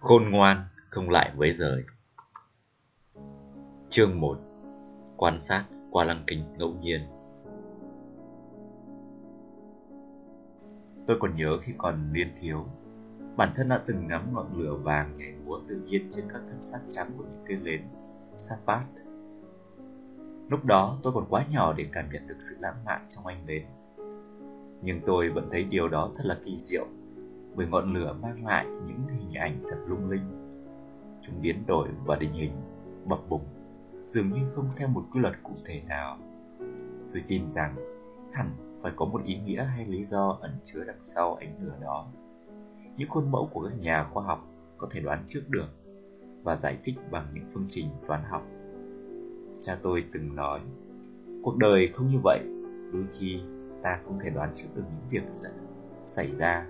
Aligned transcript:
Khôn 0.00 0.30
ngoan 0.30 0.64
không 0.90 1.10
lại 1.10 1.32
với 1.36 1.52
rời. 1.52 1.84
Chương 3.88 4.20
1 4.20 4.38
Quan 5.16 5.38
sát 5.38 5.64
qua 5.90 6.04
lăng 6.04 6.24
kính 6.26 6.44
ngẫu 6.58 6.74
nhiên. 6.80 7.00
Tôi 11.06 11.16
còn 11.20 11.36
nhớ 11.36 11.58
khi 11.62 11.72
còn 11.78 12.12
niên 12.12 12.28
thiếu, 12.40 12.66
Bản 13.36 13.52
thân 13.56 13.68
đã 13.68 13.82
từng 13.86 14.06
ngắm 14.06 14.34
ngọn 14.34 14.62
lửa 14.62 14.74
vàng 14.74 15.16
nhảy 15.16 15.34
múa 15.44 15.60
tự 15.68 15.80
nhiên 15.86 16.06
trên 16.10 16.24
các 16.32 16.42
thân 16.48 16.64
xác 16.64 16.80
trắng 16.90 17.10
của 17.16 17.24
những 17.24 17.44
cây 17.48 17.56
nến 17.62 17.82
Sapat. 18.38 18.86
Lúc 20.48 20.64
đó 20.64 20.98
tôi 21.02 21.12
còn 21.12 21.26
quá 21.30 21.46
nhỏ 21.50 21.72
để 21.72 21.86
cảm 21.92 22.12
nhận 22.12 22.26
được 22.26 22.38
sự 22.40 22.56
lãng 22.60 22.84
mạn 22.84 23.06
trong 23.10 23.26
anh 23.26 23.46
nến 23.46 23.64
Nhưng 24.82 25.00
tôi 25.06 25.30
vẫn 25.30 25.48
thấy 25.50 25.64
điều 25.64 25.88
đó 25.88 26.10
thật 26.16 26.24
là 26.26 26.38
kỳ 26.44 26.56
diệu 26.58 26.86
bởi 27.54 27.66
ngọn 27.66 27.94
lửa 27.94 28.16
mang 28.22 28.46
lại 28.46 28.66
những 28.86 29.18
hình 29.18 29.34
ảnh 29.34 29.62
thật 29.68 29.78
lung 29.86 30.10
linh. 30.10 30.50
Chúng 31.22 31.42
biến 31.42 31.66
đổi 31.66 31.88
và 32.06 32.16
định 32.16 32.32
hình, 32.32 32.52
bập 33.04 33.28
bùng, 33.28 33.44
dường 34.08 34.32
như 34.32 34.40
không 34.54 34.68
theo 34.76 34.88
một 34.88 35.04
quy 35.12 35.20
luật 35.20 35.34
cụ 35.42 35.52
thể 35.64 35.82
nào. 35.88 36.18
Tôi 37.12 37.22
tin 37.28 37.50
rằng 37.50 37.74
hẳn 38.32 38.50
phải 38.82 38.92
có 38.96 39.04
một 39.04 39.24
ý 39.24 39.38
nghĩa 39.38 39.64
hay 39.64 39.86
lý 39.86 40.04
do 40.04 40.38
ẩn 40.40 40.50
chứa 40.64 40.84
đằng 40.84 41.02
sau 41.02 41.34
ánh 41.34 41.64
lửa 41.64 41.76
đó. 41.80 42.06
Những 42.96 43.08
khuôn 43.08 43.30
mẫu 43.30 43.48
của 43.52 43.68
các 43.68 43.80
nhà 43.80 44.04
khoa 44.12 44.22
học 44.22 44.46
có 44.78 44.88
thể 44.90 45.00
đoán 45.00 45.24
trước 45.28 45.42
được 45.48 45.68
và 46.42 46.56
giải 46.56 46.78
thích 46.84 46.94
bằng 47.10 47.26
những 47.34 47.44
phương 47.54 47.66
trình 47.68 47.86
toán 48.06 48.22
học. 48.30 48.42
Cha 49.60 49.78
tôi 49.82 50.04
từng 50.12 50.36
nói, 50.36 50.60
cuộc 51.42 51.56
đời 51.56 51.88
không 51.88 52.10
như 52.10 52.18
vậy, 52.24 52.40
đôi 52.92 53.04
khi 53.10 53.40
ta 53.82 53.98
không 54.04 54.18
thể 54.22 54.30
đoán 54.30 54.52
trước 54.56 54.68
được 54.74 54.84
những 54.88 55.10
việc 55.10 55.22
xảy 56.06 56.32
ra 56.32 56.66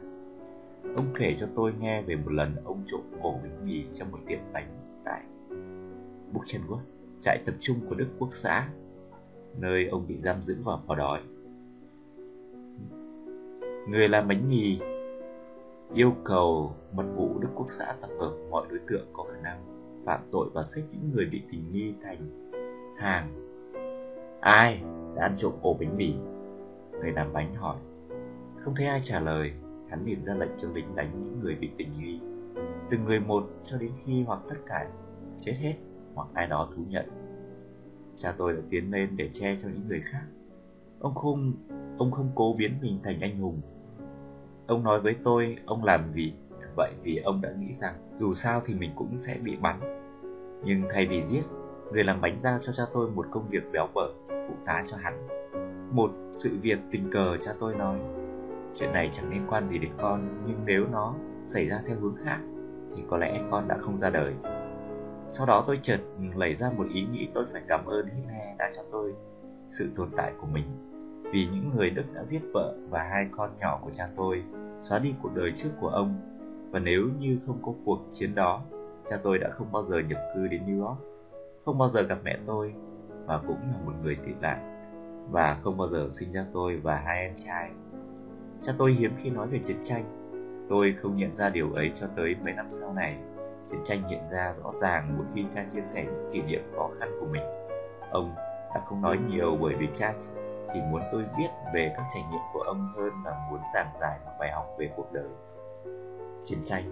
Ông 0.97 1.07
kể 1.15 1.35
cho 1.39 1.47
tôi 1.55 1.73
nghe 1.81 2.03
về 2.03 2.17
một 2.17 2.33
lần 2.33 2.57
ông 2.65 2.83
trộm 2.87 3.01
ổ 3.23 3.33
bánh 3.43 3.65
mì 3.65 3.85
trong 3.95 4.11
một 4.11 4.19
tiệm 4.27 4.39
bánh 4.53 4.67
tại 5.05 5.23
Buchenwald, 6.33 6.81
trại 7.23 7.39
tập 7.47 7.55
trung 7.61 7.77
của 7.89 7.95
Đức 7.95 8.09
Quốc 8.19 8.29
xã, 8.33 8.69
nơi 9.59 9.89
ông 9.89 10.07
bị 10.09 10.21
giam 10.21 10.43
giữ 10.43 10.57
và 10.65 10.77
bỏ 10.87 10.95
đói. 10.95 11.21
Người 13.89 14.09
làm 14.09 14.29
bánh 14.29 14.49
mì 14.49 14.79
yêu 15.95 16.13
cầu 16.25 16.75
mật 16.93 17.07
vụ 17.17 17.39
Đức 17.39 17.49
Quốc 17.55 17.67
xã 17.71 17.95
tập 18.01 18.11
hợp 18.21 18.33
mọi 18.51 18.67
đối 18.71 18.79
tượng 18.89 19.07
có 19.13 19.25
khả 19.25 19.41
năng 19.43 19.65
phạm 20.05 20.21
tội 20.33 20.49
và 20.55 20.63
xếp 20.63 20.83
những 20.93 21.11
người 21.15 21.27
bị 21.27 21.43
tình 21.53 21.73
nghi 21.73 21.95
thành 22.03 22.19
hàng. 22.99 23.27
Ai 24.41 24.83
đã 25.17 25.23
ăn 25.23 25.35
trộm 25.39 25.53
ổ 25.63 25.75
bánh 25.75 25.97
mì? 25.97 26.15
Người 27.01 27.13
làm 27.13 27.33
bánh 27.33 27.55
hỏi. 27.55 27.77
Không 28.61 28.75
thấy 28.77 28.87
ai 28.87 29.01
trả 29.05 29.21
lời 29.21 29.53
hắn 29.91 30.05
liền 30.05 30.25
ra 30.25 30.35
lệnh 30.35 30.51
cho 30.59 30.69
lính 30.75 30.97
đánh 30.97 31.11
những 31.25 31.41
người 31.41 31.55
bị 31.55 31.71
tình 31.77 31.93
nghi. 31.99 32.21
Từng 32.91 33.05
người 33.05 33.21
một 33.21 33.51
cho 33.65 33.79
đến 33.79 33.91
khi 34.05 34.23
hoặc 34.23 34.41
tất 34.49 34.57
cả 34.67 34.91
chết 35.41 35.55
hết 35.61 35.75
hoặc 36.15 36.29
ai 36.35 36.47
đó 36.47 36.69
thú 36.77 36.83
nhận. 36.89 37.09
Cha 38.17 38.35
tôi 38.39 38.53
đã 38.53 38.61
tiến 38.71 38.91
lên 38.91 39.17
để 39.17 39.31
che 39.33 39.57
cho 39.63 39.69
những 39.69 39.89
người 39.89 40.01
khác. 40.01 40.23
Ông 41.01 41.15
không 41.15 41.55
ông 41.99 42.11
không 42.11 42.31
cố 42.35 42.55
biến 42.59 42.73
mình 42.83 42.99
thành 43.05 43.21
anh 43.21 43.39
hùng. 43.39 43.61
Ông 44.67 44.85
nói 44.85 45.01
với 45.01 45.17
tôi, 45.25 45.57
ông 45.67 45.85
làm 45.85 46.13
vì 46.13 46.33
vậy 46.77 46.93
vì 47.03 47.17
ông 47.17 47.41
đã 47.41 47.53
nghĩ 47.59 47.73
rằng 47.73 47.95
dù 48.21 48.35
sao 48.35 48.63
thì 48.65 48.75
mình 48.75 48.91
cũng 48.97 49.21
sẽ 49.21 49.39
bị 49.43 49.57
bắn. 49.57 49.81
Nhưng 50.65 50.83
thay 50.91 51.07
vì 51.07 51.27
giết, 51.27 51.43
người 51.93 52.05
làm 52.05 52.21
bánh 52.21 52.39
giao 52.39 52.59
cho 52.63 52.73
cha 52.73 52.83
tôi 52.93 53.11
một 53.11 53.27
công 53.31 53.49
việc 53.49 53.63
béo 53.73 53.89
bở, 53.95 54.13
phụ 54.29 54.55
tá 54.67 54.83
cho 54.87 54.97
hắn. 54.97 55.29
Một 55.93 56.11
sự 56.35 56.59
việc 56.63 56.79
tình 56.91 57.11
cờ 57.11 57.37
cha 57.41 57.53
tôi 57.61 57.75
nói. 57.75 57.99
Chuyện 58.77 58.93
này 58.93 59.11
chẳng 59.13 59.31
liên 59.31 59.47
quan 59.51 59.69
gì 59.69 59.79
đến 59.79 59.91
con, 59.99 60.45
Nhưng 60.47 60.61
nếu 60.65 60.87
nó 60.93 61.15
xảy 61.47 61.69
ra 61.69 61.81
theo 61.87 61.97
hướng 62.01 62.17
khác, 62.25 62.39
Thì 62.95 63.03
có 63.11 63.19
lẽ 63.19 63.41
con 63.51 63.69
đã 63.69 63.77
không 63.79 63.97
ra 63.97 64.11
đời. 64.11 64.35
Sau 65.31 65.47
đó 65.47 65.65
tôi 65.67 65.79
chợt 65.83 66.01
lấy 66.35 66.55
ra 66.55 66.71
một 66.71 66.87
ý 66.95 67.07
nghĩ 67.13 67.29
tôi 67.35 67.45
phải 67.53 67.63
cảm 67.69 67.87
ơn 67.87 68.07
Hitler 68.07 68.59
đã 68.59 68.71
cho 68.77 68.83
tôi 68.93 69.15
sự 69.71 69.91
tồn 69.97 70.09
tại 70.17 70.33
của 70.41 70.47
mình. 70.47 70.65
Vì 71.33 71.47
những 71.47 71.71
người 71.77 71.91
Đức 71.91 72.05
đã 72.15 72.25
giết 72.25 72.43
vợ 72.55 72.75
và 72.91 73.03
hai 73.03 73.29
con 73.37 73.51
nhỏ 73.61 73.81
của 73.85 73.91
cha 73.91 74.09
tôi, 74.17 74.43
Xóa 74.83 74.99
đi 74.99 75.15
cuộc 75.23 75.35
đời 75.35 75.53
trước 75.57 75.71
của 75.81 75.89
ông. 75.89 76.21
Và 76.71 76.79
nếu 76.79 77.09
như 77.19 77.39
không 77.47 77.59
có 77.63 77.73
cuộc 77.85 78.01
chiến 78.13 78.35
đó, 78.35 78.63
Cha 79.11 79.17
tôi 79.23 79.39
đã 79.39 79.51
không 79.51 79.73
bao 79.73 79.85
giờ 79.85 79.99
nhập 79.99 80.19
cư 80.35 80.47
đến 80.47 80.63
New 80.67 80.87
York, 80.87 80.99
Không 81.65 81.79
bao 81.79 81.89
giờ 81.89 82.03
gặp 82.03 82.19
mẹ 82.25 82.39
tôi 82.47 82.75
Và 83.27 83.41
cũng 83.47 83.61
là 83.61 83.79
một 83.85 83.93
người 84.03 84.17
tị 84.17 84.33
nạn, 84.41 84.59
Và 85.31 85.59
không 85.63 85.77
bao 85.77 85.89
giờ 85.89 86.09
sinh 86.11 86.33
ra 86.33 86.47
tôi 86.53 86.77
và 86.77 86.97
hai 86.97 87.21
em 87.21 87.35
trai. 87.37 87.71
Cha 88.63 88.73
tôi 88.79 88.93
hiếm 88.93 89.11
khi 89.19 89.31
nói 89.31 89.47
về 89.49 89.59
chiến 89.59 89.77
tranh. 89.83 90.05
Tôi 90.69 90.93
không 90.93 91.17
nhận 91.17 91.35
ra 91.35 91.51
điều 91.51 91.73
ấy 91.73 91.93
cho 91.97 92.07
tới 92.17 92.37
mấy 92.45 92.53
năm 92.53 92.67
sau 92.71 92.95
này. 92.95 93.17
Chiến 93.67 93.81
tranh 93.85 94.09
hiện 94.09 94.27
ra 94.31 94.55
rõ 94.63 94.73
ràng 94.73 95.19
một 95.19 95.25
khi 95.35 95.45
cha 95.51 95.65
chia 95.69 95.83
sẻ 95.83 96.05
những 96.05 96.31
kỷ 96.33 96.43
niệm 96.43 96.63
khó 96.77 96.91
khăn 97.01 97.09
của 97.21 97.27
mình. 97.27 97.43
Ông 98.11 98.35
đã 98.75 98.81
không 98.85 99.03
nói 99.03 99.19
nhiều 99.29 99.59
bởi 99.61 99.75
vì 99.75 99.89
cha 99.95 100.15
chỉ 100.73 100.81
muốn 100.91 101.03
tôi 101.13 101.25
biết 101.39 101.49
về 101.75 101.93
các 101.97 102.05
trải 102.15 102.23
nghiệm 102.31 102.41
của 102.53 102.61
ông 102.61 102.93
hơn 102.97 103.13
là 103.25 103.49
muốn 103.51 103.61
giảng 103.75 103.93
giải 104.01 104.19
một 104.25 104.33
bài 104.39 104.53
học 104.53 104.67
về 104.79 104.91
cuộc 104.97 105.13
đời. 105.13 105.29
Chiến 106.45 106.59
tranh 106.65 106.85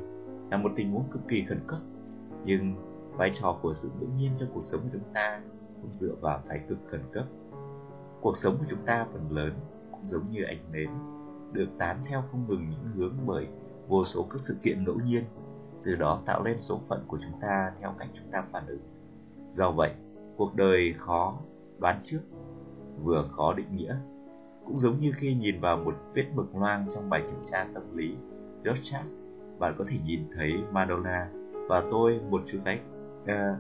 là 0.51 0.57
một 0.57 0.71
tình 0.77 0.93
huống 0.93 1.05
cực 1.11 1.23
kỳ 1.29 1.45
khẩn 1.49 1.61
cấp, 1.67 1.79
nhưng 2.45 2.75
vai 3.17 3.31
trò 3.35 3.59
của 3.63 3.75
sự 3.75 3.91
ngẫu 4.01 4.09
nhiên 4.19 4.33
trong 4.39 4.49
cuộc 4.55 4.65
sống 4.65 4.81
của 4.81 4.89
chúng 4.93 5.15
ta 5.15 5.41
cũng 5.83 5.93
dựa 5.93 6.15
vào 6.21 6.43
thái 6.49 6.61
cực 6.69 6.79
khẩn 6.91 7.03
cấp. 7.13 7.25
Cuộc 8.21 8.39
sống 8.39 8.57
của 8.59 8.65
chúng 8.69 8.87
ta 8.87 9.07
phần 9.13 9.27
lớn 9.31 9.53
cũng 9.91 10.07
giống 10.07 10.31
như 10.31 10.43
ánh 10.45 10.73
nến 10.73 10.89
được 11.59 11.69
tán 11.79 11.97
theo 12.07 12.23
không 12.31 12.45
ngừng 12.49 12.71
những 12.71 12.93
hướng 12.97 13.15
bởi 13.27 13.49
vô 13.89 14.05
số 14.05 14.27
các 14.31 14.41
sự 14.41 14.57
kiện 14.63 14.85
ngẫu 14.85 14.95
nhiên, 14.95 15.25
từ 15.85 15.95
đó 15.95 16.23
tạo 16.27 16.43
nên 16.45 16.61
số 16.61 16.81
phận 16.89 17.05
của 17.07 17.19
chúng 17.23 17.41
ta 17.41 17.73
theo 17.81 17.95
cách 17.99 18.09
chúng 18.15 18.33
ta 18.33 18.45
phản 18.53 18.67
ứng. 18.67 18.81
Do 19.53 19.71
vậy, 19.71 19.93
cuộc 20.37 20.55
đời 20.55 20.95
khó 20.99 21.39
đoán 21.79 22.01
trước, 22.05 22.21
vừa 23.03 23.29
khó 23.33 23.55
định 23.55 23.77
nghĩa. 23.77 23.97
Cũng 24.67 24.79
giống 24.79 25.01
như 25.01 25.13
khi 25.17 25.35
nhìn 25.35 25.61
vào 25.61 25.77
một 25.77 25.95
vết 26.15 26.27
mực 26.35 26.57
loang 26.57 26.87
trong 26.95 27.11
bài 27.11 27.23
kiểm 27.27 27.41
tra 27.45 27.67
tâm 27.75 27.97
lý 27.97 28.15
Rorschach, 28.65 29.07
bạn 29.59 29.75
có 29.79 29.85
thể 29.89 29.97
nhìn 30.07 30.21
thấy 30.37 30.53
Madonna 30.73 31.31
và 31.69 31.83
tôi 31.91 32.21
một 32.31 32.43
chú 32.47 32.59
giấy 32.59 32.81
uh, 33.23 33.59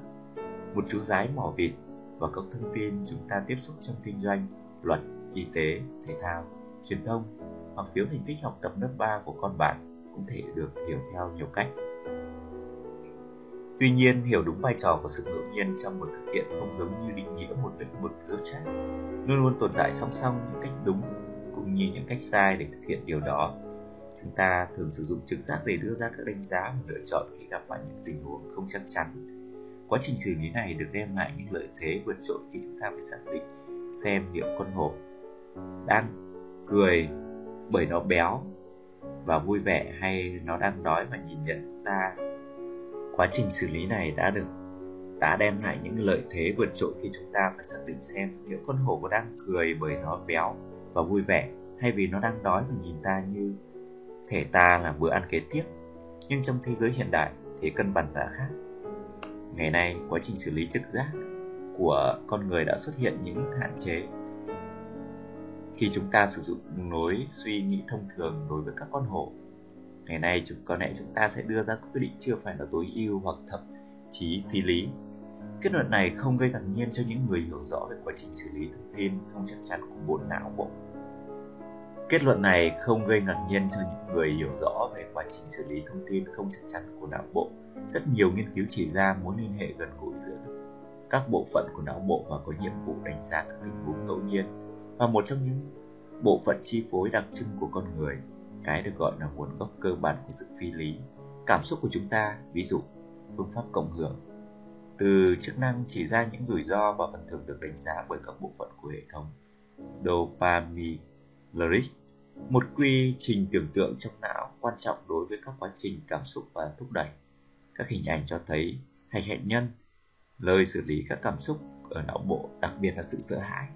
một 0.74 0.84
chú 0.88 1.00
giái 1.00 1.28
mỏ 1.34 1.52
vịt 1.56 1.72
và 2.18 2.28
các 2.34 2.44
thông 2.50 2.74
tin 2.74 2.94
chúng 3.10 3.28
ta 3.28 3.44
tiếp 3.46 3.56
xúc 3.60 3.76
trong 3.82 3.96
kinh 4.04 4.20
doanh, 4.20 4.46
luật, 4.82 5.00
y 5.34 5.46
tế, 5.54 5.80
thể 6.06 6.16
thao, 6.20 6.44
truyền 6.84 7.04
thông 7.04 7.37
hoặc 7.78 7.88
phiếu 7.94 8.06
thành 8.06 8.22
tích 8.26 8.36
học 8.42 8.58
tập 8.62 8.72
lớp 8.80 8.88
3 8.98 9.20
của 9.24 9.32
con 9.40 9.58
bạn 9.58 9.76
cũng 10.14 10.26
thể 10.26 10.42
được 10.54 10.70
hiểu 10.88 10.98
theo 11.12 11.30
nhiều 11.36 11.46
cách. 11.52 11.66
Tuy 13.80 13.90
nhiên, 13.90 14.22
hiểu 14.22 14.42
đúng 14.42 14.60
vai 14.60 14.74
trò 14.78 15.00
của 15.02 15.08
sự 15.08 15.22
ngẫu 15.24 15.42
nhiên 15.52 15.76
trong 15.82 16.00
một 16.00 16.06
sự 16.08 16.20
kiện 16.34 16.44
không 16.60 16.78
giống 16.78 17.06
như 17.06 17.12
định 17.12 17.36
nghĩa 17.36 17.48
một 17.62 17.72
lĩnh 17.78 18.02
vực 18.02 18.12
rốt 18.26 18.40
rác, 18.44 18.62
luôn 19.26 19.42
luôn 19.42 19.54
tồn 19.60 19.70
tại 19.76 19.94
song 19.94 20.10
song 20.12 20.40
những 20.52 20.62
cách 20.62 20.72
đúng 20.84 21.02
cũng 21.54 21.74
như 21.74 21.90
những 21.94 22.04
cách 22.06 22.18
sai 22.18 22.56
để 22.56 22.66
thực 22.72 22.88
hiện 22.88 23.06
điều 23.06 23.20
đó. 23.20 23.54
Chúng 24.22 24.30
ta 24.36 24.68
thường 24.76 24.92
sử 24.92 25.04
dụng 25.04 25.20
trực 25.26 25.40
giác 25.40 25.58
để 25.64 25.76
đưa 25.76 25.94
ra 25.94 26.10
các 26.16 26.26
đánh 26.26 26.44
giá 26.44 26.60
và 26.60 26.82
lựa 26.86 27.04
chọn 27.06 27.26
khi 27.38 27.46
gặp 27.50 27.62
phải 27.68 27.80
những 27.88 28.02
tình 28.04 28.24
huống 28.24 28.54
không 28.54 28.66
chắc 28.70 28.82
chắn. 28.88 29.06
Quá 29.88 29.98
trình 30.02 30.18
xử 30.18 30.34
lý 30.40 30.50
này 30.50 30.74
được 30.74 30.86
đem 30.92 31.16
lại 31.16 31.32
những 31.36 31.52
lợi 31.52 31.68
thế 31.78 32.02
vượt 32.06 32.16
trội 32.22 32.38
khi 32.52 32.60
chúng 32.62 32.78
ta 32.80 32.90
phải 32.90 33.04
xác 33.04 33.18
định 33.32 33.42
xem 33.94 34.32
liệu 34.32 34.46
con 34.58 34.72
hổ 34.72 34.92
đang 35.86 36.06
cười 36.66 37.08
bởi 37.70 37.86
nó 37.86 38.00
béo 38.00 38.42
và 39.24 39.38
vui 39.38 39.58
vẻ 39.58 39.92
hay 40.00 40.40
nó 40.44 40.56
đang 40.56 40.82
đói 40.82 41.06
và 41.10 41.16
nhìn 41.28 41.44
nhận 41.44 41.82
ta. 41.84 42.16
Quá 43.16 43.28
trình 43.32 43.50
xử 43.50 43.68
lý 43.68 43.86
này 43.86 44.12
đã 44.16 44.30
được, 44.30 44.46
đã 45.20 45.36
đem 45.36 45.62
lại 45.62 45.78
những 45.82 45.98
lợi 45.98 46.22
thế 46.30 46.54
vượt 46.56 46.68
trội 46.74 46.92
khi 47.02 47.10
chúng 47.14 47.32
ta 47.32 47.52
phải 47.56 47.64
xác 47.64 47.78
định 47.86 48.02
xem 48.02 48.30
liệu 48.48 48.58
con 48.66 48.76
hổ 48.76 48.98
có 49.02 49.08
đang 49.08 49.36
cười 49.46 49.74
bởi 49.80 49.96
nó 50.02 50.20
béo 50.26 50.54
và 50.92 51.02
vui 51.02 51.22
vẻ 51.22 51.48
hay 51.80 51.92
vì 51.92 52.06
nó 52.06 52.20
đang 52.20 52.42
đói 52.42 52.62
và 52.68 52.74
nhìn 52.82 52.96
ta 53.02 53.22
như 53.32 53.54
thể 54.28 54.44
ta 54.52 54.78
là 54.82 54.92
bữa 54.92 55.10
ăn 55.10 55.22
kế 55.28 55.40
tiếp. 55.50 55.62
Nhưng 56.28 56.42
trong 56.42 56.58
thế 56.64 56.74
giới 56.74 56.90
hiện 56.90 57.10
đại 57.10 57.30
thì 57.60 57.70
cân 57.70 57.94
bằng 57.94 58.08
đã 58.14 58.28
khác. 58.32 58.48
Ngày 59.54 59.70
nay, 59.70 59.96
quá 60.08 60.18
trình 60.22 60.38
xử 60.38 60.50
lý 60.50 60.68
trực 60.72 60.86
giác 60.86 61.08
của 61.78 62.18
con 62.26 62.48
người 62.48 62.64
đã 62.64 62.76
xuất 62.78 62.96
hiện 62.96 63.18
những 63.22 63.44
hạn 63.60 63.70
chế 63.78 64.02
khi 65.78 65.90
chúng 65.92 66.10
ta 66.12 66.26
sử 66.26 66.42
dụng 66.42 66.90
lối 66.90 67.24
suy 67.28 67.62
nghĩ 67.62 67.82
thông 67.88 68.08
thường 68.16 68.46
đối 68.50 68.62
với 68.62 68.74
các 68.76 68.88
con 68.90 69.04
hổ. 69.04 69.32
Ngày 70.06 70.18
nay, 70.18 70.42
chúng, 70.46 70.58
có 70.64 70.76
lẽ 70.76 70.92
chúng 70.98 71.14
ta 71.14 71.28
sẽ 71.28 71.42
đưa 71.42 71.62
ra 71.62 71.74
quyết 71.74 72.00
định 72.00 72.12
chưa 72.18 72.36
phải 72.44 72.56
là 72.58 72.64
tối 72.72 72.86
ưu 72.94 73.20
hoặc 73.20 73.36
thậm 73.48 73.60
chí 74.10 74.42
phi 74.50 74.62
lý. 74.62 74.88
Kết 75.60 75.72
luận 75.72 75.90
này 75.90 76.10
không 76.16 76.36
gây 76.36 76.50
ngạc 76.50 76.62
nhiên 76.74 76.88
cho 76.92 77.02
những 77.08 77.26
người 77.28 77.40
hiểu 77.40 77.64
rõ 77.64 77.86
về 77.90 77.96
quá 78.04 78.14
trình 78.16 78.34
xử 78.34 78.46
lý 78.54 78.68
thông 78.72 78.92
tin 78.96 79.12
không 79.32 79.46
chắc 79.46 79.56
chắn 79.64 79.80
của 79.80 79.96
bộ 80.06 80.20
não 80.28 80.52
bộ. 80.56 80.68
Kết 82.08 82.24
luận 82.24 82.42
này 82.42 82.76
không 82.80 83.06
gây 83.06 83.20
ngạc 83.20 83.46
nhiên 83.50 83.68
cho 83.70 83.80
những 83.80 84.16
người 84.16 84.30
hiểu 84.30 84.50
rõ 84.60 84.90
về 84.94 85.04
quá 85.14 85.24
trình 85.30 85.48
xử 85.48 85.64
lý 85.68 85.82
thông 85.86 86.04
tin 86.10 86.24
không 86.36 86.50
chắc 86.52 86.62
chắn 86.68 86.82
của 87.00 87.06
não 87.06 87.24
bộ. 87.32 87.50
Rất 87.90 88.08
nhiều 88.08 88.30
nghiên 88.34 88.54
cứu 88.54 88.64
chỉ 88.70 88.88
ra 88.88 89.16
mối 89.24 89.34
liên 89.38 89.52
hệ 89.58 89.72
gần 89.78 89.88
gũi 90.00 90.14
giữa 90.18 90.38
các 91.10 91.22
bộ 91.30 91.46
phận 91.54 91.68
của 91.76 91.82
não 91.82 91.98
bộ 91.98 92.24
và 92.28 92.36
có 92.46 92.52
nhiệm 92.60 92.72
vụ 92.86 92.96
đánh 93.04 93.22
giá 93.22 93.44
các 93.48 93.56
tình 93.62 93.84
huống 93.84 94.06
ngẫu 94.06 94.20
nhiên 94.20 94.67
và 94.98 95.06
một 95.06 95.26
trong 95.26 95.44
những 95.44 95.70
bộ 96.22 96.40
phận 96.46 96.60
chi 96.64 96.86
phối 96.90 97.10
đặc 97.10 97.24
trưng 97.32 97.48
của 97.60 97.68
con 97.72 97.84
người 97.98 98.16
cái 98.64 98.82
được 98.82 98.92
gọi 98.98 99.12
là 99.20 99.26
nguồn 99.26 99.58
gốc 99.58 99.70
cơ 99.80 99.94
bản 99.94 100.16
của 100.26 100.32
sự 100.32 100.46
phi 100.58 100.72
lý 100.72 100.94
cảm 101.48 101.64
xúc 101.64 101.78
của 101.82 101.88
chúng 101.90 102.08
ta, 102.08 102.38
ví 102.52 102.64
dụ 102.64 102.80
phương 103.36 103.52
pháp 103.54 103.62
cộng 103.72 103.92
hưởng, 103.92 104.20
từ 104.98 105.36
chức 105.40 105.58
năng 105.58 105.84
chỉ 105.88 106.06
ra 106.06 106.28
những 106.32 106.46
rủi 106.46 106.64
ro 106.64 106.92
và 106.92 107.06
phần 107.12 107.26
thưởng 107.30 107.46
được 107.46 107.60
đánh 107.60 107.78
giá 107.78 108.04
bởi 108.08 108.18
các 108.26 108.40
bộ 108.40 108.52
phận 108.58 108.68
của 108.82 108.88
hệ 108.88 109.02
thống. 109.12 109.26
Dopaminergic, 110.04 111.92
một 112.48 112.64
quy 112.76 113.16
trình 113.20 113.46
tưởng 113.52 113.68
tượng 113.74 113.96
trong 113.98 114.12
não 114.20 114.50
quan 114.60 114.74
trọng 114.78 114.98
đối 115.08 115.26
với 115.26 115.38
các 115.44 115.54
quá 115.58 115.72
trình 115.76 116.00
cảm 116.08 116.24
xúc 116.24 116.44
và 116.52 116.72
thúc 116.78 116.92
đẩy. 116.92 117.08
Các 117.74 117.88
hình 117.88 118.04
ảnh 118.04 118.22
cho 118.26 118.40
thấy 118.46 118.78
hành 119.08 119.22
hẹn 119.22 119.48
nhân, 119.48 119.68
lời 120.38 120.66
xử 120.66 120.82
lý 120.86 121.04
các 121.08 121.18
cảm 121.22 121.40
xúc 121.40 121.58
ở 121.90 122.02
não 122.02 122.18
bộ, 122.28 122.48
đặc 122.60 122.72
biệt 122.80 122.92
là 122.96 123.02
sự 123.02 123.20
sợ 123.20 123.38
hãi, 123.38 123.68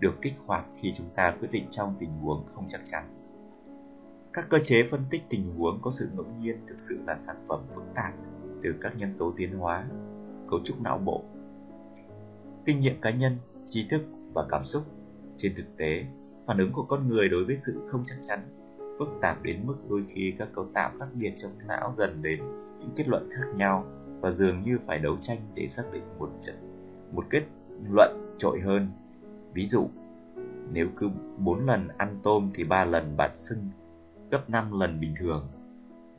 được 0.00 0.22
kích 0.22 0.32
hoạt 0.46 0.64
khi 0.76 0.92
chúng 0.96 1.10
ta 1.16 1.36
quyết 1.40 1.48
định 1.52 1.66
trong 1.70 1.94
tình 1.98 2.10
huống 2.10 2.46
không 2.54 2.66
chắc 2.68 2.80
chắn. 2.86 3.04
Các 4.32 4.46
cơ 4.48 4.58
chế 4.64 4.82
phân 4.90 5.04
tích 5.10 5.22
tình 5.28 5.54
huống 5.56 5.78
có 5.82 5.90
sự 5.90 6.08
ngẫu 6.14 6.26
nhiên 6.40 6.56
thực 6.68 6.76
sự 6.78 7.00
là 7.06 7.16
sản 7.16 7.36
phẩm 7.48 7.60
phức 7.74 7.84
tạp 7.94 8.14
từ 8.62 8.74
các 8.80 8.96
nhân 8.96 9.14
tố 9.18 9.32
tiến 9.36 9.58
hóa, 9.58 9.84
cấu 10.50 10.60
trúc 10.64 10.80
não 10.80 10.98
bộ, 10.98 11.24
kinh 12.64 12.80
nghiệm 12.80 13.00
cá 13.00 13.10
nhân, 13.10 13.36
trí 13.68 13.88
thức 13.88 14.02
và 14.34 14.46
cảm 14.48 14.64
xúc. 14.64 14.82
Trên 15.36 15.54
thực 15.56 15.76
tế, 15.76 16.04
phản 16.46 16.58
ứng 16.58 16.72
của 16.72 16.82
con 16.82 17.08
người 17.08 17.28
đối 17.28 17.44
với 17.44 17.56
sự 17.56 17.88
không 17.88 18.02
chắc 18.06 18.16
chắn 18.22 18.40
phức 19.00 19.08
tạp 19.20 19.42
đến 19.42 19.60
mức 19.66 19.76
đôi 19.88 20.04
khi 20.08 20.34
các 20.38 20.48
cấu 20.54 20.66
tạo 20.74 20.90
khác 20.98 21.06
biệt 21.14 21.34
trong 21.36 21.50
não 21.66 21.94
dần 21.98 22.22
đến 22.22 22.40
những 22.78 22.90
kết 22.96 23.08
luận 23.08 23.28
khác 23.32 23.46
nhau 23.56 23.84
và 24.20 24.30
dường 24.30 24.62
như 24.62 24.78
phải 24.86 24.98
đấu 24.98 25.16
tranh 25.22 25.38
để 25.54 25.68
xác 25.68 25.82
định 25.92 26.02
một 26.18 26.30
trận 26.42 26.54
một 27.12 27.24
kết 27.30 27.42
luận 27.92 28.36
trội 28.38 28.60
hơn. 28.60 28.88
Ví 29.52 29.66
dụ, 29.66 29.88
nếu 30.72 30.88
cứ 30.96 31.10
4 31.38 31.66
lần 31.66 31.88
ăn 31.98 32.16
tôm 32.22 32.50
thì 32.54 32.64
3 32.64 32.84
lần 32.84 33.16
bạn 33.16 33.36
sưng 33.36 33.58
gấp 34.30 34.50
5 34.50 34.80
lần 34.80 35.00
bình 35.00 35.14
thường. 35.16 35.48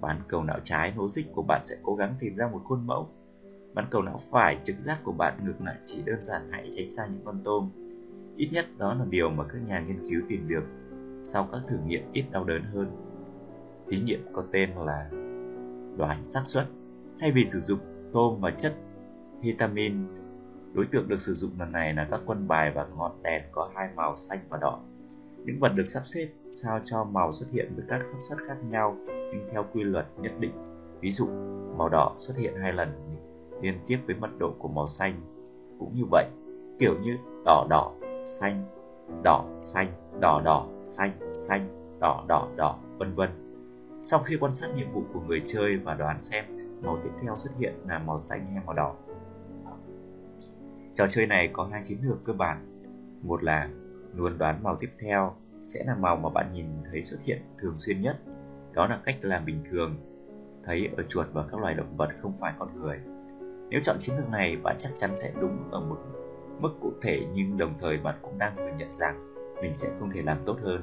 Bán 0.01 0.21
cầu 0.27 0.43
não 0.43 0.59
trái 0.63 0.91
hố 0.91 1.03
logic 1.03 1.33
của 1.33 1.41
bạn 1.41 1.61
sẽ 1.65 1.75
cố 1.83 1.95
gắng 1.95 2.15
tìm 2.19 2.35
ra 2.35 2.47
một 2.47 2.61
khuôn 2.63 2.87
mẫu. 2.87 3.09
Bán 3.73 3.85
cầu 3.89 4.01
não 4.01 4.17
phải 4.31 4.59
trực 4.63 4.75
giác 4.79 4.99
của 5.03 5.11
bạn 5.11 5.45
ngược 5.45 5.61
lại 5.61 5.75
chỉ 5.85 6.01
đơn 6.05 6.23
giản 6.23 6.41
hãy 6.51 6.71
tránh 6.73 6.89
xa 6.89 7.07
những 7.07 7.25
con 7.25 7.39
tôm. 7.43 7.69
Ít 8.35 8.49
nhất 8.51 8.65
đó 8.77 8.93
là 8.93 9.05
điều 9.09 9.29
mà 9.29 9.43
các 9.43 9.59
nhà 9.67 9.79
nghiên 9.79 10.07
cứu 10.09 10.21
tìm 10.29 10.47
được 10.47 10.63
sau 11.25 11.47
các 11.51 11.61
thử 11.67 11.77
nghiệm 11.85 12.03
ít 12.13 12.25
đau 12.31 12.43
đớn 12.43 12.63
hơn. 12.63 12.87
Thí 13.89 13.99
nghiệm 13.99 14.25
có 14.33 14.43
tên 14.51 14.69
là 14.85 15.09
đoán 15.97 16.27
xác 16.27 16.43
suất. 16.45 16.67
Thay 17.19 17.31
vì 17.31 17.45
sử 17.45 17.59
dụng 17.59 17.79
tôm 18.13 18.41
và 18.41 18.51
chất 18.51 18.75
vitamin, 19.41 19.93
đối 20.73 20.85
tượng 20.85 21.07
được 21.07 21.21
sử 21.21 21.35
dụng 21.35 21.51
lần 21.59 21.71
này 21.71 21.93
là 21.93 22.07
các 22.11 22.21
quân 22.25 22.47
bài 22.47 22.71
và 22.75 22.87
ngọn 22.97 23.23
đèn 23.23 23.41
có 23.51 23.69
hai 23.75 23.89
màu 23.95 24.15
xanh 24.15 24.39
và 24.49 24.57
đỏ. 24.61 24.79
Những 25.37 25.59
vật 25.59 25.71
được 25.75 25.85
sắp 25.87 26.03
xếp 26.05 26.27
sao 26.53 26.79
cho 26.85 27.03
màu 27.03 27.33
xuất 27.33 27.47
hiện 27.51 27.73
với 27.75 27.85
các 27.89 28.01
sắp 28.05 28.17
xếp 28.29 28.35
khác 28.47 28.57
nhau 28.69 28.97
nhưng 29.07 29.49
theo 29.51 29.65
quy 29.73 29.83
luật 29.83 30.05
nhất 30.17 30.31
định. 30.39 30.51
Ví 30.99 31.11
dụ, 31.11 31.27
màu 31.77 31.89
đỏ 31.89 32.15
xuất 32.17 32.37
hiện 32.37 32.53
hai 32.61 32.73
lần 32.73 33.17
liên 33.61 33.79
tiếp 33.87 33.99
với 34.05 34.15
mật 34.15 34.29
độ 34.39 34.53
của 34.59 34.67
màu 34.67 34.87
xanh. 34.87 35.13
Cũng 35.79 35.95
như 35.95 36.03
vậy, 36.11 36.25
kiểu 36.79 36.93
như 37.01 37.17
đỏ 37.45 37.67
đỏ, 37.69 37.91
xanh, 38.25 38.65
đỏ, 39.23 39.45
xanh, 39.61 39.87
đỏ 40.19 40.41
đỏ, 40.45 40.67
xanh, 40.85 41.11
xanh, 41.35 41.67
đỏ 41.99 42.25
đỏ 42.27 42.47
đỏ, 42.55 42.79
vân 42.97 43.15
vân. 43.15 43.29
Sau 44.03 44.19
khi 44.19 44.37
quan 44.39 44.53
sát 44.53 44.67
nhiệm 44.75 44.91
vụ 44.93 45.03
của 45.13 45.19
người 45.19 45.41
chơi 45.45 45.77
và 45.77 45.93
đoán 45.93 46.21
xem 46.21 46.45
màu 46.81 46.99
tiếp 47.03 47.09
theo 47.21 47.37
xuất 47.37 47.51
hiện 47.59 47.73
là 47.87 47.99
màu 47.99 48.19
xanh 48.19 48.45
hay 48.53 48.63
màu 48.65 48.75
đỏ. 48.75 48.95
Trò 51.01 51.07
chơi 51.09 51.27
này 51.27 51.49
có 51.53 51.69
hai 51.71 51.81
chiến 51.83 51.97
lược 52.01 52.23
cơ 52.23 52.33
bản. 52.33 52.57
Một 53.21 53.43
là 53.43 53.69
luôn 54.15 54.37
đoán 54.37 54.63
màu 54.63 54.75
tiếp 54.75 54.89
theo 54.99 55.35
sẽ 55.65 55.83
là 55.85 55.95
màu 55.95 56.17
mà 56.17 56.29
bạn 56.29 56.49
nhìn 56.53 56.65
thấy 56.91 57.03
xuất 57.03 57.17
hiện 57.23 57.41
thường 57.57 57.75
xuyên 57.77 58.01
nhất. 58.01 58.17
Đó 58.73 58.87
là 58.87 58.99
cách 59.05 59.15
làm 59.21 59.45
bình 59.45 59.61
thường, 59.69 59.95
thấy 60.65 60.89
ở 60.97 61.03
chuột 61.09 61.27
và 61.33 61.43
các 61.51 61.59
loài 61.59 61.73
động 61.73 61.97
vật 61.97 62.09
không 62.17 62.33
phải 62.39 62.53
con 62.59 62.75
người. 62.75 62.97
Nếu 63.69 63.81
chọn 63.83 63.97
chiến 64.01 64.15
lược 64.17 64.29
này, 64.29 64.57
bạn 64.63 64.75
chắc 64.79 64.91
chắn 64.97 65.15
sẽ 65.15 65.31
đúng 65.41 65.71
ở 65.71 65.79
một 65.79 65.97
mức 66.59 66.69
cụ 66.81 66.91
thể 67.01 67.25
nhưng 67.33 67.57
đồng 67.57 67.73
thời 67.79 67.97
bạn 67.97 68.15
cũng 68.21 68.37
đang 68.37 68.57
thừa 68.57 68.71
nhận 68.77 68.93
rằng 68.93 69.33
mình 69.61 69.77
sẽ 69.77 69.89
không 69.99 70.11
thể 70.11 70.21
làm 70.21 70.37
tốt 70.45 70.57
hơn. 70.63 70.81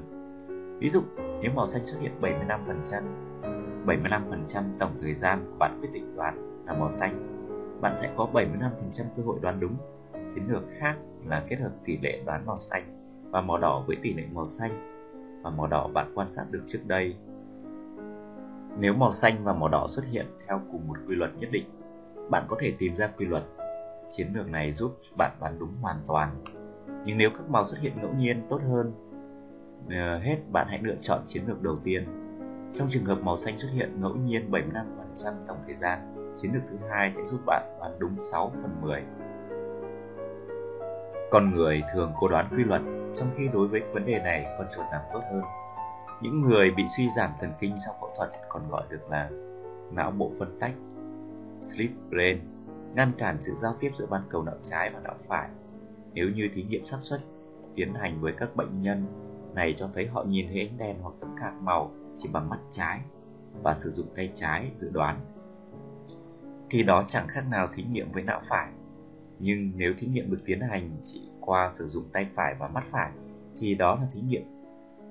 Ví 0.80 0.88
dụ, 0.88 1.00
nếu 1.42 1.52
màu 1.54 1.66
xanh 1.66 1.86
xuất 1.86 2.00
hiện 2.00 2.12
75%, 2.20 3.02
75% 3.86 4.62
tổng 4.78 4.98
thời 5.00 5.14
gian 5.14 5.44
của 5.50 5.58
bạn 5.58 5.78
quyết 5.80 5.90
định 5.92 6.16
đoán 6.16 6.64
là 6.66 6.72
màu 6.72 6.90
xanh, 6.90 7.38
bạn 7.80 7.96
sẽ 7.96 8.10
có 8.16 8.28
75% 8.32 8.70
cơ 9.16 9.22
hội 9.22 9.38
đoán 9.42 9.60
đúng. 9.60 9.76
Chiến 10.34 10.44
lược 10.48 10.62
khác 10.78 10.96
là 11.26 11.44
kết 11.48 11.56
hợp 11.60 11.72
tỷ 11.84 11.98
lệ 12.02 12.20
đoán 12.26 12.46
màu 12.46 12.58
xanh 12.58 12.82
và 13.30 13.40
màu 13.40 13.58
đỏ 13.58 13.84
với 13.86 13.96
tỷ 14.02 14.14
lệ 14.14 14.22
màu 14.32 14.46
xanh 14.46 14.98
và 15.42 15.50
màu 15.50 15.66
đỏ 15.66 15.88
bạn 15.88 16.12
quan 16.14 16.28
sát 16.28 16.44
được 16.50 16.62
trước 16.66 16.80
đây. 16.86 17.16
Nếu 18.78 18.94
màu 18.94 19.12
xanh 19.12 19.44
và 19.44 19.52
màu 19.52 19.68
đỏ 19.68 19.86
xuất 19.88 20.04
hiện 20.10 20.26
theo 20.46 20.60
cùng 20.72 20.88
một 20.88 20.96
quy 21.08 21.14
luật 21.14 21.30
nhất 21.38 21.48
định, 21.52 21.64
bạn 22.30 22.44
có 22.48 22.56
thể 22.60 22.72
tìm 22.78 22.96
ra 22.96 23.06
quy 23.06 23.26
luật. 23.26 23.42
Chiến 24.10 24.28
lược 24.34 24.48
này 24.48 24.72
giúp 24.72 24.96
bạn 25.16 25.32
đoán 25.40 25.58
đúng 25.58 25.72
hoàn 25.80 25.96
toàn. 26.06 26.44
Nhưng 27.04 27.18
nếu 27.18 27.30
các 27.30 27.50
màu 27.50 27.68
xuất 27.68 27.80
hiện 27.80 27.92
ngẫu 28.02 28.14
nhiên 28.14 28.46
tốt 28.48 28.60
hơn 28.68 28.92
ờ, 29.90 30.18
hết, 30.18 30.36
bạn 30.52 30.66
hãy 30.70 30.80
lựa 30.82 30.96
chọn 31.02 31.20
chiến 31.26 31.42
lược 31.46 31.62
đầu 31.62 31.78
tiên. 31.84 32.04
Trong 32.74 32.88
trường 32.90 33.04
hợp 33.04 33.18
màu 33.22 33.36
xanh 33.36 33.58
xuất 33.58 33.68
hiện 33.72 34.00
ngẫu 34.00 34.14
nhiên 34.14 34.50
75% 34.50 34.74
tổng 35.46 35.58
thời 35.66 35.74
gian, 35.74 35.98
chiến 36.36 36.52
lược 36.54 36.62
thứ 36.70 36.76
hai 36.90 37.12
sẽ 37.12 37.24
giúp 37.24 37.40
bạn 37.46 37.76
đoán 37.78 37.98
đúng 37.98 38.20
6 38.20 38.52
phần 38.62 38.80
10. 38.80 39.02
Con 41.30 41.52
người 41.52 41.82
thường 41.94 42.12
cố 42.20 42.28
đoán 42.28 42.48
quy 42.56 42.64
luật, 42.64 42.82
trong 43.14 43.30
khi 43.34 43.48
đối 43.52 43.68
với 43.68 43.80
vấn 43.92 44.06
đề 44.06 44.20
này 44.20 44.46
con 44.58 44.66
chuột 44.76 44.86
làm 44.92 45.02
tốt 45.12 45.20
hơn. 45.32 45.42
Những 46.20 46.40
người 46.40 46.70
bị 46.70 46.84
suy 46.96 47.10
giảm 47.10 47.30
thần 47.40 47.52
kinh 47.60 47.78
sau 47.78 47.94
phẫu 48.00 48.10
thuật 48.16 48.30
còn 48.48 48.70
gọi 48.70 48.82
được 48.88 49.10
là 49.10 49.30
não 49.92 50.10
bộ 50.10 50.32
phân 50.38 50.58
tách, 50.60 50.74
sleep 51.62 51.90
brain, 52.10 52.38
ngăn 52.94 53.12
cản 53.18 53.38
sự 53.40 53.52
giao 53.58 53.74
tiếp 53.80 53.90
giữa 53.96 54.06
ban 54.06 54.22
cầu 54.28 54.42
não 54.42 54.56
trái 54.64 54.90
và 54.90 55.00
não 55.00 55.14
phải. 55.28 55.48
Nếu 56.12 56.28
như 56.36 56.48
thí 56.54 56.62
nghiệm 56.62 56.84
xác 56.84 56.98
suất 57.02 57.20
tiến 57.74 57.94
hành 57.94 58.20
với 58.20 58.32
các 58.32 58.56
bệnh 58.56 58.82
nhân 58.82 59.06
này 59.54 59.74
cho 59.78 59.88
thấy 59.94 60.06
họ 60.06 60.24
nhìn 60.24 60.46
thấy 60.48 60.60
ánh 60.60 60.78
đèn 60.78 60.96
hoặc 61.02 61.14
tấm 61.20 61.36
cạc 61.40 61.54
màu 61.62 61.90
chỉ 62.18 62.28
bằng 62.32 62.48
mắt 62.48 62.58
trái 62.70 63.00
và 63.62 63.74
sử 63.74 63.90
dụng 63.90 64.06
tay 64.16 64.30
trái 64.34 64.70
dự 64.76 64.90
đoán 64.90 65.20
thì 66.70 66.82
đó 66.82 67.04
chẳng 67.08 67.28
khác 67.28 67.44
nào 67.50 67.68
thí 67.74 67.82
nghiệm 67.82 68.12
với 68.12 68.22
não 68.22 68.40
phải. 68.48 68.68
Nhưng 69.38 69.72
nếu 69.76 69.94
thí 69.98 70.06
nghiệm 70.06 70.30
được 70.30 70.40
tiến 70.44 70.60
hành 70.60 70.90
chỉ 71.04 71.22
qua 71.40 71.70
sử 71.70 71.88
dụng 71.88 72.04
tay 72.12 72.26
phải 72.34 72.54
và 72.58 72.68
mắt 72.68 72.84
phải 72.90 73.10
thì 73.58 73.74
đó 73.74 73.98
là 74.00 74.06
thí 74.12 74.20
nghiệm 74.20 74.42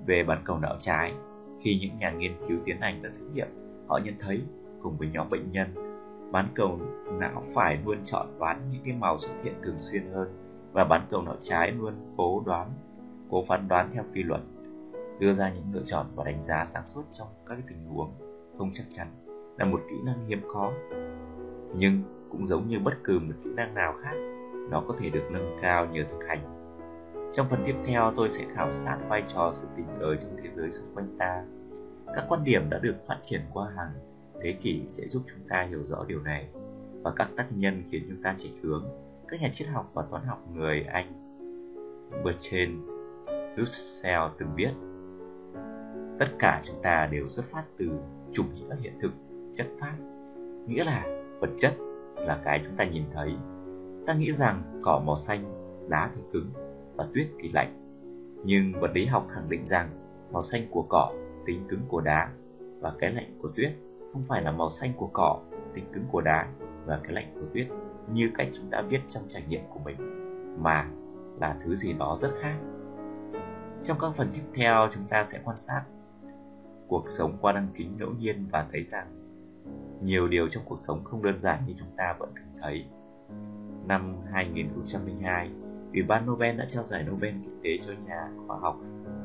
về 0.06 0.24
bán 0.24 0.42
cầu 0.46 0.60
não 0.60 0.78
trái. 0.80 1.14
Khi 1.62 1.80
những 1.82 1.98
nhà 1.98 2.12
nghiên 2.12 2.32
cứu 2.48 2.58
tiến 2.66 2.82
hành 2.82 3.00
các 3.04 3.12
thí 3.20 3.26
nghiệm, 3.34 3.48
họ 3.88 4.00
nhận 4.04 4.14
thấy 4.20 4.42
cùng 4.82 4.98
với 4.98 5.10
nhóm 5.14 5.30
bệnh 5.30 5.52
nhân, 5.52 5.68
bán 6.32 6.48
cầu 6.56 6.80
não 7.20 7.44
phải 7.54 7.78
luôn 7.86 7.98
chọn 8.06 8.28
đoán 8.40 8.62
những 8.72 8.82
cái 8.86 8.96
màu 9.00 9.20
xuất 9.20 9.34
hiện 9.44 9.54
thường 9.64 9.80
xuyên 9.80 10.12
hơn 10.14 10.28
và 10.72 10.84
bán 10.84 11.08
cầu 11.10 11.22
não 11.22 11.36
trái 11.42 11.72
luôn 11.72 11.94
cố 12.18 12.44
đoán, 12.46 12.72
cố 13.30 13.44
phán 13.48 13.68
đoán 13.68 13.90
theo 13.94 14.04
quy 14.14 14.24
luật, 14.24 14.42
đưa 15.20 15.34
ra 15.34 15.54
những 15.54 15.74
lựa 15.74 15.84
chọn 15.86 16.06
và 16.16 16.24
đánh 16.24 16.42
giá 16.42 16.66
sáng 16.66 16.84
suốt 16.88 17.04
trong 17.14 17.28
các 17.46 17.58
tình 17.68 17.86
huống 17.86 18.12
không 18.58 18.72
chắc 18.74 18.84
chắn 18.92 19.08
là 19.58 19.66
một 19.66 19.82
kỹ 19.90 19.96
năng 20.06 20.28
hiếm 20.28 20.42
có 20.54 20.74
nhưng 21.78 22.04
cũng 22.32 22.46
giống 22.46 22.68
như 22.68 22.80
bất 22.80 22.94
cứ 23.04 23.20
một 23.20 23.34
kỹ 23.44 23.50
năng 23.56 23.74
nào 23.74 23.94
khác, 24.02 24.16
nó 24.70 24.84
có 24.88 24.96
thể 25.00 25.10
được 25.10 25.24
nâng 25.32 25.56
cao 25.62 25.86
nhờ 25.86 26.04
thực 26.10 26.28
hành. 26.28 26.40
Trong 27.34 27.48
phần 27.50 27.64
tiếp 27.66 27.76
theo, 27.86 28.14
tôi 28.16 28.30
sẽ 28.30 28.46
khảo 28.56 28.72
sát 28.72 28.98
vai 29.10 29.24
trò 29.28 29.54
sự 29.56 29.68
tình 29.76 29.86
cờ 30.00 30.16
trong 30.16 30.38
thế 30.44 30.50
giới 30.54 30.72
xung 30.72 30.96
quanh 30.96 31.16
ta. 31.20 31.44
Các 32.16 32.26
quan 32.30 32.44
điểm 32.44 32.70
đã 32.70 32.80
được 32.80 32.96
phát 33.08 33.18
triển 33.24 33.42
qua 33.54 33.70
hàng 33.76 33.92
thế 34.42 34.52
kỷ 34.52 34.82
sẽ 34.90 35.08
giúp 35.08 35.24
chúng 35.28 35.48
ta 35.50 35.62
hiểu 35.62 35.84
rõ 35.86 36.06
điều 36.08 36.22
này 36.22 36.48
và 37.04 37.12
các 37.16 37.30
tác 37.36 37.46
nhân 37.50 37.84
khiến 37.92 38.06
chúng 38.10 38.24
ta 38.24 38.36
chệch 38.40 38.62
hướng 38.64 38.86
các 39.28 39.42
nhà 39.42 39.50
triết 39.54 39.68
học 39.68 39.92
và 39.94 40.04
toán 40.12 40.24
học 40.24 40.44
người 40.54 40.82
anh. 40.82 41.06
Bertrand 42.24 42.80
Russell 43.58 44.24
từng 44.38 44.50
viết, 44.56 44.72
tất 46.20 46.28
cả 46.40 46.62
chúng 46.64 46.82
ta 46.84 47.08
đều 47.12 47.28
xuất 47.28 47.46
phát 47.46 47.64
từ 47.78 47.90
chủ 48.34 48.44
nghĩa 48.56 48.76
hiện 48.82 48.94
thực, 49.02 49.12
chất 49.56 49.68
pháp 49.80 49.96
nghĩa 50.68 50.84
là 50.84 51.06
vật 51.40 51.50
chất 51.60 51.74
là 52.20 52.42
cái 52.44 52.62
chúng 52.66 52.76
ta 52.76 52.86
nhìn 52.86 53.04
thấy. 53.14 53.32
Ta 54.06 54.14
nghĩ 54.14 54.32
rằng 54.32 54.82
cỏ 54.84 55.02
màu 55.06 55.16
xanh 55.16 55.44
đá 55.90 56.10
thì 56.16 56.22
cứng 56.34 56.50
và 56.96 57.08
tuyết 57.14 57.28
thì 57.40 57.50
lạnh. 57.54 57.74
Nhưng 58.46 58.80
vật 58.80 58.92
lý 58.94 59.06
học 59.06 59.28
khẳng 59.30 59.50
định 59.50 59.68
rằng 59.68 59.90
màu 60.32 60.44
xanh 60.44 60.62
của 60.72 60.86
cỏ 60.90 61.12
tính 61.46 61.66
cứng 61.70 61.82
của 61.88 62.02
đá 62.02 62.30
và 62.80 62.94
cái 63.00 63.12
lạnh 63.12 63.40
của 63.42 63.50
tuyết 63.56 63.72
không 64.14 64.24
phải 64.24 64.42
là 64.42 64.52
màu 64.52 64.70
xanh 64.70 64.92
của 64.98 65.10
cỏ 65.14 65.40
tính 65.74 65.86
cứng 65.94 66.06
của 66.12 66.22
đá 66.22 66.48
và 66.86 67.00
cái 67.04 67.14
lạnh 67.14 67.32
của 67.36 67.48
tuyết 67.54 67.68
như 68.14 68.32
cách 68.36 68.48
chúng 68.54 68.70
ta 68.72 68.82
viết 68.82 69.00
trong 69.10 69.24
trải 69.30 69.44
nghiệm 69.50 69.62
của 69.70 69.80
mình, 69.80 69.98
mà 70.64 70.90
là 71.40 71.58
thứ 71.64 71.76
gì 71.76 71.94
đó 71.94 72.18
rất 72.22 72.32
khác. 72.42 72.58
Trong 73.84 73.98
các 74.02 74.12
phần 74.16 74.30
tiếp 74.34 74.42
theo, 74.56 74.90
chúng 74.94 75.08
ta 75.10 75.24
sẽ 75.24 75.40
quan 75.44 75.58
sát 75.58 75.82
cuộc 76.88 77.10
sống 77.10 77.38
qua 77.42 77.52
đăng 77.52 77.68
kính 77.74 77.98
ngẫu 77.98 78.10
nhiên 78.20 78.48
và 78.52 78.68
thấy 78.72 78.84
rằng 78.84 79.17
nhiều 80.02 80.28
điều 80.28 80.48
trong 80.48 80.64
cuộc 80.66 80.80
sống 80.80 81.04
không 81.04 81.24
đơn 81.24 81.40
giản 81.40 81.60
như 81.68 81.74
chúng 81.80 81.96
ta 81.98 82.16
vẫn 82.20 82.30
thường 82.36 82.58
thấy. 82.62 82.86
Năm 83.88 84.16
2002, 84.32 85.50
Ủy 85.94 86.04
ban 86.04 86.26
Nobel 86.26 86.58
đã 86.58 86.66
trao 86.70 86.84
giải 86.84 87.04
Nobel 87.04 87.34
Kinh 87.44 87.62
tế 87.64 87.78
cho 87.88 87.94
nhà 88.08 88.30
khoa 88.48 88.58
học 88.60 88.78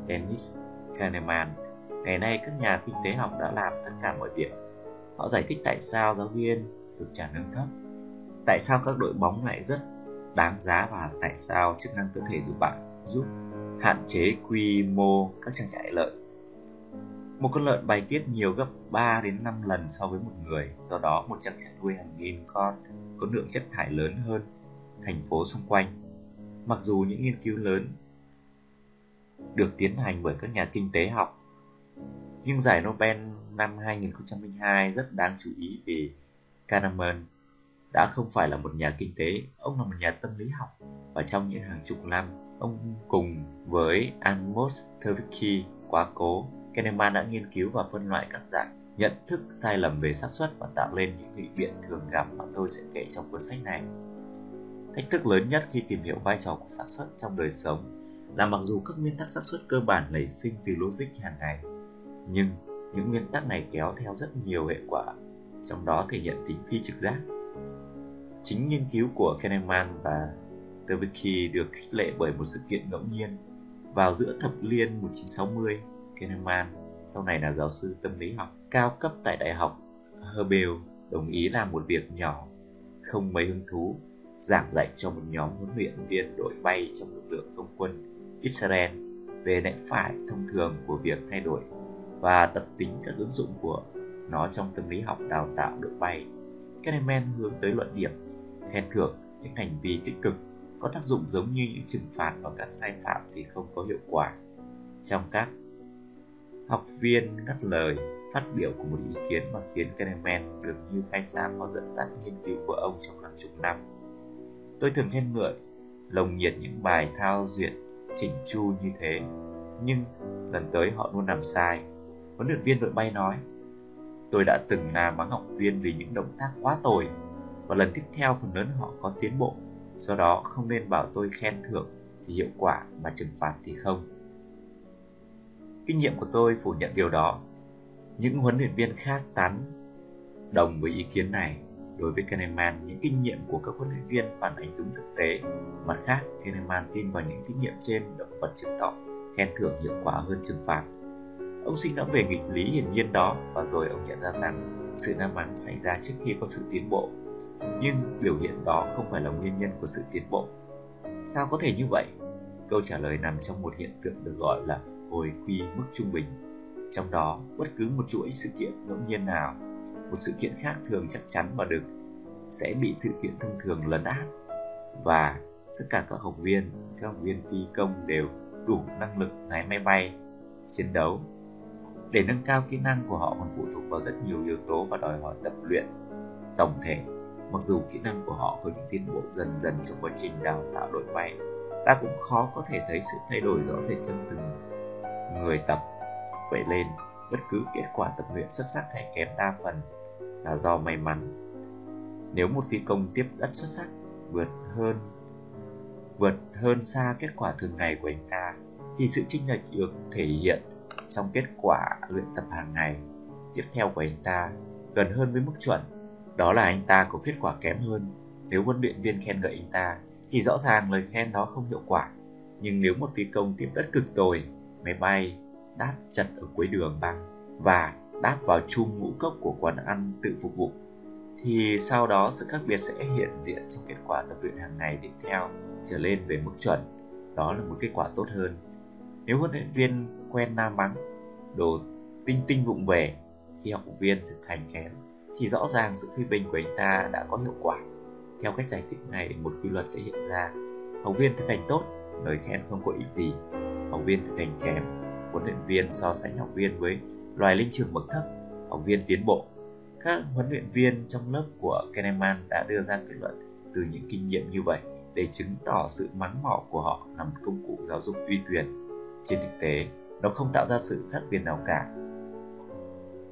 Dennis 0.09 0.55
Kahneman. 0.97 1.49
Ngày 2.05 2.19
nay, 2.19 2.41
các 2.47 2.53
nhà 2.61 2.83
kinh 2.87 2.95
tế 3.05 3.15
học 3.15 3.31
đã 3.41 3.53
làm 3.53 3.73
tất 3.85 3.91
cả 4.03 4.17
mọi 4.19 4.31
việc. 4.37 4.51
Họ 5.17 5.29
giải 5.29 5.45
thích 5.49 5.59
tại 5.65 5.81
sao 5.81 6.15
giáo 6.15 6.29
viên 6.29 6.65
được 6.99 7.09
trả 7.13 7.31
lương 7.35 7.53
thấp, 7.53 7.67
tại 8.47 8.61
sao 8.61 8.81
các 8.85 8.99
đội 8.99 9.13
bóng 9.13 9.47
lại 9.47 9.63
rất 9.63 9.81
đáng 10.35 10.57
giá 10.61 10.89
và 10.91 11.11
tại 11.21 11.33
sao 11.35 11.77
chức 11.79 11.95
năng 11.95 12.09
cơ 12.15 12.21
thể 12.31 12.41
giúp 12.47 12.55
bạn 12.61 13.05
giúp 13.09 13.25
hạn 13.81 14.03
chế 14.07 14.37
quy 14.49 14.83
mô 14.83 15.31
các 15.43 15.55
trang 15.55 15.69
trại 15.73 15.93
lợi. 15.93 16.11
Một 17.43 17.51
con 17.53 17.65
lợn 17.65 17.87
bài 17.87 18.01
tiết 18.09 18.29
nhiều 18.29 18.53
gấp 18.53 18.67
3 18.91 19.21
đến 19.25 19.45
5 19.45 19.63
lần 19.63 19.87
so 19.91 20.07
với 20.07 20.21
một 20.21 20.33
người, 20.45 20.71
do 20.91 20.99
đó 20.99 21.27
một 21.29 21.39
trang 21.41 21.55
trại 21.59 21.73
nuôi 21.83 21.95
hàng 21.95 22.17
nghìn 22.17 22.45
con 22.47 22.75
có 23.21 23.27
lượng 23.33 23.47
chất 23.51 23.65
thải 23.71 23.91
lớn 23.91 24.17
hơn 24.17 24.43
thành 25.03 25.23
phố 25.25 25.45
xung 25.45 25.63
quanh. 25.69 25.87
Mặc 26.67 26.79
dù 26.83 27.05
những 27.09 27.23
nghiên 27.23 27.37
cứu 27.43 27.57
lớn 27.57 27.89
được 29.55 29.75
tiến 29.77 29.97
hành 29.97 30.23
bởi 30.23 30.35
các 30.39 30.53
nhà 30.55 30.65
kinh 30.65 30.93
tế 30.93 31.09
học, 31.09 31.39
nhưng 32.45 32.61
giải 32.61 32.83
Nobel 32.83 33.19
năm 33.51 33.79
2002 33.79 34.93
rất 34.93 35.13
đáng 35.13 35.37
chú 35.41 35.51
ý 35.59 35.81
vì 35.85 36.13
Kahneman 36.69 37.27
đã 37.93 38.13
không 38.15 38.31
phải 38.31 38.49
là 38.49 38.57
một 38.57 38.75
nhà 38.75 38.95
kinh 38.99 39.13
tế, 39.17 39.43
ông 39.59 39.79
là 39.79 39.85
một 39.85 39.95
nhà 40.01 40.11
tâm 40.11 40.39
lý 40.39 40.49
học 40.49 40.69
và 41.15 41.23
trong 41.23 41.49
những 41.49 41.63
hàng 41.63 41.81
chục 41.85 42.05
năm, 42.05 42.25
ông 42.59 42.95
cùng 43.09 43.45
với 43.67 44.13
Amos 44.21 44.85
Tversky 45.05 45.65
quá 45.89 46.07
cố, 46.15 46.49
Kahneman 46.75 47.13
đã 47.13 47.23
nghiên 47.23 47.51
cứu 47.51 47.71
và 47.73 47.85
phân 47.93 48.09
loại 48.09 48.27
các 48.31 48.43
dạng 48.47 48.83
nhận 48.97 49.13
thức 49.27 49.41
sai 49.55 49.79
lầm 49.79 50.01
về 50.01 50.15
xác 50.15 50.33
suất 50.33 50.51
và 50.59 50.69
tạo 50.75 50.95
lên 50.95 51.15
những 51.19 51.35
nghị 51.37 51.49
biện 51.57 51.75
thường 51.89 52.01
gặp 52.11 52.27
mà 52.37 52.45
tôi 52.55 52.71
sẽ 52.71 52.83
kể 52.95 53.07
trong 53.11 53.31
cuốn 53.31 53.43
sách 53.43 53.59
này. 53.65 53.83
Thách 54.97 55.11
thức 55.11 55.27
lớn 55.27 55.49
nhất 55.49 55.69
khi 55.71 55.81
tìm 55.89 56.03
hiểu 56.03 56.17
vai 56.25 56.39
trò 56.41 56.55
của 56.55 56.69
xác 56.69 56.85
suất 56.89 57.07
trong 57.19 57.37
đời 57.37 57.51
sống 57.51 57.99
là 58.37 58.47
mặc 58.47 58.61
dù 58.63 58.81
các 58.81 58.99
nguyên 58.99 59.17
tắc 59.17 59.31
xác 59.31 59.41
suất 59.45 59.61
cơ 59.69 59.81
bản 59.81 60.13
nảy 60.13 60.29
sinh 60.29 60.55
từ 60.67 60.73
logic 60.79 61.07
hàng 61.21 61.37
ngày, 61.41 61.61
nhưng 62.29 62.49
những 62.95 63.11
nguyên 63.11 63.27
tắc 63.33 63.49
này 63.49 63.67
kéo 63.71 63.95
theo 63.97 64.15
rất 64.15 64.37
nhiều 64.45 64.67
hệ 64.67 64.77
quả, 64.89 65.05
trong 65.67 65.85
đó 65.85 66.07
thể 66.11 66.19
hiện 66.19 66.37
tính 66.47 66.59
phi 66.69 66.83
trực 66.83 66.97
giác. 67.01 67.21
Chính 68.43 68.69
nghiên 68.69 68.85
cứu 68.93 69.09
của 69.15 69.39
Kahneman 69.43 69.89
và 70.03 70.33
Tversky 70.87 71.49
được 71.49 71.67
khích 71.73 71.95
lệ 71.95 72.13
bởi 72.19 72.33
một 72.33 72.45
sự 72.45 72.61
kiện 72.69 72.91
ngẫu 72.91 73.01
nhiên. 73.11 73.37
Vào 73.95 74.15
giữa 74.15 74.37
thập 74.41 74.53
niên 74.61 75.03
1960, 75.03 75.81
Kahneman, 76.23 76.67
sau 77.05 77.23
này 77.23 77.41
là 77.41 77.53
giáo 77.53 77.71
sư 77.71 77.97
tâm 78.03 78.19
lý 78.19 78.33
học 78.33 78.49
cao 78.71 78.97
cấp 79.01 79.13
tại 79.25 79.37
Đại 79.37 79.55
học 79.55 79.79
Hebel, 80.37 80.69
đồng 81.11 81.29
ý 81.29 81.49
làm 81.49 81.73
một 81.73 81.85
việc 81.87 82.13
nhỏ, 82.13 82.47
không 83.03 83.33
mấy 83.33 83.47
hứng 83.47 83.67
thú, 83.71 83.97
giảng 84.41 84.71
dạy 84.73 84.89
cho 84.97 85.11
một 85.11 85.23
nhóm 85.29 85.51
huấn 85.59 85.71
luyện 85.77 86.07
viên 86.09 86.37
đội 86.37 86.55
bay 86.63 86.93
trong 86.99 87.15
lực 87.15 87.31
lượng 87.31 87.53
không 87.57 87.75
quân 87.77 88.03
Israel 88.41 88.91
về 89.45 89.61
lẽ 89.61 89.75
phải 89.89 90.15
thông 90.29 90.49
thường 90.53 90.77
của 90.87 90.97
việc 90.97 91.19
thay 91.31 91.41
đổi 91.41 91.61
và 92.21 92.47
tập 92.47 92.67
tính 92.79 92.91
các 93.05 93.15
ứng 93.19 93.33
dụng 93.33 93.55
của 93.61 93.83
nó 94.31 94.49
trong 94.53 94.71
tâm 94.75 94.89
lý 94.89 95.01
học 95.01 95.19
đào 95.29 95.49
tạo 95.57 95.79
đội 95.81 95.93
bay. 95.99 96.27
Kahneman 96.83 97.23
hướng 97.39 97.53
tới 97.63 97.73
luận 97.73 97.95
điểm 97.95 98.11
khen 98.71 98.85
thưởng 98.91 99.17
những 99.43 99.55
hành 99.57 99.71
vi 99.83 100.01
tích 100.05 100.17
cực 100.23 100.35
có 100.81 100.89
tác 100.89 101.05
dụng 101.05 101.25
giống 101.29 101.53
như 101.53 101.69
những 101.75 101.87
trừng 101.89 102.07
phạt 102.15 102.35
và 102.43 102.51
các 102.59 102.71
sai 102.71 102.95
phạm 103.05 103.21
thì 103.35 103.45
không 103.55 103.67
có 103.75 103.85
hiệu 103.89 103.99
quả. 104.11 104.35
Trong 105.07 105.23
các 105.31 105.49
học 106.73 106.87
viên 107.01 107.37
ngắt 107.47 107.65
lời 107.65 107.97
phát 108.33 108.43
biểu 108.55 108.71
của 108.79 108.85
một 108.85 108.97
ý 109.09 109.21
kiến 109.29 109.43
mà 109.53 109.61
khiến 109.75 109.89
Kahneman 109.99 110.63
được 110.63 110.75
như 110.93 111.03
khai 111.13 111.25
sáng 111.25 111.59
và 111.59 111.67
dẫn 111.75 111.93
dắt 111.93 112.09
nghiên 112.25 112.35
cứu 112.45 112.57
của 112.67 112.73
ông 112.73 112.99
trong 113.03 113.23
hàng 113.23 113.33
chục 113.39 113.51
năm. 113.61 113.77
Tôi 114.81 114.91
thường 114.91 115.11
khen 115.11 115.33
ngợi 115.35 115.55
lồng 116.11 116.37
nhiệt 116.37 116.55
những 116.61 116.83
bài 116.83 117.09
thao 117.17 117.49
duyệt 117.49 117.73
chỉnh 118.17 118.31
chu 118.47 118.75
như 118.83 118.91
thế, 119.01 119.21
nhưng 119.85 120.05
lần 120.53 120.71
tới 120.73 120.91
họ 120.91 121.11
luôn 121.15 121.27
làm 121.27 121.45
sai. 121.45 121.81
Huấn 122.37 122.49
luyện 122.49 122.63
viên 122.63 122.81
đội 122.81 122.91
bay 122.91 123.11
nói, 123.11 123.37
tôi 124.31 124.45
đã 124.45 124.65
từng 124.69 124.93
làm 124.95 125.17
mắng 125.17 125.31
học 125.31 125.45
viên 125.57 125.81
vì 125.83 125.93
những 125.93 126.15
động 126.15 126.33
tác 126.39 126.51
quá 126.63 126.77
tồi, 126.83 127.09
và 127.67 127.75
lần 127.75 127.91
tiếp 127.95 128.03
theo 128.15 128.37
phần 128.41 128.55
lớn 128.55 128.67
họ 128.81 128.91
có 129.01 129.13
tiến 129.21 129.39
bộ. 129.39 129.55
Do 129.99 130.15
đó 130.15 130.43
không 130.45 130.69
nên 130.69 130.89
bảo 130.89 131.07
tôi 131.15 131.29
khen 131.33 131.55
thưởng 131.71 131.87
thì 132.27 132.35
hiệu 132.35 132.49
quả 132.59 132.85
mà 133.03 133.13
trừng 133.15 133.29
phạt 133.39 133.55
thì 133.65 133.75
không. 133.75 134.12
Kinh 135.87 135.99
nghiệm 135.99 136.17
của 136.17 136.27
tôi 136.33 136.57
phủ 136.63 136.75
nhận 136.79 136.95
điều 136.95 137.11
đó. 137.11 137.41
Những 138.19 138.39
huấn 138.39 138.59
luyện 138.59 138.75
viên 138.75 138.97
khác 138.97 139.23
tán 139.35 139.65
đồng 140.53 140.81
với 140.81 140.91
ý 140.91 141.03
kiến 141.03 141.33
này 141.33 141.57
Đối 141.99 142.13
với 142.13 142.25
Kahneman, 142.29 142.87
những 142.87 142.99
kinh 143.01 143.23
nghiệm 143.23 143.39
của 143.49 143.59
các 143.59 143.75
huấn 143.79 143.91
luyện 143.91 144.07
viên 144.09 144.25
phản 144.41 144.57
ánh 144.57 144.77
đúng 144.77 144.95
thực 144.95 145.15
tế. 145.17 145.41
Mặt 145.87 145.99
khác, 146.05 146.21
Kahneman 146.45 146.85
tin 146.93 147.11
vào 147.11 147.23
những 147.29 147.43
kinh 147.47 147.61
nghiệm 147.61 147.73
trên 147.83 148.03
động 148.19 148.41
vật 148.41 148.53
chứng 148.57 148.77
tỏ 148.81 148.93
khen 149.37 149.49
thưởng 149.57 149.77
hiệu 149.83 149.93
quả 150.05 150.15
hơn 150.15 150.39
trừng 150.45 150.65
phạt. 150.67 150.83
Ông 151.65 151.77
sinh 151.77 151.95
đã 151.95 152.05
về 152.05 152.25
nghịch 152.25 152.43
lý 152.53 152.65
hiển 152.65 152.93
nhiên 152.93 153.13
đó 153.13 153.37
và 153.55 153.65
rồi 153.65 153.89
ông 153.89 154.07
nhận 154.09 154.21
ra 154.21 154.33
rằng 154.41 154.79
sự 154.99 155.15
nam 155.19 155.35
mắng 155.35 155.59
xảy 155.59 155.79
ra 155.79 155.99
trước 156.03 156.15
khi 156.25 156.37
có 156.41 156.47
sự 156.47 156.63
tiến 156.71 156.91
bộ. 156.91 157.09
Nhưng 157.81 158.19
biểu 158.21 158.37
hiện 158.41 158.65
đó 158.65 158.93
không 158.97 159.11
phải 159.11 159.21
là 159.21 159.31
nguyên 159.31 159.59
nhân 159.59 159.71
của 159.81 159.87
sự 159.87 160.03
tiến 160.13 160.23
bộ. 160.31 160.49
Sao 161.27 161.47
có 161.51 161.59
thể 161.61 161.73
như 161.73 161.85
vậy? 161.91 162.07
Câu 162.69 162.81
trả 162.81 162.99
lời 162.99 163.19
nằm 163.19 163.39
trong 163.43 163.63
một 163.63 163.75
hiện 163.77 163.91
tượng 164.03 164.25
được 164.25 164.35
gọi 164.39 164.61
là 164.67 164.81
hồi 165.13 165.33
quy 165.47 165.63
mức 165.77 165.85
trung 165.93 166.13
bình. 166.13 166.25
Trong 166.93 167.11
đó, 167.11 167.41
bất 167.57 167.69
cứ 167.77 167.91
một 167.97 168.05
chuỗi 168.09 168.33
sự 168.33 168.49
kiện 168.59 168.73
ngẫu 168.87 168.97
nhiên 169.07 169.27
nào 169.27 169.55
một 170.11 170.17
sự 170.17 170.33
kiện 170.39 170.53
khác 170.59 170.75
thường 170.87 171.07
chắc 171.11 171.23
chắn 171.29 171.49
và 171.57 171.65
được 171.65 171.83
sẽ 172.53 172.75
bị 172.81 172.95
sự 172.99 173.11
kiện 173.23 173.39
thông 173.41 173.59
thường 173.61 173.87
lấn 173.87 174.05
át. 174.05 174.27
Và 175.05 175.41
tất 175.79 175.85
cả 175.91 176.05
các 176.11 176.21
học 176.21 176.35
viên 176.39 176.71
các 177.01 177.07
học 177.07 177.17
viên 177.23 177.43
phi 177.51 177.67
công 177.75 178.07
đều 178.07 178.29
đủ 178.67 178.81
năng 179.01 179.19
lực 179.19 179.31
lái 179.49 179.67
máy 179.67 179.79
bay 179.79 180.15
chiến 180.71 180.93
đấu. 180.93 181.21
Để 182.11 182.23
nâng 182.23 182.43
cao 182.45 182.63
kỹ 182.69 182.79
năng 182.79 182.99
của 183.09 183.17
họ 183.17 183.37
còn 183.39 183.49
phụ 183.57 183.65
thuộc 183.75 183.83
vào 183.89 184.01
rất 184.01 184.13
nhiều 184.27 184.45
yếu 184.45 184.57
tố 184.69 184.85
và 184.85 184.97
đòi 184.97 185.21
hỏi 185.21 185.35
tập 185.45 185.53
luyện 185.63 185.87
tổng 186.57 186.81
thể. 186.85 187.05
Mặc 187.53 187.65
dù 187.65 187.81
kỹ 187.91 187.99
năng 187.99 188.23
của 188.27 188.35
họ 188.35 188.59
có 188.65 188.71
những 188.77 188.87
tiến 188.91 189.07
bộ 189.15 189.21
dần 189.35 189.49
dần 189.61 189.75
trong 189.85 189.97
quá 190.01 190.11
trình 190.17 190.33
đào 190.43 190.65
tạo 190.75 190.93
đội 190.93 191.05
bay 191.15 191.37
ta 191.87 191.99
cũng 192.01 192.21
khó 192.21 192.51
có 192.55 192.63
thể 192.67 192.81
thấy 192.89 193.01
sự 193.13 193.19
thay 193.29 193.41
đổi 193.41 193.61
rõ 193.69 193.83
rệt 193.83 193.99
trong 194.05 194.27
từng 194.31 194.72
người 195.35 195.59
tập 195.67 195.79
vậy 196.51 196.65
lên 196.69 196.87
bất 197.31 197.41
cứ 197.51 197.65
kết 197.75 197.85
quả 197.95 198.13
tập 198.17 198.27
luyện 198.35 198.53
xuất 198.53 198.65
sắc 198.75 198.85
hay 198.93 199.13
kém 199.15 199.29
đa 199.39 199.55
phần 199.63 199.81
là 200.21 200.57
do 200.57 200.79
may 200.79 200.97
mắn. 200.97 201.39
Nếu 202.35 202.49
một 202.49 202.65
phi 202.71 202.79
công 202.79 203.07
tiếp 203.15 203.27
đất 203.37 203.51
xuất 203.53 203.69
sắc 203.69 203.87
vượt 204.31 204.49
hơn 204.77 204.97
vượt 206.19 206.35
hơn 206.55 206.85
xa 206.85 207.15
kết 207.19 207.29
quả 207.37 207.55
thường 207.59 207.77
ngày 207.77 207.97
của 208.03 208.09
anh 208.09 208.29
ta 208.31 208.55
thì 208.99 209.09
sự 209.09 209.23
chênh 209.29 209.49
lệch 209.49 209.61
được 209.71 209.93
thể 210.11 210.25
hiện 210.25 210.63
trong 211.11 211.31
kết 211.33 211.45
quả 211.63 211.99
luyện 212.09 212.25
tập 212.35 212.45
hàng 212.51 212.73
ngày 212.75 212.97
tiếp 213.55 213.65
theo 213.73 213.91
của 213.95 214.01
anh 214.01 214.17
ta 214.25 214.51
gần 214.95 215.11
hơn 215.11 215.33
với 215.33 215.43
mức 215.43 215.53
chuẩn. 215.61 215.81
Đó 216.37 216.53
là 216.53 216.63
anh 216.63 216.83
ta 216.87 217.07
có 217.11 217.19
kết 217.25 217.35
quả 217.41 217.55
kém 217.61 217.79
hơn. 217.79 218.07
Nếu 218.49 218.63
huấn 218.63 218.81
luyện 218.81 219.03
viên 219.03 219.21
khen 219.21 219.41
ngợi 219.41 219.53
anh 219.53 219.71
ta 219.73 219.99
thì 220.31 220.43
rõ 220.43 220.59
ràng 220.59 220.93
lời 220.93 221.05
khen 221.11 221.33
đó 221.33 221.45
không 221.45 221.69
hiệu 221.69 221.81
quả. 221.87 222.09
Nhưng 222.61 222.81
nếu 222.81 222.95
một 222.99 223.11
phi 223.15 223.25
công 223.25 223.55
tiếp 223.59 223.69
đất 223.75 223.89
cực 223.93 224.15
tồi, 224.15 224.45
máy 224.85 224.95
bay 224.95 225.39
đáp 225.77 225.95
chật 226.13 226.27
ở 226.41 226.47
cuối 226.55 226.67
đường 226.67 226.99
băng 227.01 227.27
và 227.59 227.95
đáp 228.23 228.39
vào 228.43 228.61
chung 228.69 228.99
ngũ 228.99 229.13
cốc 229.19 229.35
của 229.41 229.55
quán 229.61 229.77
ăn 229.77 230.13
tự 230.23 230.37
phục 230.43 230.57
vụ. 230.57 230.73
Thì 231.43 231.79
sau 231.79 232.07
đó 232.07 232.31
sự 232.33 232.47
khác 232.49 232.61
biệt 232.67 232.79
sẽ 232.79 232.95
hiện 233.17 233.31
diện 233.47 233.69
trong 233.71 233.85
kết 233.89 233.97
quả 234.07 234.23
tập 234.29 234.37
luyện 234.43 234.57
hàng 234.57 234.79
ngày 234.79 234.99
tiếp 235.03 235.11
theo 235.23 235.49
trở 235.87 235.99
lên 235.99 236.19
về 236.27 236.41
mức 236.45 236.53
chuẩn. 236.59 236.81
Đó 237.35 237.53
là 237.53 237.65
một 237.65 237.77
kết 237.81 237.91
quả 237.95 238.09
tốt 238.17 238.27
hơn. 238.35 238.57
Nếu 239.25 239.39
huấn 239.39 239.51
luyện 239.51 239.73
viên 239.75 240.07
quen 240.31 240.57
nam 240.57 240.77
mắng, 240.77 240.95
đồ 241.57 241.81
tinh 242.27 242.37
tinh 242.47 242.65
vụng 242.65 242.87
về 242.87 243.17
khi 243.63 243.71
học 243.71 243.83
viên 244.01 244.19
thực 244.29 244.47
hành 244.47 244.61
kém, 244.73 244.93
thì 245.39 245.49
rõ 245.49 245.69
ràng 245.69 245.97
sự 245.97 246.09
phê 246.17 246.25
bình 246.31 246.45
của 246.51 246.59
anh 246.59 246.75
ta 246.77 247.09
đã 247.13 247.27
có 247.31 247.37
hiệu 247.37 247.55
quả. 247.63 247.79
Theo 248.43 248.53
cách 248.53 248.67
giải 248.67 248.83
thích 248.89 248.99
này, 249.11 249.35
một 249.43 249.53
quy 249.63 249.69
luật 249.71 249.89
sẽ 249.89 250.01
hiện 250.01 250.25
ra. 250.29 250.53
Học 251.05 251.15
viên 251.19 251.37
thực 251.37 251.49
hành 251.49 251.65
tốt, 251.69 251.83
lời 252.25 252.39
khen 252.43 252.61
không 252.71 252.83
có 252.85 252.93
ích 252.93 253.13
gì 253.13 253.33
học 253.93 254.01
viên 254.05 254.27
thực 254.27 254.37
hành 254.39 254.59
kém 254.63 254.83
huấn 255.33 255.45
luyện 255.45 255.57
viên 255.67 255.93
so 255.93 256.15
sánh 256.15 256.39
học 256.39 256.49
viên 256.55 256.79
với 256.79 256.99
loài 257.37 257.57
linh 257.57 257.69
trưởng 257.73 257.93
bậc 257.93 258.05
thấp, 258.11 258.23
học 258.71 258.83
viên 258.85 259.05
tiến 259.07 259.27
bộ. 259.27 259.47
Các 260.01 260.23
huấn 260.35 260.51
luyện 260.51 260.65
viên 260.73 261.05
trong 261.09 261.35
lớp 261.35 261.45
của 261.61 261.83
Kahneman 261.95 262.37
đã 262.51 262.65
đưa 262.69 262.83
ra 262.83 263.01
kết 263.09 263.15
luận 263.21 263.63
từ 263.75 263.83
những 263.91 264.03
kinh 264.09 264.29
nghiệm 264.29 264.51
như 264.51 264.63
vậy 264.63 264.79
để 265.15 265.29
chứng 265.33 265.49
tỏ 265.65 265.87
sự 265.91 266.09
mắng 266.15 266.43
mỏ 266.43 266.63
của 266.71 266.81
họ 266.81 267.07
là 267.17 267.25
một 267.25 267.31
công 267.45 267.63
cụ 267.67 267.79
giáo 267.85 268.01
dục 268.03 268.17
uy 268.29 268.41
quyền. 268.51 268.89
Trên 269.25 269.39
thực 269.43 269.61
tế, 269.61 269.87
nó 270.23 270.29
không 270.29 270.51
tạo 270.53 270.67
ra 270.67 270.79
sự 270.79 271.05
khác 271.13 271.21
biệt 271.31 271.39
nào 271.39 271.59
cả. 271.67 271.87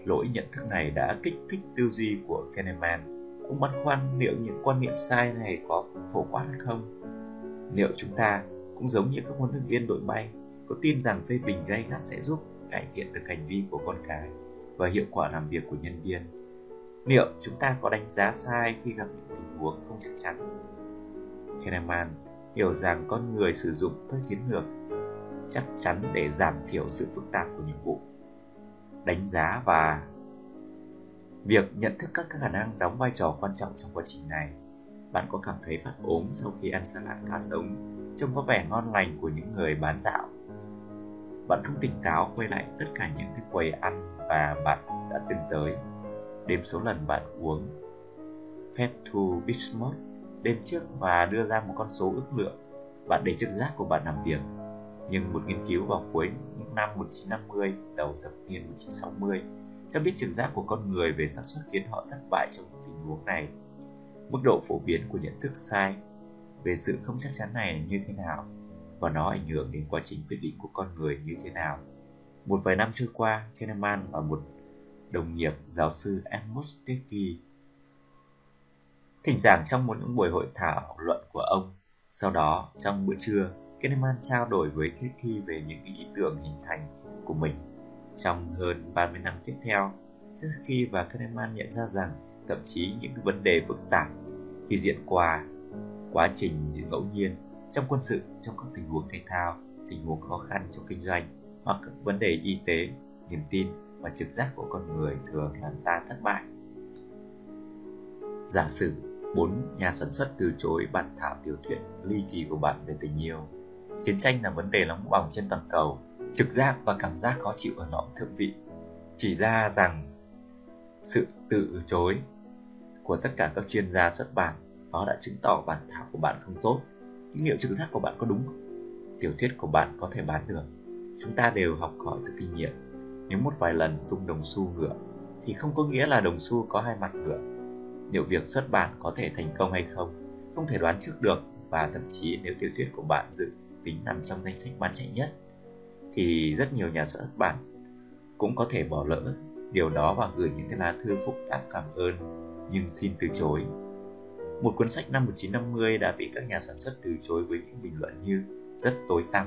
Lỗi 0.04 0.28
nhận 0.32 0.44
thức 0.52 0.68
này 0.68 0.90
đã 0.90 1.16
kích 1.22 1.34
thích 1.50 1.60
tư 1.76 1.90
duy 1.90 2.18
của 2.26 2.44
Kahneman. 2.54 3.00
Ông 3.48 3.60
băn 3.60 3.70
khoăn 3.84 3.98
liệu 4.18 4.32
những 4.40 4.60
quan 4.62 4.80
niệm 4.80 4.92
sai 4.98 5.32
này 5.32 5.62
có 5.68 5.84
phổ 6.12 6.26
quát 6.30 6.44
hay 6.48 6.58
không? 6.58 7.02
Liệu 7.74 7.88
chúng 7.96 8.10
ta 8.16 8.42
cũng 8.74 8.88
giống 8.88 9.10
như 9.10 9.20
các 9.24 9.34
huấn 9.38 9.50
luyện 9.50 9.66
viên 9.66 9.86
đội 9.86 10.00
bay 10.06 10.28
có 10.70 10.76
tin 10.82 11.00
rằng 11.00 11.20
phê 11.28 11.38
bình 11.46 11.64
gay 11.66 11.84
gắt 11.90 12.00
sẽ 12.00 12.22
giúp 12.22 12.38
cải 12.70 12.86
thiện 12.94 13.12
được 13.12 13.22
hành 13.26 13.46
vi 13.46 13.64
của 13.70 13.80
con 13.86 13.96
cái 14.08 14.28
và 14.76 14.88
hiệu 14.88 15.04
quả 15.10 15.28
làm 15.28 15.48
việc 15.48 15.62
của 15.70 15.76
nhân 15.80 16.00
viên. 16.02 16.22
Liệu 17.06 17.26
chúng 17.42 17.54
ta 17.60 17.76
có 17.80 17.90
đánh 17.90 18.10
giá 18.10 18.32
sai 18.32 18.76
khi 18.82 18.92
gặp 18.92 19.06
những 19.06 19.26
tình 19.28 19.58
huống 19.58 19.84
không 19.88 19.98
chắc 20.00 20.10
chắn? 20.18 20.64
Kahneman 21.64 22.08
hiểu 22.54 22.74
rằng 22.74 23.04
con 23.08 23.34
người 23.34 23.54
sử 23.54 23.74
dụng 23.74 24.08
các 24.10 24.20
chiến 24.24 24.38
lược 24.48 24.64
chắc 25.50 25.64
chắn 25.78 26.02
để 26.12 26.30
giảm 26.30 26.54
thiểu 26.68 26.90
sự 26.90 27.06
phức 27.14 27.24
tạp 27.32 27.46
của 27.56 27.62
nhiệm 27.62 27.84
vụ. 27.84 28.00
Đánh 29.04 29.26
giá 29.26 29.62
và 29.64 30.06
Việc 31.44 31.76
nhận 31.76 31.98
thức 31.98 32.10
các 32.14 32.26
khả 32.30 32.48
năng 32.48 32.78
đóng 32.78 32.98
vai 32.98 33.10
trò 33.14 33.36
quan 33.40 33.52
trọng 33.56 33.72
trong 33.78 33.90
quá 33.94 34.04
trình 34.06 34.28
này. 34.28 34.50
Bạn 35.12 35.26
có 35.30 35.38
cảm 35.38 35.54
thấy 35.62 35.78
phát 35.84 35.94
ốm 36.02 36.26
sau 36.34 36.52
khi 36.62 36.70
ăn 36.70 36.86
salad 36.86 37.18
cá 37.30 37.40
sống, 37.40 37.76
trông 38.16 38.30
có 38.34 38.42
vẻ 38.42 38.66
ngon 38.70 38.92
lành 38.92 39.18
của 39.20 39.28
những 39.28 39.54
người 39.54 39.74
bán 39.74 40.00
dạo. 40.00 40.28
Bạn 41.50 41.64
không 41.64 41.76
tỉnh 41.80 41.92
táo 42.02 42.32
quay 42.36 42.48
lại 42.48 42.66
tất 42.78 42.84
cả 42.94 43.10
những 43.18 43.28
cái 43.36 43.44
quầy 43.52 43.70
ăn 43.70 44.16
và 44.18 44.56
bạn 44.64 44.78
đã 45.10 45.20
từng 45.28 45.38
tới. 45.50 45.76
Đếm 46.46 46.64
số 46.64 46.80
lần 46.80 47.06
bạn 47.06 47.22
uống 47.40 47.68
Petru 48.78 49.40
Bismuth 49.46 49.96
đêm 50.42 50.56
trước 50.64 50.80
và 50.98 51.26
đưa 51.26 51.44
ra 51.44 51.60
một 51.60 51.74
con 51.76 51.90
số 51.90 52.12
ước 52.14 52.36
lượng. 52.36 52.58
Bạn 53.08 53.22
để 53.24 53.34
trực 53.38 53.50
giác 53.50 53.72
của 53.76 53.84
bạn 53.84 54.02
làm 54.04 54.24
việc. 54.24 54.40
Nhưng 55.10 55.32
một 55.32 55.42
nghiên 55.46 55.66
cứu 55.66 55.84
vào 55.84 56.04
cuối 56.12 56.30
những 56.58 56.74
năm 56.74 56.88
1950, 56.96 57.74
đầu 57.96 58.14
thập 58.22 58.32
niên 58.48 58.62
1960 58.62 59.42
cho 59.90 60.00
biết 60.00 60.12
trực 60.16 60.30
giác 60.30 60.50
của 60.54 60.62
con 60.62 60.92
người 60.92 61.12
về 61.12 61.28
xác 61.28 61.42
suất 61.44 61.64
khiến 61.72 61.82
họ 61.90 62.04
thất 62.10 62.18
bại 62.30 62.48
trong 62.52 62.66
tình 62.84 62.94
huống 63.06 63.24
này. 63.24 63.48
Mức 64.30 64.38
độ 64.42 64.60
phổ 64.68 64.78
biến 64.78 65.00
của 65.08 65.18
nhận 65.18 65.40
thức 65.40 65.52
sai 65.54 65.96
về 66.64 66.76
sự 66.76 66.98
không 67.02 67.18
chắc 67.20 67.30
chắn 67.34 67.48
này 67.54 67.84
như 67.88 68.00
thế 68.06 68.12
nào 68.12 68.44
và 69.00 69.10
nó 69.10 69.30
ảnh 69.30 69.48
hưởng 69.48 69.72
đến 69.72 69.86
quá 69.90 70.00
trình 70.04 70.20
quyết 70.28 70.38
định 70.42 70.54
của 70.58 70.68
con 70.72 70.94
người 70.94 71.18
như 71.24 71.34
thế 71.44 71.50
nào. 71.50 71.78
Một 72.46 72.60
vài 72.64 72.76
năm 72.76 72.90
trôi 72.94 73.08
qua, 73.12 73.48
Kahneman 73.58 74.06
và 74.10 74.20
một 74.20 74.42
đồng 75.10 75.34
nghiệp 75.34 75.52
giáo 75.68 75.90
sư 75.90 76.22
Amos 76.24 76.76
Tversky 76.86 77.40
thỉnh 79.24 79.38
giảng 79.40 79.64
trong 79.66 79.86
một 79.86 79.96
những 80.00 80.16
buổi 80.16 80.30
hội 80.30 80.46
thảo 80.54 80.96
luận 80.98 81.24
của 81.32 81.40
ông. 81.40 81.74
Sau 82.12 82.30
đó, 82.30 82.72
trong 82.78 83.06
bữa 83.06 83.14
trưa, 83.18 83.50
Kahneman 83.80 84.14
trao 84.24 84.48
đổi 84.48 84.70
với 84.70 84.90
Tversky 84.90 85.40
về 85.40 85.62
những 85.66 85.84
ý 85.84 86.06
tưởng 86.16 86.42
hình 86.42 86.62
thành 86.64 86.86
của 87.24 87.34
mình 87.34 87.54
trong 88.18 88.54
hơn 88.54 88.94
30 88.94 89.20
năm 89.20 89.34
tiếp 89.44 89.54
theo, 89.62 89.92
Tversky 90.40 90.84
và 90.84 91.04
Kahneman 91.04 91.54
nhận 91.54 91.72
ra 91.72 91.86
rằng 91.86 92.10
thậm 92.48 92.58
chí 92.66 92.94
những 93.00 93.12
vấn 93.24 93.44
đề 93.44 93.62
phức 93.68 93.78
tạp 93.90 94.08
khi 94.70 94.78
diễn 94.78 94.98
qua 95.06 95.44
quá 96.12 96.32
trình 96.34 96.70
diễn 96.70 96.90
ngẫu 96.90 97.04
nhiên 97.14 97.36
trong 97.72 97.84
quân 97.88 98.00
sự, 98.00 98.20
trong 98.40 98.56
các 98.56 98.66
tình 98.74 98.88
huống 98.88 99.08
thể 99.08 99.22
thao, 99.26 99.56
tình 99.88 100.04
huống 100.04 100.20
khó 100.20 100.38
khăn 100.48 100.68
trong 100.70 100.86
kinh 100.88 101.02
doanh 101.02 101.22
hoặc 101.64 101.80
các 101.84 101.92
vấn 102.02 102.18
đề 102.18 102.28
y 102.28 102.60
tế, 102.66 102.88
niềm 103.28 103.40
tin 103.50 103.68
và 104.00 104.10
trực 104.16 104.30
giác 104.30 104.52
của 104.54 104.66
con 104.70 104.96
người 104.96 105.16
thường 105.26 105.52
làm 105.62 105.72
ta 105.84 106.02
thất 106.08 106.16
bại. 106.22 106.42
Giả 108.48 108.68
sử 108.68 108.94
bốn 109.36 109.76
nhà 109.78 109.92
sản 109.92 110.12
xuất 110.12 110.32
từ 110.38 110.52
chối 110.58 110.86
bản 110.92 111.16
thảo 111.18 111.36
tiểu 111.44 111.56
thuyết 111.64 111.78
ly 112.04 112.24
kỳ 112.30 112.46
của 112.50 112.56
bạn 112.56 112.84
về 112.86 112.96
tình 113.00 113.22
yêu. 113.22 113.38
Chiến 114.02 114.18
tranh 114.20 114.42
là 114.42 114.50
vấn 114.50 114.70
đề 114.70 114.84
nóng 114.84 115.10
bỏng 115.10 115.28
trên 115.32 115.48
toàn 115.48 115.66
cầu 115.68 115.98
trực 116.34 116.50
giác 116.50 116.76
và 116.84 116.96
cảm 116.98 117.18
giác 117.18 117.38
khó 117.40 117.54
chịu 117.56 117.72
ở 117.76 117.86
lõm 117.92 118.04
thượng 118.18 118.36
vị 118.36 118.54
chỉ 119.16 119.34
ra 119.34 119.70
rằng 119.70 120.06
sự 121.04 121.26
từ 121.48 121.82
chối 121.86 122.18
của 123.02 123.16
tất 123.16 123.30
cả 123.36 123.52
các 123.54 123.64
chuyên 123.68 123.92
gia 123.92 124.10
xuất 124.10 124.34
bản 124.34 124.54
nó 124.90 125.04
đã 125.06 125.16
chứng 125.20 125.34
tỏ 125.42 125.62
bản 125.66 125.88
thảo 125.90 126.06
của 126.12 126.18
bạn 126.18 126.36
không 126.40 126.54
tốt 126.62 126.80
những 127.34 127.44
liệu 127.44 127.56
trực 127.56 127.72
giác 127.72 127.88
của 127.92 128.00
bạn 128.00 128.14
có 128.18 128.26
đúng 128.26 128.42
không? 128.46 128.60
tiểu 129.20 129.32
thuyết 129.38 129.50
của 129.56 129.66
bạn 129.66 129.96
có 130.00 130.08
thể 130.12 130.22
bán 130.22 130.42
được. 130.46 130.62
Chúng 131.20 131.32
ta 131.36 131.52
đều 131.54 131.74
học 131.74 131.94
hỏi 131.98 132.18
từ 132.26 132.32
kinh 132.38 132.54
nghiệm. 132.54 132.72
Nếu 133.28 133.38
một 133.38 133.54
vài 133.58 133.74
lần 133.74 133.96
tung 134.10 134.26
đồng 134.26 134.40
xu 134.44 134.72
ngựa, 134.76 134.96
thì 135.44 135.52
không 135.52 135.72
có 135.74 135.84
nghĩa 135.84 136.06
là 136.06 136.20
đồng 136.20 136.38
xu 136.38 136.66
có 136.68 136.80
hai 136.80 136.96
mặt 137.00 137.14
ngựa. 137.14 137.38
Liệu 138.12 138.24
việc 138.24 138.46
xuất 138.46 138.70
bản 138.70 138.94
có 138.98 139.12
thể 139.16 139.30
thành 139.36 139.48
công 139.58 139.72
hay 139.72 139.86
không 139.94 140.20
không 140.54 140.66
thể 140.66 140.78
đoán 140.78 140.96
trước 141.00 141.12
được. 141.20 141.42
Và 141.70 141.90
thậm 141.92 142.02
chí 142.10 142.38
nếu 142.42 142.54
tiểu 142.58 142.70
thuyết 142.76 142.88
của 142.96 143.02
bạn 143.02 143.26
dự 143.32 143.50
tính 143.84 144.00
nằm 144.04 144.20
trong 144.24 144.42
danh 144.42 144.58
sách 144.58 144.72
bán 144.78 144.94
chạy 144.94 145.08
nhất, 145.14 145.32
thì 146.14 146.54
rất 146.56 146.72
nhiều 146.72 146.88
nhà 146.88 147.06
xuất 147.06 147.26
bản 147.36 147.56
cũng 148.38 148.56
có 148.56 148.66
thể 148.70 148.84
bỏ 148.84 149.04
lỡ. 149.04 149.34
Điều 149.72 149.90
đó 149.90 150.14
và 150.14 150.30
gửi 150.36 150.50
những 150.56 150.68
cái 150.68 150.78
lá 150.78 150.94
thư 151.04 151.16
phúc 151.26 151.34
đáp 151.50 151.60
cảm 151.70 151.84
ơn. 151.94 152.14
Nhưng 152.72 152.90
xin 152.90 153.12
từ 153.20 153.28
chối. 153.34 153.64
Một 154.62 154.72
cuốn 154.76 154.88
sách 154.88 155.10
năm 155.10 155.24
1950 155.24 155.98
đã 155.98 156.12
bị 156.18 156.30
các 156.34 156.48
nhà 156.48 156.60
sản 156.60 156.78
xuất 156.78 156.96
từ 157.02 157.16
chối 157.22 157.44
với 157.44 157.58
những 157.66 157.82
bình 157.82 157.92
luận 157.98 158.24
như 158.24 158.42
rất 158.80 158.94
tối 159.08 159.24
tăm. 159.32 159.46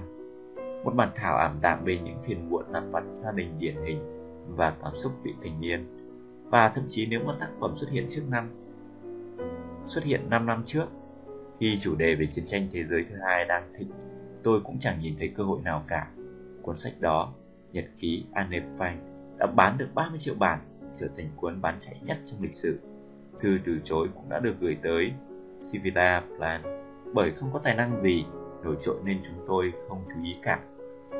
Một 0.83 0.95
bản 0.95 1.09
thảo 1.15 1.37
ảm 1.37 1.59
đạm 1.61 1.83
về 1.85 1.99
những 2.03 2.23
phiền 2.23 2.49
muộn 2.49 2.63
lăn 2.69 2.91
vặt 2.91 3.03
gia 3.15 3.31
đình 3.31 3.59
điển 3.59 3.75
hình 3.85 3.99
và 4.47 4.75
cảm 4.83 4.95
xúc 4.95 5.11
vị 5.23 5.33
thành 5.43 5.61
niên. 5.61 5.85
Và 6.43 6.69
thậm 6.69 6.83
chí 6.89 7.05
nếu 7.05 7.19
một 7.23 7.33
tác 7.39 7.49
phẩm 7.59 7.75
xuất 7.75 7.89
hiện 7.89 8.07
trước 8.09 8.23
năm 8.29 8.49
xuất 9.87 10.03
hiện 10.03 10.29
5 10.29 10.45
năm 10.45 10.63
trước 10.65 10.85
khi 11.59 11.77
chủ 11.81 11.95
đề 11.95 12.15
về 12.15 12.27
chiến 12.31 12.45
tranh 12.47 12.67
thế 12.71 12.83
giới 12.83 13.05
thứ 13.09 13.15
hai 13.21 13.45
đang 13.45 13.73
thịnh 13.77 13.91
tôi 14.43 14.61
cũng 14.63 14.79
chẳng 14.79 15.01
nhìn 15.01 15.15
thấy 15.19 15.27
cơ 15.27 15.43
hội 15.43 15.61
nào 15.63 15.83
cả 15.87 16.07
Cuốn 16.63 16.77
sách 16.77 16.93
đó, 16.99 17.33
Nhật 17.71 17.85
ký 17.99 18.25
Anne 18.33 18.59
Frank, 18.77 18.97
đã 19.37 19.45
bán 19.45 19.77
được 19.77 19.87
30 19.93 20.19
triệu 20.21 20.35
bản, 20.35 20.59
trở 20.95 21.07
thành 21.17 21.29
cuốn 21.35 21.61
bán 21.61 21.77
chạy 21.79 21.99
nhất 22.03 22.17
trong 22.25 22.41
lịch 22.41 22.55
sử. 22.55 22.79
Thư 23.43 23.59
từ 23.65 23.79
chối 23.83 24.09
cũng 24.15 24.29
đã 24.29 24.39
được 24.39 24.55
gửi 24.59 24.77
tới 24.83 25.13
Sivida 25.61 26.23
Plan, 26.37 26.61
bởi 27.13 27.31
không 27.31 27.49
có 27.53 27.59
tài 27.59 27.75
năng 27.75 27.97
gì 27.97 28.25
nổi 28.63 28.75
trội 28.81 28.95
nên 29.03 29.19
chúng 29.23 29.45
tôi 29.47 29.73
không 29.89 30.03
chú 30.07 30.23
ý 30.23 30.35
cả. 30.43 30.59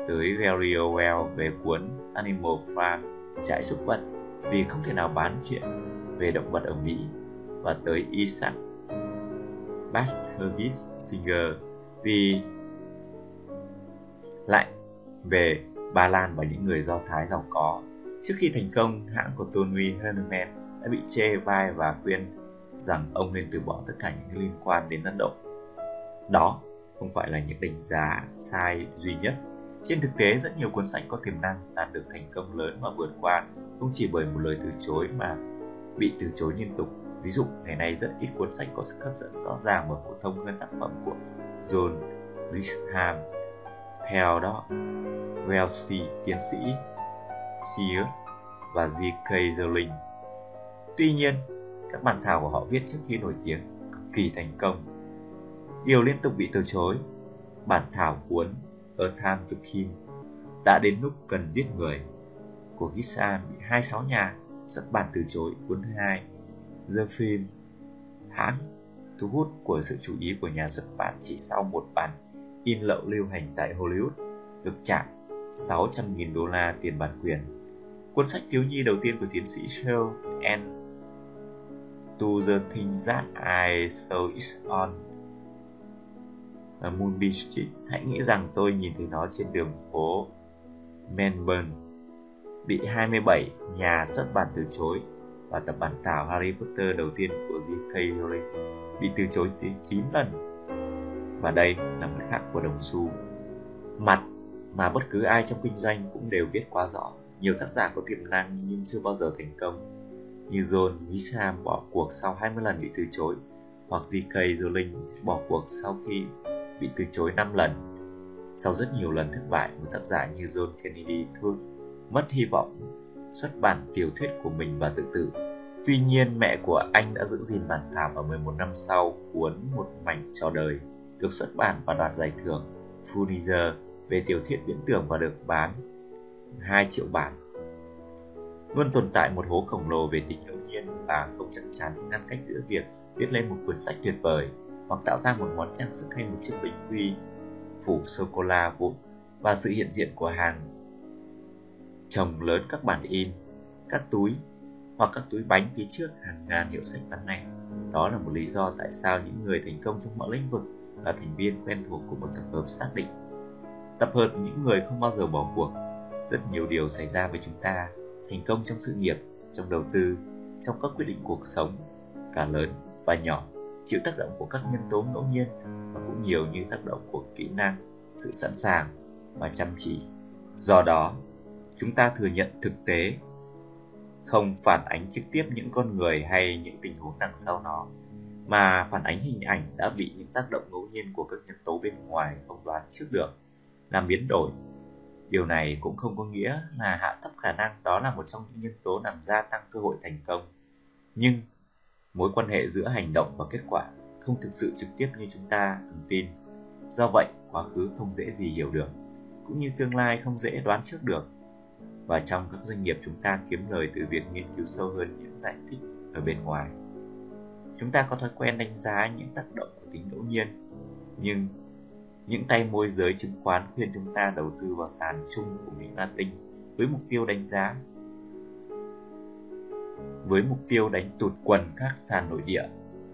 Tới 0.06 0.32
Gary 0.32 0.74
Orwell 0.74 1.24
về 1.36 1.50
cuốn 1.64 1.88
Animal 2.14 2.52
Farm, 2.74 2.98
trại 3.44 3.62
súc 3.62 3.86
vật, 3.86 4.00
vì 4.50 4.64
không 4.64 4.82
thể 4.84 4.92
nào 4.92 5.08
bán 5.08 5.40
chuyện 5.44 5.62
về 6.18 6.30
động 6.30 6.50
vật 6.50 6.62
ở 6.64 6.76
Mỹ, 6.84 6.98
và 7.62 7.76
tới 7.84 8.06
Isaac 8.10 8.54
Bashevis 9.92 10.88
Singer 11.00 11.52
vì 12.02 12.42
lại 14.46 14.66
về 15.24 15.64
Ba 15.94 16.08
Lan 16.08 16.36
và 16.36 16.44
những 16.44 16.64
người 16.64 16.82
Do 16.82 17.00
Thái 17.06 17.26
giàu 17.30 17.44
có. 17.50 17.82
Trước 18.24 18.34
khi 18.38 18.50
thành 18.54 18.70
công, 18.74 19.06
hãng 19.06 19.30
của 19.36 19.44
Tony 19.52 19.92
Herman 20.02 20.63
đã 20.84 20.90
bị 20.90 20.98
chê 21.08 21.36
vai 21.36 21.72
và 21.72 21.94
khuyên 22.02 22.38
rằng 22.78 23.10
ông 23.14 23.32
nên 23.32 23.48
từ 23.52 23.60
bỏ 23.60 23.80
tất 23.86 23.92
cả 23.98 24.12
những 24.28 24.42
liên 24.42 24.52
quan 24.64 24.88
đến 24.88 25.04
Ấn 25.04 25.18
Độ. 25.18 25.32
Đó 26.30 26.60
không 26.98 27.10
phải 27.14 27.30
là 27.30 27.38
những 27.38 27.60
đánh 27.60 27.76
giá 27.76 28.24
sai 28.40 28.86
duy 28.96 29.16
nhất. 29.22 29.34
Trên 29.86 30.00
thực 30.00 30.10
tế, 30.16 30.38
rất 30.38 30.58
nhiều 30.58 30.70
cuốn 30.70 30.86
sách 30.86 31.02
có 31.08 31.18
tiềm 31.24 31.40
năng 31.40 31.74
đạt 31.74 31.92
được 31.92 32.04
thành 32.10 32.24
công 32.34 32.58
lớn 32.58 32.78
và 32.80 32.90
vượt 32.96 33.10
qua 33.20 33.44
không 33.80 33.90
chỉ 33.94 34.08
bởi 34.12 34.24
một 34.24 34.38
lời 34.38 34.58
từ 34.62 34.68
chối 34.80 35.08
mà 35.18 35.36
bị 35.96 36.12
từ 36.20 36.26
chối 36.34 36.52
liên 36.56 36.74
tục. 36.76 36.88
Ví 37.22 37.30
dụ, 37.30 37.44
ngày 37.64 37.76
nay 37.76 37.96
rất 37.96 38.10
ít 38.20 38.28
cuốn 38.38 38.52
sách 38.52 38.68
có 38.74 38.82
sức 38.82 38.96
hấp 39.04 39.12
dẫn 39.20 39.44
rõ 39.44 39.58
ràng 39.64 39.86
và 39.88 39.96
phổ 40.04 40.14
thông 40.20 40.46
hơn 40.46 40.56
tác 40.60 40.68
phẩm 40.80 40.90
của 41.04 41.14
John 41.68 41.96
Grisham 42.50 43.16
theo 44.10 44.40
đó, 44.40 44.64
Wellesley 45.48 46.06
tiến 46.24 46.38
sĩ 46.50 46.58
Sears 47.76 48.08
và 48.74 48.86
J.K. 48.86 49.30
Rowling. 49.56 49.90
Tuy 50.96 51.12
nhiên, 51.12 51.34
các 51.92 52.02
bản 52.02 52.16
thảo 52.22 52.40
của 52.40 52.48
họ 52.48 52.64
viết 52.64 52.82
trước 52.88 52.98
khi 53.06 53.18
nổi 53.18 53.34
tiếng 53.44 53.60
cực 53.92 54.02
kỳ 54.12 54.30
thành 54.34 54.52
công. 54.58 54.84
Điều 55.84 56.02
liên 56.02 56.16
tục 56.22 56.32
bị 56.36 56.48
từ 56.52 56.62
chối. 56.66 56.96
Bản 57.66 57.82
thảo 57.92 58.22
cuốn 58.28 58.46
A 58.98 59.04
Time 59.08 59.38
to 59.50 59.56
Kill 59.72 59.90
đã 60.64 60.78
đến 60.82 60.98
lúc 61.02 61.12
cần 61.28 61.46
giết 61.50 61.66
người 61.76 62.00
của 62.76 62.90
Gibson 62.94 63.40
bị 63.50 63.56
26 63.60 64.02
nhà 64.02 64.34
xuất 64.70 64.92
bản 64.92 65.06
từ 65.14 65.24
chối 65.28 65.52
cuốn 65.68 65.82
thứ 65.82 65.88
hai. 65.98 66.22
The 66.88 67.04
Film 67.04 67.44
hãng 68.30 68.54
thu 69.18 69.28
hút 69.28 69.48
của 69.64 69.82
sự 69.82 69.98
chú 70.02 70.14
ý 70.20 70.36
của 70.40 70.48
nhà 70.48 70.68
xuất 70.68 70.84
bản 70.96 71.14
chỉ 71.22 71.38
sau 71.38 71.62
một 71.62 71.86
bản 71.94 72.10
in 72.64 72.80
lậu 72.80 73.02
lưu 73.06 73.26
hành 73.26 73.52
tại 73.56 73.74
Hollywood 73.78 74.10
được 74.64 74.74
trả 74.82 75.06
600.000 75.54 76.34
đô 76.34 76.46
la 76.46 76.74
tiền 76.80 76.98
bản 76.98 77.18
quyền. 77.22 77.38
Cuốn 78.14 78.26
sách 78.26 78.42
thiếu 78.50 78.62
nhi 78.62 78.82
đầu 78.82 78.96
tiên 79.02 79.16
của 79.20 79.26
tiến 79.32 79.46
sĩ 79.46 79.62
Cheryl 79.68 80.06
N. 80.58 80.73
To 82.18 82.26
the 82.46 82.58
Things 82.70 83.08
That 83.08 83.24
I 83.34 83.88
Saw 83.88 84.34
it 84.34 84.44
On 84.68 84.90
Moonbeam 86.80 87.32
Street 87.32 87.68
Hãy 87.88 88.04
nghĩ 88.04 88.22
rằng 88.22 88.48
tôi 88.54 88.72
nhìn 88.72 88.92
thấy 88.96 89.06
nó 89.10 89.26
trên 89.32 89.46
đường 89.52 89.72
phố 89.92 90.26
Melbourne, 91.16 91.70
bị 92.66 92.80
27 92.86 93.50
nhà 93.76 94.04
xuất 94.06 94.26
bản 94.34 94.48
từ 94.56 94.64
chối 94.70 95.00
và 95.48 95.60
tập 95.60 95.76
bản 95.78 95.92
thảo 96.04 96.26
Harry 96.26 96.52
Potter 96.52 96.96
đầu 96.96 97.10
tiên 97.16 97.30
của 97.48 97.58
J.K. 97.58 97.94
Rowling 97.94 98.74
bị 99.00 99.10
từ 99.16 99.24
chối 99.32 99.50
tới 99.60 99.70
9 99.84 100.04
lần 100.12 100.26
và 101.40 101.50
đây 101.50 101.74
là 101.74 102.06
mặt 102.06 102.26
khác 102.30 102.40
của 102.52 102.60
đồng 102.60 102.78
xu. 102.80 103.10
Mặt 103.98 104.22
mà 104.74 104.90
bất 104.90 105.02
cứ 105.10 105.22
ai 105.22 105.42
trong 105.46 105.58
kinh 105.62 105.78
doanh 105.78 106.10
cũng 106.12 106.30
đều 106.30 106.46
biết 106.52 106.64
quá 106.70 106.88
rõ. 106.92 107.12
Nhiều 107.40 107.54
tác 107.60 107.70
giả 107.70 107.92
có 107.94 108.02
tiềm 108.06 108.30
năng 108.30 108.56
nhưng 108.68 108.84
chưa 108.86 109.00
bao 109.04 109.16
giờ 109.16 109.32
thành 109.38 109.50
công. 109.60 110.03
Như 110.50 110.60
John 110.60 110.92
Grisham 111.08 111.64
bỏ 111.64 111.82
cuộc 111.90 112.08
sau 112.12 112.36
20 112.40 112.64
lần 112.64 112.80
bị 112.80 112.90
từ 112.96 113.04
chối, 113.10 113.34
hoặc 113.88 114.02
J.K. 114.02 114.32
Rowling 114.32 115.06
sẽ 115.06 115.16
bỏ 115.22 115.40
cuộc 115.48 115.64
sau 115.68 115.98
khi 116.08 116.24
bị 116.80 116.88
từ 116.96 117.04
chối 117.12 117.32
5 117.36 117.54
lần. 117.54 117.70
Sau 118.58 118.74
rất 118.74 118.94
nhiều 118.94 119.10
lần 119.10 119.32
thất 119.32 119.42
bại, 119.50 119.70
một 119.82 119.88
tác 119.92 120.04
giả 120.04 120.26
như 120.26 120.44
John 120.44 120.68
Kennedy 120.82 121.26
thôi 121.40 121.54
mất 122.10 122.26
hy 122.30 122.44
vọng 122.44 122.80
xuất 123.34 123.60
bản 123.60 123.90
tiểu 123.94 124.10
thuyết 124.16 124.30
của 124.42 124.50
mình 124.50 124.78
và 124.78 124.88
tự 124.88 125.02
tử. 125.14 125.30
Tuy 125.86 125.98
nhiên, 125.98 126.38
mẹ 126.38 126.56
của 126.62 126.82
anh 126.92 127.14
đã 127.14 127.24
giữ 127.24 127.42
gìn 127.42 127.68
bản 127.68 127.80
thảo 127.94 128.12
ở 128.14 128.22
11 128.22 128.52
năm 128.58 128.68
sau 128.74 129.16
cuốn 129.32 129.52
Một 129.76 129.86
mảnh 130.04 130.30
cho 130.34 130.50
đời 130.50 130.78
được 131.18 131.32
xuất 131.32 131.48
bản 131.56 131.80
và 131.86 131.94
đoạt 131.94 132.14
giải 132.14 132.32
thưởng 132.44 132.64
Pulitzer 133.14 133.72
về 134.08 134.22
tiểu 134.26 134.40
thuyết 134.48 134.58
viễn 134.66 134.78
tưởng 134.86 135.04
và 135.08 135.18
được 135.18 135.46
bán 135.46 135.70
2 136.60 136.86
triệu 136.90 137.06
bản. 137.12 137.32
Luôn 138.74 138.90
tồn 138.92 139.10
tại 139.12 139.30
một 139.30 139.46
hố 139.48 139.64
khổng 139.66 139.90
lồ 139.90 140.06
về 140.06 140.20
tính 140.28 140.40
ngẫu 140.46 140.56
nhiên 140.68 140.86
và 141.06 141.28
không 141.38 141.48
chắc 141.52 141.64
chắn 141.72 142.08
ngăn 142.10 142.20
cách 142.28 142.38
giữa 142.44 142.60
việc 142.68 142.84
viết 143.16 143.32
lên 143.32 143.48
một 143.48 143.56
cuốn 143.66 143.78
sách 143.78 143.96
tuyệt 144.02 144.14
vời 144.22 144.48
hoặc 144.88 145.00
tạo 145.04 145.18
ra 145.18 145.36
một 145.38 145.48
món 145.56 145.74
trang 145.74 145.92
sức 145.92 146.06
hay 146.14 146.24
một 146.24 146.38
chiếc 146.42 146.54
bình 146.62 146.74
quy 146.90 147.14
phủ 147.84 148.00
sô-cô-la 148.04 148.72
vụn 148.78 148.94
và 149.40 149.54
sự 149.54 149.70
hiện 149.70 149.90
diện 149.90 150.08
của 150.14 150.28
hàng 150.28 150.60
chồng 152.08 152.40
lớn 152.40 152.62
các 152.68 152.84
bản 152.84 153.02
in, 153.02 153.28
các 153.88 154.02
túi 154.10 154.34
hoặc 154.96 155.10
các 155.14 155.24
túi 155.30 155.42
bánh 155.42 155.68
phía 155.76 155.86
trước 155.90 156.08
hàng 156.22 156.46
ngàn 156.48 156.70
hiệu 156.70 156.84
sách 156.84 157.00
bán 157.10 157.26
này. 157.26 157.46
Đó 157.92 158.08
là 158.08 158.18
một 158.18 158.30
lý 158.32 158.46
do 158.46 158.72
tại 158.78 158.92
sao 158.92 159.20
những 159.24 159.44
người 159.44 159.62
thành 159.64 159.80
công 159.84 160.00
trong 160.04 160.18
mọi 160.18 160.28
lĩnh 160.36 160.50
vực 160.50 160.62
là 161.04 161.12
thành 161.12 161.36
viên 161.36 161.64
quen 161.66 161.84
thuộc 161.88 162.00
của 162.08 162.16
một 162.16 162.28
tập 162.34 162.44
hợp 162.52 162.64
xác 162.68 162.88
định. 162.94 163.06
Tập 163.98 164.10
hợp 164.14 164.30
những 164.34 164.64
người 164.64 164.82
không 164.88 165.00
bao 165.00 165.12
giờ 165.16 165.26
bỏ 165.26 165.52
cuộc. 165.56 165.72
Rất 166.30 166.38
nhiều 166.52 166.66
điều 166.66 166.88
xảy 166.88 167.08
ra 167.08 167.28
với 167.28 167.40
chúng 167.42 167.54
ta, 167.62 167.88
thành 168.30 168.40
công 168.46 168.62
trong 168.66 168.80
sự 168.80 168.94
nghiệp, 168.94 169.16
trong 169.52 169.70
đầu 169.70 169.84
tư, 169.92 170.16
trong 170.62 170.76
các 170.82 170.90
quyết 170.96 171.04
định 171.08 171.20
cuộc 171.24 171.48
sống, 171.48 171.76
cả 172.34 172.44
lớn 172.44 172.70
và 173.04 173.14
nhỏ, 173.14 173.46
chịu 173.86 174.00
tác 174.04 174.18
động 174.18 174.36
của 174.38 174.46
các 174.46 174.62
nhân 174.72 174.82
tố 174.90 175.02
ngẫu 175.02 175.24
nhiên 175.32 175.48
và 175.94 176.00
cũng 176.06 176.22
nhiều 176.22 176.46
như 176.46 176.64
tác 176.70 176.84
động 176.84 177.08
của 177.12 177.24
kỹ 177.34 177.48
năng, 177.48 177.76
sự 178.18 178.32
sẵn 178.32 178.56
sàng 178.56 178.86
và 179.38 179.50
chăm 179.54 179.68
chỉ. 179.78 180.00
Do 180.56 180.82
đó, 180.82 181.14
chúng 181.76 181.92
ta 181.92 182.12
thừa 182.16 182.26
nhận 182.26 182.48
thực 182.62 182.72
tế 182.86 183.14
không 184.26 184.56
phản 184.64 184.84
ánh 184.84 185.06
trực 185.12 185.24
tiếp 185.32 185.44
những 185.54 185.70
con 185.70 185.96
người 185.96 186.22
hay 186.22 186.58
những 186.58 186.76
tình 186.82 186.96
huống 186.96 187.18
đằng 187.18 187.32
sau 187.36 187.60
nó 187.64 187.86
mà 188.46 188.88
phản 188.90 189.02
ánh 189.02 189.20
hình 189.20 189.40
ảnh 189.40 189.62
đã 189.76 189.90
bị 189.90 190.12
những 190.16 190.26
tác 190.26 190.50
động 190.50 190.62
ngẫu 190.70 190.88
nhiên 190.92 191.12
của 191.12 191.24
các 191.24 191.36
nhân 191.46 191.56
tố 191.64 191.78
bên 191.78 191.94
ngoài 192.06 192.36
không 192.48 192.64
đoán 192.64 192.82
trước 192.92 193.06
được 193.10 193.30
làm 193.90 194.08
biến 194.08 194.28
đổi 194.28 194.50
điều 195.30 195.46
này 195.46 195.78
cũng 195.80 195.96
không 195.96 196.16
có 196.16 196.24
nghĩa 196.24 196.60
là 196.78 196.98
hạ 197.00 197.18
thấp 197.22 197.32
khả 197.38 197.52
năng 197.52 197.72
đó 197.82 197.98
là 197.98 198.14
một 198.14 198.24
trong 198.28 198.44
những 198.50 198.62
nhân 198.62 198.72
tố 198.82 199.00
làm 199.04 199.20
gia 199.24 199.42
tăng 199.42 199.62
cơ 199.70 199.80
hội 199.80 199.96
thành 200.02 200.18
công. 200.26 200.42
Nhưng 201.14 201.40
mối 202.14 202.30
quan 202.34 202.48
hệ 202.48 202.68
giữa 202.68 202.88
hành 202.88 203.12
động 203.12 203.34
và 203.36 203.44
kết 203.50 203.60
quả 203.68 203.86
không 204.20 204.40
thực 204.40 204.50
sự 204.52 204.72
trực 204.76 204.88
tiếp 204.96 205.08
như 205.18 205.26
chúng 205.32 205.48
ta 205.50 205.78
thường 205.80 206.04
tin. 206.08 206.26
Do 206.92 207.10
vậy, 207.12 207.26
quá 207.50 207.64
khứ 207.74 207.90
không 207.98 208.14
dễ 208.14 208.30
gì 208.30 208.48
hiểu 208.48 208.70
được, 208.70 208.88
cũng 209.46 209.58
như 209.58 209.70
tương 209.76 209.94
lai 209.94 210.18
không 210.18 210.38
dễ 210.38 210.60
đoán 210.64 210.82
trước 210.84 211.02
được. 211.02 211.28
Và 212.06 212.20
trong 212.20 212.48
các 212.52 212.60
doanh 212.62 212.82
nghiệp 212.82 212.98
chúng 213.04 213.14
ta 213.22 213.40
kiếm 213.50 213.70
lời 213.70 213.90
từ 213.94 214.02
việc 214.10 214.22
nghiên 214.32 214.46
cứu 214.56 214.66
sâu 214.66 214.90
hơn 214.90 215.16
những 215.18 215.40
giải 215.40 215.54
thích 215.70 215.78
ở 216.14 216.20
bên 216.20 216.44
ngoài. 216.44 216.70
Chúng 217.78 217.90
ta 217.90 218.06
có 218.10 218.16
thói 218.16 218.30
quen 218.34 218.58
đánh 218.58 218.74
giá 218.74 219.10
những 219.16 219.28
tác 219.34 219.54
động 219.54 219.68
của 219.80 219.86
tính 219.92 220.08
ngẫu 220.12 220.22
nhiên, 220.22 220.70
nhưng 221.18 221.48
những 222.26 222.44
tay 222.48 222.64
môi 222.64 222.90
giới 222.90 223.14
chứng 223.18 223.32
khoán 223.42 223.66
khuyên 223.74 223.90
chúng 223.94 224.14
ta 224.14 224.32
đầu 224.36 224.52
tư 224.60 224.74
vào 224.74 224.88
sàn 224.88 225.26
chung 225.30 225.58
của 225.66 225.72
Mỹ 225.78 225.86
Latin 225.96 226.28
với 226.76 226.86
mục 226.86 227.00
tiêu 227.08 227.26
đánh 227.26 227.46
giá 227.46 227.76
với 230.26 230.42
mục 230.42 230.58
tiêu 230.68 230.88
đánh 230.88 231.10
tụt 231.18 231.32
quần 231.44 231.72
các 231.76 231.94
sàn 231.96 232.30
nội 232.30 232.42
địa 232.46 232.68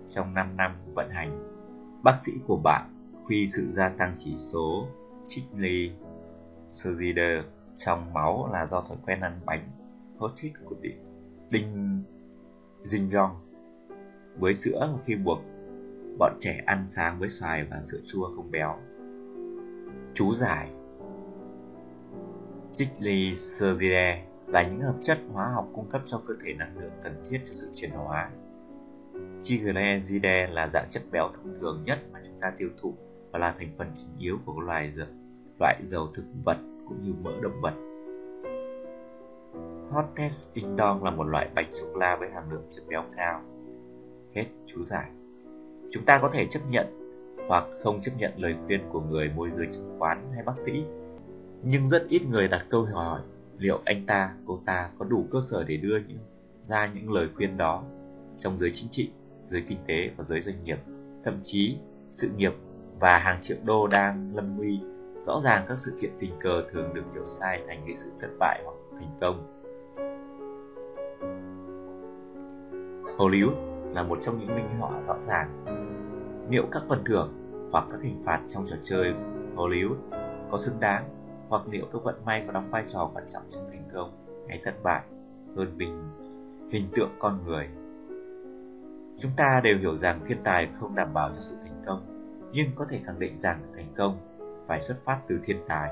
trong 0.09 0.35
5 0.35 0.57
năm 0.57 0.73
vận 0.95 1.11
hành. 1.11 1.51
Bác 2.03 2.19
sĩ 2.19 2.33
của 2.47 2.61
bạn 2.65 2.91
khuy 3.25 3.47
sự 3.47 3.71
gia 3.71 3.89
tăng 3.89 4.15
chỉ 4.19 4.37
số 4.37 4.87
triglyceride 5.27 7.43
trong 7.77 8.13
máu 8.13 8.49
là 8.53 8.67
do 8.67 8.81
thói 8.81 8.97
quen 9.07 9.21
ăn 9.21 9.41
bánh 9.47 9.69
hot 10.19 10.31
chít 10.35 10.53
của 10.65 10.77
đinh, 10.83 10.99
đinh 11.51 12.03
dinh 12.85 13.11
rong 13.11 13.31
với 14.39 14.55
sữa 14.55 14.99
khi 15.05 15.17
buộc 15.17 15.39
bọn 16.19 16.37
trẻ 16.41 16.63
ăn 16.67 16.85
sáng 16.87 17.19
với 17.19 17.29
xoài 17.29 17.65
và 17.65 17.83
sữa 17.83 18.01
chua 18.07 18.31
không 18.37 18.51
béo. 18.51 18.79
Chú 20.15 20.35
giải 20.35 20.71
Triglyceride 22.75 24.25
là 24.47 24.63
những 24.63 24.81
hợp 24.81 24.95
chất 25.03 25.19
hóa 25.33 25.47
học 25.55 25.69
cung 25.75 25.91
cấp 25.91 26.03
cho 26.07 26.23
cơ 26.27 26.35
thể 26.45 26.55
năng 26.55 26.79
lượng 26.79 26.93
cần 27.03 27.25
thiết 27.31 27.41
cho 27.47 27.55
sự 27.55 27.71
chuyển 27.75 27.91
hóa. 27.91 28.31
Triglyceride 29.43 30.47
là 30.47 30.69
dạng 30.69 30.91
chất 30.91 31.03
béo 31.13 31.29
thông 31.35 31.61
thường 31.61 31.83
nhất 31.85 31.99
mà 32.13 32.21
chúng 32.27 32.41
ta 32.41 32.53
tiêu 32.59 32.69
thụ 32.81 32.95
và 33.31 33.39
là 33.39 33.55
thành 33.59 33.69
phần 33.79 33.93
chính 33.97 34.19
yếu 34.19 34.39
của 34.45 34.61
loài 34.61 34.93
loại 35.59 35.81
dầu 35.83 36.09
thực 36.15 36.25
vật 36.45 36.57
cũng 36.89 37.03
như 37.03 37.13
mỡ 37.23 37.33
động 37.43 37.61
vật. 37.61 37.75
Hot 39.91 40.05
test 40.17 40.49
Ding 40.55 40.77
là 40.77 41.11
một 41.11 41.25
loại 41.25 41.49
bánh 41.55 41.73
sô 41.73 41.97
la 41.97 42.17
với 42.17 42.29
hàm 42.31 42.51
lượng 42.51 42.69
chất 42.71 42.83
béo 42.89 43.05
cao. 43.17 43.43
Hết 44.35 44.47
chú 44.67 44.85
giải. 44.85 45.11
Chúng 45.91 46.05
ta 46.05 46.19
có 46.23 46.31
thể 46.33 46.47
chấp 46.51 46.61
nhận 46.71 47.00
hoặc 47.51 47.65
không 47.83 48.03
chấp 48.03 48.13
nhận 48.19 48.33
lời 48.37 48.55
khuyên 48.67 48.81
của 48.93 49.01
người 49.01 49.31
môi 49.37 49.51
giới 49.57 49.67
chứng 49.73 49.97
khoán 49.99 50.33
hay 50.35 50.43
bác 50.47 50.59
sĩ. 50.59 50.85
Nhưng 51.63 51.89
rất 51.89 52.07
ít 52.09 52.23
người 52.31 52.49
đặt 52.49 52.67
câu 52.71 52.83
hỏi 52.93 53.21
liệu 53.59 53.81
anh 53.85 54.07
ta, 54.07 54.35
cô 54.47 54.61
ta 54.67 54.91
có 54.99 55.05
đủ 55.05 55.27
cơ 55.31 55.41
sở 55.51 55.65
để 55.65 55.77
đưa 55.77 55.99
những, 56.09 56.19
ra 56.65 56.91
những 56.95 57.13
lời 57.13 57.29
khuyên 57.37 57.57
đó 57.57 57.83
trong 58.39 58.59
giới 58.59 58.71
chính 58.75 58.91
trị, 58.91 59.11
giới 59.47 59.63
kinh 59.69 59.79
tế 59.87 60.11
và 60.17 60.25
giới 60.25 60.41
doanh 60.41 60.59
nghiệp. 60.65 60.79
Thậm 61.25 61.41
chí, 61.45 61.77
sự 62.13 62.29
nghiệp 62.37 62.53
và 63.01 63.19
hàng 63.19 63.39
triệu 63.43 63.57
đô 63.65 63.87
đang 63.87 64.37
lâm 64.37 64.57
nguy 64.57 64.81
Rõ 65.21 65.41
ràng 65.41 65.65
các 65.69 65.79
sự 65.79 65.93
kiện 66.01 66.11
tình 66.19 66.33
cờ 66.41 66.63
thường 66.73 66.95
được 66.95 67.05
hiểu 67.15 67.29
sai 67.29 67.61
thành 67.67 67.83
cái 67.87 67.97
sự 67.97 68.11
thất 68.21 68.29
bại 68.39 68.63
hoặc 68.65 68.75
thành 68.93 69.19
công. 69.21 69.47
Hollywood 73.19 73.55
là 73.93 74.03
một 74.03 74.19
trong 74.23 74.39
những 74.39 74.57
minh 74.57 74.69
họa 74.79 75.01
rõ 75.07 75.19
ràng. 75.21 75.65
Liệu 76.51 76.67
các 76.73 76.83
phần 76.89 77.03
thưởng 77.05 77.40
hoặc 77.73 77.85
các 77.91 78.01
hình 78.03 78.23
phạt 78.25 78.41
trong 78.49 78.67
trò 78.71 78.77
chơi 78.85 79.15
Hollywood 79.57 79.97
có 80.51 80.59
xứng 80.59 80.81
đáng 80.81 81.05
hoặc 81.49 81.63
liệu 81.71 81.85
các 81.93 82.03
vận 82.05 82.25
may 82.25 82.43
có 82.47 82.53
đóng 82.53 82.71
vai 82.71 82.85
trò 82.89 83.11
quan 83.15 83.25
trọng 83.29 83.43
trong 83.51 83.69
thành 83.71 83.89
công 83.93 84.27
hay 84.49 84.61
thất 84.65 84.75
bại 84.83 85.03
hơn 85.57 85.79
bình 85.79 86.11
hình 86.71 86.87
tượng 86.95 87.11
con 87.19 87.43
người. 87.47 87.69
Chúng 89.19 89.31
ta 89.37 89.61
đều 89.65 89.79
hiểu 89.79 89.97
rằng 89.97 90.21
thiên 90.27 90.39
tài 90.45 90.69
không 90.81 90.95
đảm 90.95 91.15
bảo 91.15 91.31
cho 91.31 91.41
sự 91.41 91.57
thành 91.63 91.83
công, 91.87 92.07
nhưng 92.53 92.71
có 92.75 92.87
thể 92.91 93.01
khẳng 93.05 93.19
định 93.19 93.39
rằng 93.39 93.61
thành 93.77 93.95
công 93.97 94.19
phải 94.67 94.81
xuất 94.81 94.97
phát 95.05 95.21
từ 95.29 95.41
thiên 95.45 95.57
tài. 95.69 95.91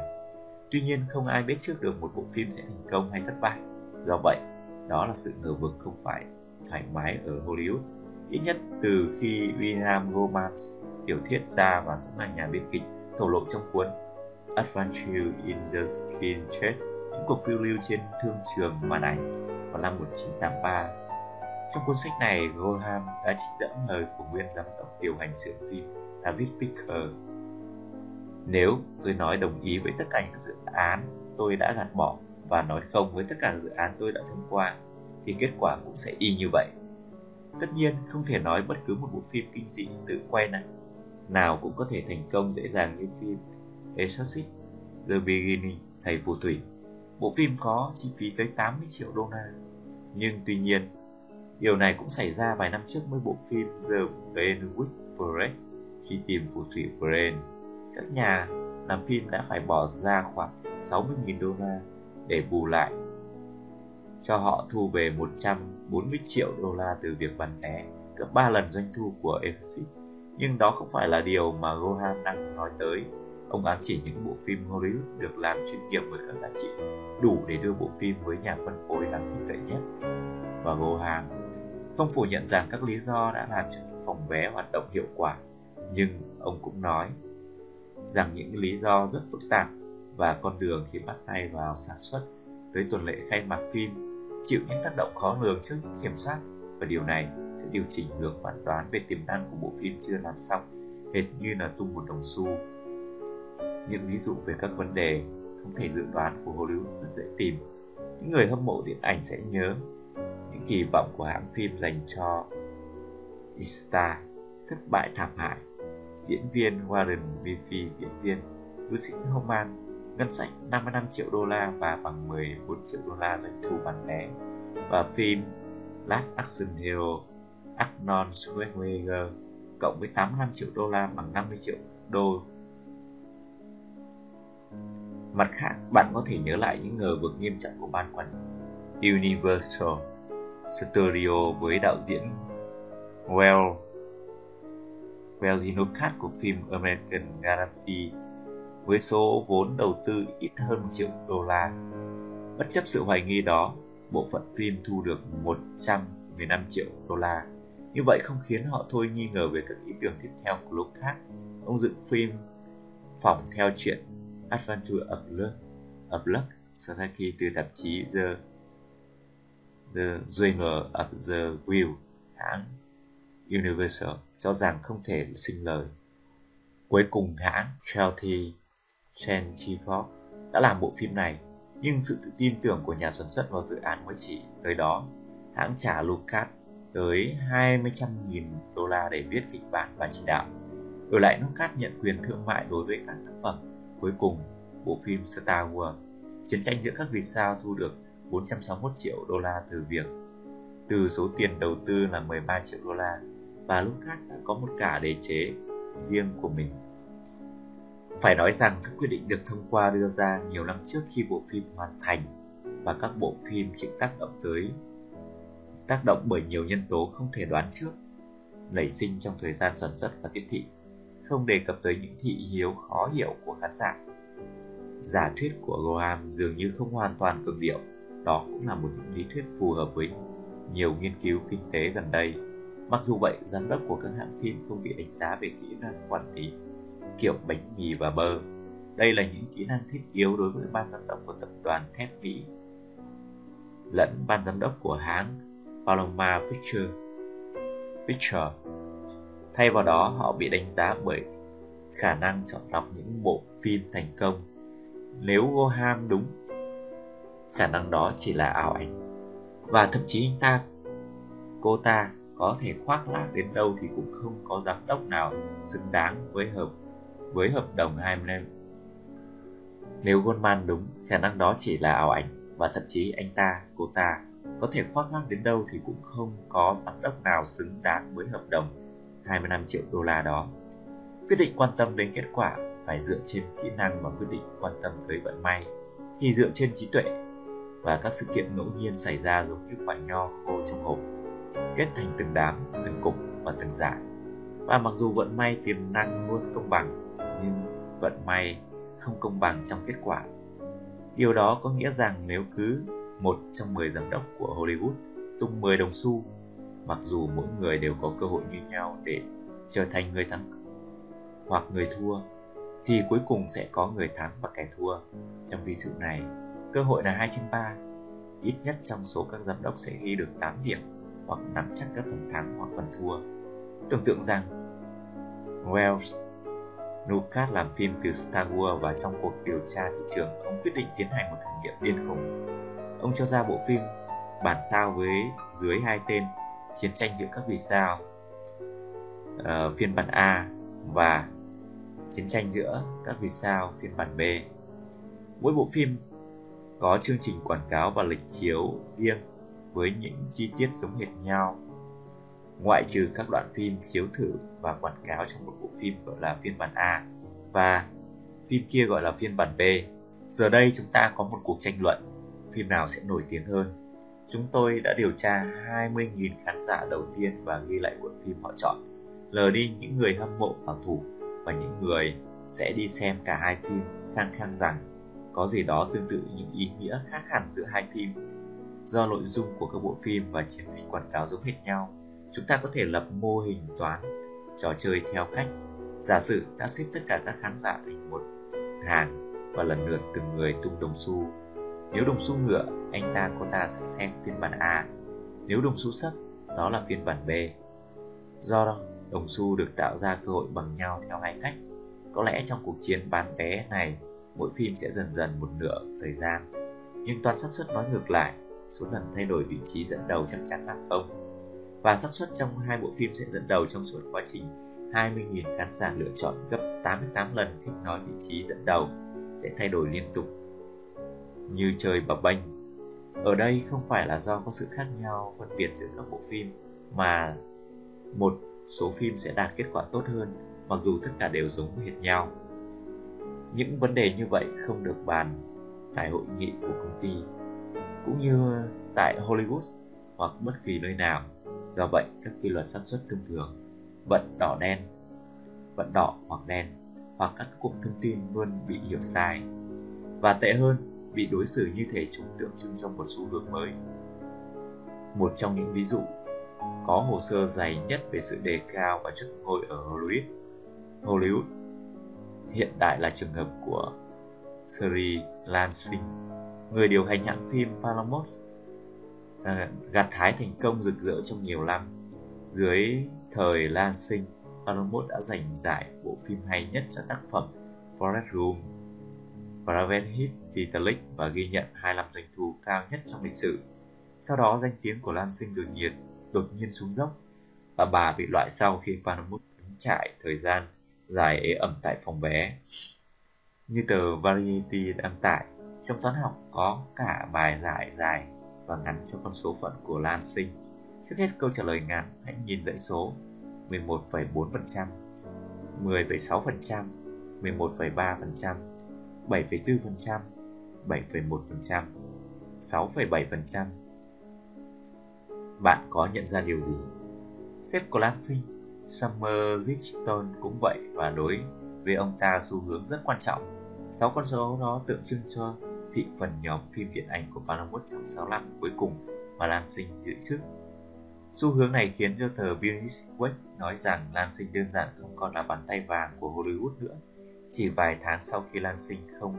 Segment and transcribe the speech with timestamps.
[0.70, 3.34] Tuy nhiên không ai biết trước được một bộ phim sẽ thành công hay thất
[3.40, 3.58] bại.
[4.06, 4.38] Do vậy,
[4.88, 6.24] đó là sự ngờ vực không phải
[6.70, 7.80] thoải mái ở Hollywood.
[8.30, 10.74] Ít nhất từ khi William Gomans
[11.06, 12.82] tiểu thuyết ra và cũng là nhà biên kịch
[13.18, 13.86] thổ lộ trong cuốn
[14.56, 16.76] Adventure in the Skin Trade,
[17.10, 20.88] những cuộc phiêu lưu trên thương trường màn ảnh vào năm 1983.
[21.74, 25.36] Trong cuốn sách này, Goham đã trích dẫn lời của nguyên giám đốc điều hành
[25.36, 25.84] xưởng phim
[26.24, 27.10] David Picker
[28.50, 31.02] nếu tôi nói đồng ý với tất cả những dự án
[31.38, 32.16] tôi đã gạt bỏ
[32.48, 34.74] và nói không với tất cả dự án tôi đã thông qua
[35.26, 36.66] thì kết quả cũng sẽ y như vậy.
[37.60, 40.64] Tất nhiên không thể nói bất cứ một bộ phim kinh dị tự quay này
[41.28, 43.38] nào cũng có thể thành công dễ dàng như phim
[43.96, 44.48] Exorcist
[45.08, 46.60] The Beginning Thầy Phù Thủy.
[47.18, 49.44] Bộ phim có chi phí tới 80 triệu đô la.
[50.14, 50.88] Nhưng tuy nhiên,
[51.58, 53.96] điều này cũng xảy ra vài năm trước với bộ phim The
[54.34, 55.54] Blairwitch Project
[56.08, 57.34] khi tìm phù thủy Brain
[57.94, 58.46] các nhà
[58.88, 61.80] làm phim đã phải bỏ ra khoảng 60.000 đô la
[62.26, 62.92] để bù lại
[64.22, 65.10] cho họ thu về
[65.90, 67.84] 40 triệu đô la từ việc bán vé,
[68.16, 69.84] gấp 3 lần doanh thu của Exit.
[70.38, 73.04] Nhưng đó không phải là điều mà Gohan đang nói tới.
[73.48, 76.68] Ông ám chỉ những bộ phim Hollywood được làm chuyên nghiệp với các giá trị
[77.22, 80.08] đủ để đưa bộ phim với nhà phân phối đáng tin cậy nhất.
[80.64, 81.24] Và Gohan
[81.96, 84.88] không phủ nhận rằng các lý do đã làm cho những phòng vé hoạt động
[84.92, 85.36] hiệu quả,
[85.92, 86.08] nhưng
[86.40, 87.08] ông cũng nói
[88.06, 89.68] rằng những lý do rất phức tạp
[90.16, 92.22] và con đường khi bắt tay vào sản xuất
[92.74, 94.07] tới tuần lễ khai mạc phim
[94.48, 96.38] chịu những tác động khó lường trước những kiểm soát
[96.78, 100.00] và điều này sẽ điều chỉnh hướng phán đoán về tiềm năng của bộ phim
[100.02, 100.62] chưa làm xong
[101.14, 102.46] hệt như là tung một đồng xu
[103.90, 105.22] những ví dụ về các vấn đề
[105.62, 107.54] không thể dự đoán của Hollywood rất dễ tìm
[108.20, 109.74] những người hâm mộ điện ảnh sẽ nhớ
[110.52, 112.44] những kỳ vọng của hãng phim dành cho
[113.56, 114.20] Ista
[114.68, 115.56] thất bại thảm hại.
[116.16, 118.38] Diễn viên Warren Beatty, diễn viên
[118.90, 119.87] Lucy Hoffman
[120.18, 124.06] ngân sách 55 triệu đô la và bằng 14 triệu đô la doanh thu bán
[124.06, 124.28] vé.
[124.90, 125.42] Và phim
[126.06, 127.20] Last Action Hero
[127.76, 129.30] Arnold Schwarzenegger
[129.80, 131.76] cộng với 85 triệu đô la bằng 50 triệu
[132.08, 132.42] đô.
[135.32, 138.26] Mặt khác, bạn có thể nhớ lại những ngờ vực nghiêm trọng của ban quản
[139.02, 139.98] Universal
[140.68, 142.22] Studio với đạo diễn
[143.26, 143.74] Well
[145.40, 145.86] Well
[146.18, 148.27] của phim American Graffiti
[148.88, 151.72] với số vốn đầu tư ít hơn 1 triệu đô la.
[152.58, 153.74] Bất chấp sự hoài nghi đó,
[154.10, 157.46] bộ phận phim thu được 115 triệu đô la.
[157.92, 160.76] Như vậy không khiến họ thôi nghi ngờ về các ý tưởng tiếp theo của
[160.76, 161.16] Lucas.
[161.64, 162.30] Ông dựng phim
[163.20, 164.04] phòng theo chuyện
[164.50, 165.54] Adventure of Luck,
[166.10, 166.46] of Luck
[167.14, 168.36] khi từ tạp chí The
[169.94, 171.94] The Journal of the Wheel,
[172.36, 172.64] hãng
[173.50, 175.86] Universal cho rằng không thể sinh lời.
[176.88, 178.52] Cuối cùng hãng Chelsea
[179.18, 180.04] Chenchiford
[180.52, 181.38] đã làm bộ phim này,
[181.80, 184.74] nhưng sự tự tin tưởng của nhà sản xuất vào dự án mới chỉ tới
[184.74, 185.06] đó.
[185.54, 186.46] Hãng trả Lucas
[186.94, 188.42] tới 200.000
[188.76, 190.46] đô la để viết kịch bản và chỉ đạo.
[191.10, 193.58] Đổi lại Lucas nhận quyền thương mại đối với các tác phẩm.
[194.00, 194.38] Cuối cùng,
[194.84, 195.94] bộ phim Star Wars,
[196.46, 197.92] chiến tranh giữa các vì sao thu được
[198.30, 200.06] 461 triệu đô la từ việc
[200.88, 203.20] từ số tiền đầu tư là 13 triệu đô la
[203.66, 205.52] và Lucas đã có một cả đế chế
[206.00, 206.70] riêng của mình.
[208.20, 211.24] Phải nói rằng các quyết định được thông qua đưa ra nhiều năm trước khi
[211.30, 212.18] bộ phim hoàn thành
[212.84, 214.70] và các bộ phim chịu tác động tới,
[215.88, 217.90] tác động bởi nhiều nhân tố không thể đoán trước,
[218.70, 220.64] nảy sinh trong thời gian sản xuất và tiếp thị,
[221.24, 223.96] không đề cập tới những thị hiếu khó hiểu của khán giả.
[225.04, 227.78] Giả thuyết của Graham dường như không hoàn toàn cường điệu,
[228.24, 230.10] đó cũng là một lý thuyết phù hợp với
[230.72, 232.34] nhiều nghiên cứu kinh tế gần đây.
[232.88, 235.76] Mặc dù vậy, giám đốc của các hãng phim không bị đánh giá về kỹ
[235.80, 236.52] năng quản lý
[237.18, 238.38] kiểu bánh mì và bơ
[238.96, 241.82] đây là những kỹ năng thiết yếu đối với ban giám đốc của tập đoàn
[241.94, 242.44] thép Mỹ
[243.92, 245.48] lẫn ban giám đốc của hãng
[245.86, 246.94] Paloma Picture.
[248.08, 248.50] Picture.
[249.54, 251.24] Thay vào đó, họ bị đánh giá bởi
[251.94, 254.42] khả năng chọn lọc những bộ phim thành công.
[255.20, 256.24] Nếu Goham đúng,
[257.52, 258.98] khả năng đó chỉ là ảo ảnh.
[259.62, 260.60] Và thậm chí anh ta,
[261.60, 265.32] cô ta có thể khoác lác đến đâu thì cũng không có giám đốc nào
[265.62, 266.68] xứng đáng với hợp
[267.32, 268.44] với hợp đồng hai năm.
[270.02, 273.62] Nếu Goldman đúng, khả năng đó chỉ là ảo ảnh và thậm chí anh ta,
[273.76, 274.20] cô ta
[274.60, 278.14] có thể khoác lác đến đâu thì cũng không có giám đốc nào xứng đáng
[278.14, 278.68] với hợp đồng
[279.24, 280.48] 25 triệu đô la đó.
[281.28, 284.42] Quyết định quan tâm đến kết quả phải dựa trên kỹ năng và quyết định
[284.60, 285.66] quan tâm tới vận may
[286.20, 287.02] thì dựa trên trí tuệ
[287.82, 290.98] và các sự kiện ngẫu nhiên xảy ra giống như quả nho khô trong hộp
[291.76, 293.98] kết thành từng đám, từng cục và từng giải.
[294.58, 297.07] Và mặc dù vận may tiềm năng luôn công bằng,
[297.42, 297.54] nhưng
[298.00, 298.58] vận may
[298.98, 300.24] không công bằng trong kết quả.
[301.16, 302.82] Điều đó có nghĩa rằng nếu cứ
[303.20, 304.92] một trong 10 giám đốc của Hollywood
[305.40, 306.24] tung 10 đồng xu,
[306.86, 309.22] mặc dù mỗi người đều có cơ hội như nhau để
[309.70, 310.44] trở thành người thắng
[311.48, 312.20] hoặc người thua,
[312.84, 314.98] thì cuối cùng sẽ có người thắng và kẻ thua.
[315.48, 316.22] Trong ví dụ này,
[316.72, 317.74] cơ hội là 2 trên 3.
[318.42, 320.78] Ít nhất trong số các giám đốc sẽ ghi được 8 điểm
[321.26, 323.18] hoặc nắm chắc các phần thắng hoặc phần thua.
[323.90, 324.42] Tưởng tượng rằng
[325.66, 326.27] Wells
[327.08, 330.72] Lucas làm phim từ Star Wars và trong cuộc điều tra thị trường, ông quyết
[330.74, 332.46] định tiến hành một thử nghiệm điên khùng.
[333.00, 333.80] Ông cho ra bộ phim
[334.44, 336.22] bản sao với dưới hai tên
[336.76, 337.98] Chiến tranh giữa các vì sao
[339.40, 340.48] uh, phiên bản A
[340.94, 341.28] và
[342.12, 344.20] Chiến tranh giữa các vì sao phiên bản B.
[345.40, 345.96] Mỗi bộ phim
[346.78, 349.18] có chương trình quảng cáo và lịch chiếu riêng
[349.72, 351.56] với những chi tiết giống hệt nhau
[352.62, 356.16] ngoại trừ các đoạn phim chiếu thử và quảng cáo trong một bộ phim gọi
[356.20, 357.04] là phiên bản A
[357.52, 357.86] và
[358.48, 359.62] phim kia gọi là phiên bản B.
[360.30, 361.98] Giờ đây chúng ta có một cuộc tranh luận
[362.54, 363.66] phim nào sẽ nổi tiếng hơn.
[364.32, 365.44] Chúng tôi đã điều tra
[365.94, 368.76] 20.000 khán giả đầu tiên và ghi lại bộ phim họ chọn,
[369.30, 371.04] lờ đi những người hâm mộ bảo thủ
[371.44, 372.14] và những người
[372.50, 373.80] sẽ đi xem cả hai phim
[374.16, 374.76] khăng khăng rằng
[375.32, 378.14] có gì đó tương tự những ý nghĩa khác hẳn giữa hai phim
[378.86, 381.97] do nội dung của các bộ phim và chiến dịch quảng cáo giống hệt nhau
[382.32, 384.00] chúng ta có thể lập mô hình toán
[384.58, 385.48] trò chơi theo cách.
[386.02, 388.22] Giả sử đã xếp tất cả các khán giả thành một
[388.84, 391.26] hàng và lần lượt từng người tung đồng xu.
[391.92, 394.86] Nếu đồng xu ngựa anh ta cô ta sẽ xem phiên bản A.
[395.46, 396.12] Nếu đồng xu sấp
[396.56, 397.30] đó là phiên bản B.
[398.40, 398.78] Do đó
[399.10, 401.54] đồng xu được tạo ra cơ hội bằng nhau theo hai cách.
[402.14, 403.98] Có lẽ trong cuộc chiến bán vé này
[404.36, 406.52] mỗi phim sẽ dần dần một nửa thời gian.
[407.04, 408.32] Nhưng toàn xác suất nói ngược lại,
[408.70, 411.27] số lần thay đổi vị trí dẫn đầu chắc chắn là không.
[411.82, 414.44] Và xác suất trong hai bộ phim sẽ dẫn đầu trong suốt quá trình
[414.92, 418.88] 20.000 khán giả lựa chọn gấp 88 lần thích nói vị trí dẫn đầu
[419.38, 420.24] sẽ thay đổi liên tục,
[421.50, 422.38] như trời bập bênh.
[423.24, 426.20] Ở đây không phải là do có sự khác nhau phân biệt giữa các bộ
[426.28, 426.52] phim,
[426.96, 427.36] mà
[428.16, 428.38] một
[428.68, 430.36] số phim sẽ đạt kết quả tốt hơn,
[430.68, 432.28] mặc dù tất cả đều giống hệt nhau.
[433.54, 435.38] Những vấn đề như vậy không được bàn
[435.94, 437.10] tại hội nghị của công ty,
[438.04, 438.62] cũng như
[438.94, 439.62] tại Hollywood
[440.16, 441.22] hoặc bất kỳ nơi nào.
[441.78, 443.56] Do vậy, các quy luật sản xuất thông thường,
[444.08, 444.78] vận đỏ đen,
[445.76, 446.66] vận đỏ hoặc đen
[447.16, 449.42] hoặc các cụm thông tin luôn bị hiểu sai.
[450.20, 450.76] Và tệ hơn,
[451.14, 453.70] bị đối xử như thể chúng tượng trưng cho một xu hướng mới.
[455.14, 456.00] Một trong những ví dụ
[456.86, 460.22] có hồ sơ dày nhất về sự đề cao và chức ngôi ở Hollywood.
[461.02, 461.44] Hollywood
[462.50, 463.92] hiện đại là trường hợp của
[464.68, 466.02] Sri Lansing,
[466.72, 468.26] người điều hành hãng phim Paramount,
[469.44, 471.80] à, gặt hái thành công rực rỡ trong nhiều năm.
[472.54, 474.24] Dưới thời Lan Sinh,
[474.66, 477.48] Paramount đã giành giải bộ phim hay nhất cho tác phẩm
[477.98, 478.62] Forest Room,
[479.64, 483.58] Private Hit Titanic và ghi nhận 25 doanh thu cao nhất trong lịch sử.
[484.22, 485.92] Sau đó danh tiếng của Lan Sinh đột nhiên
[486.32, 487.16] đột nhiên xuống dốc
[487.76, 490.66] và bà bị loại sau khi Paramount đứng trại thời gian
[491.06, 492.58] dài ế ẩm tại phòng bé.
[493.68, 495.44] Như tờ Variety đăng tải,
[495.84, 498.26] trong toán học có cả bài giải dài
[498.68, 500.48] và ngắn cho con số phận của Lan Sinh.
[501.08, 503.12] Trước hết câu trả lời ngắn, hãy nhìn dãy số
[503.70, 504.86] 11,4%,
[505.84, 506.84] 10,6%,
[507.42, 508.56] 11,3%,
[509.28, 510.20] 7,4%,
[510.88, 511.82] 7,1%,
[512.62, 513.66] 6,7%.
[515.58, 516.74] Bạn có nhận ra điều gì?
[517.64, 518.40] Sếp của Lan Sinh,
[518.88, 521.40] Summer Richton cũng vậy và đối
[521.84, 523.58] với ông ta xu hướng rất quan trọng
[523.92, 525.54] Sáu con số đó tượng trưng cho
[525.98, 529.06] thị phần nhóm phim điện ảnh của Paramount trong 65 cuối cùng
[529.38, 530.40] mà Lan Sinh giữ chức.
[531.34, 535.16] Xu hướng này khiến cho tờ Business Week nói rằng Lan Sinh đơn giản không
[535.16, 536.96] còn là bàn tay vàng của Hollywood nữa.
[537.52, 539.36] Chỉ vài tháng sau khi Lan Sinh không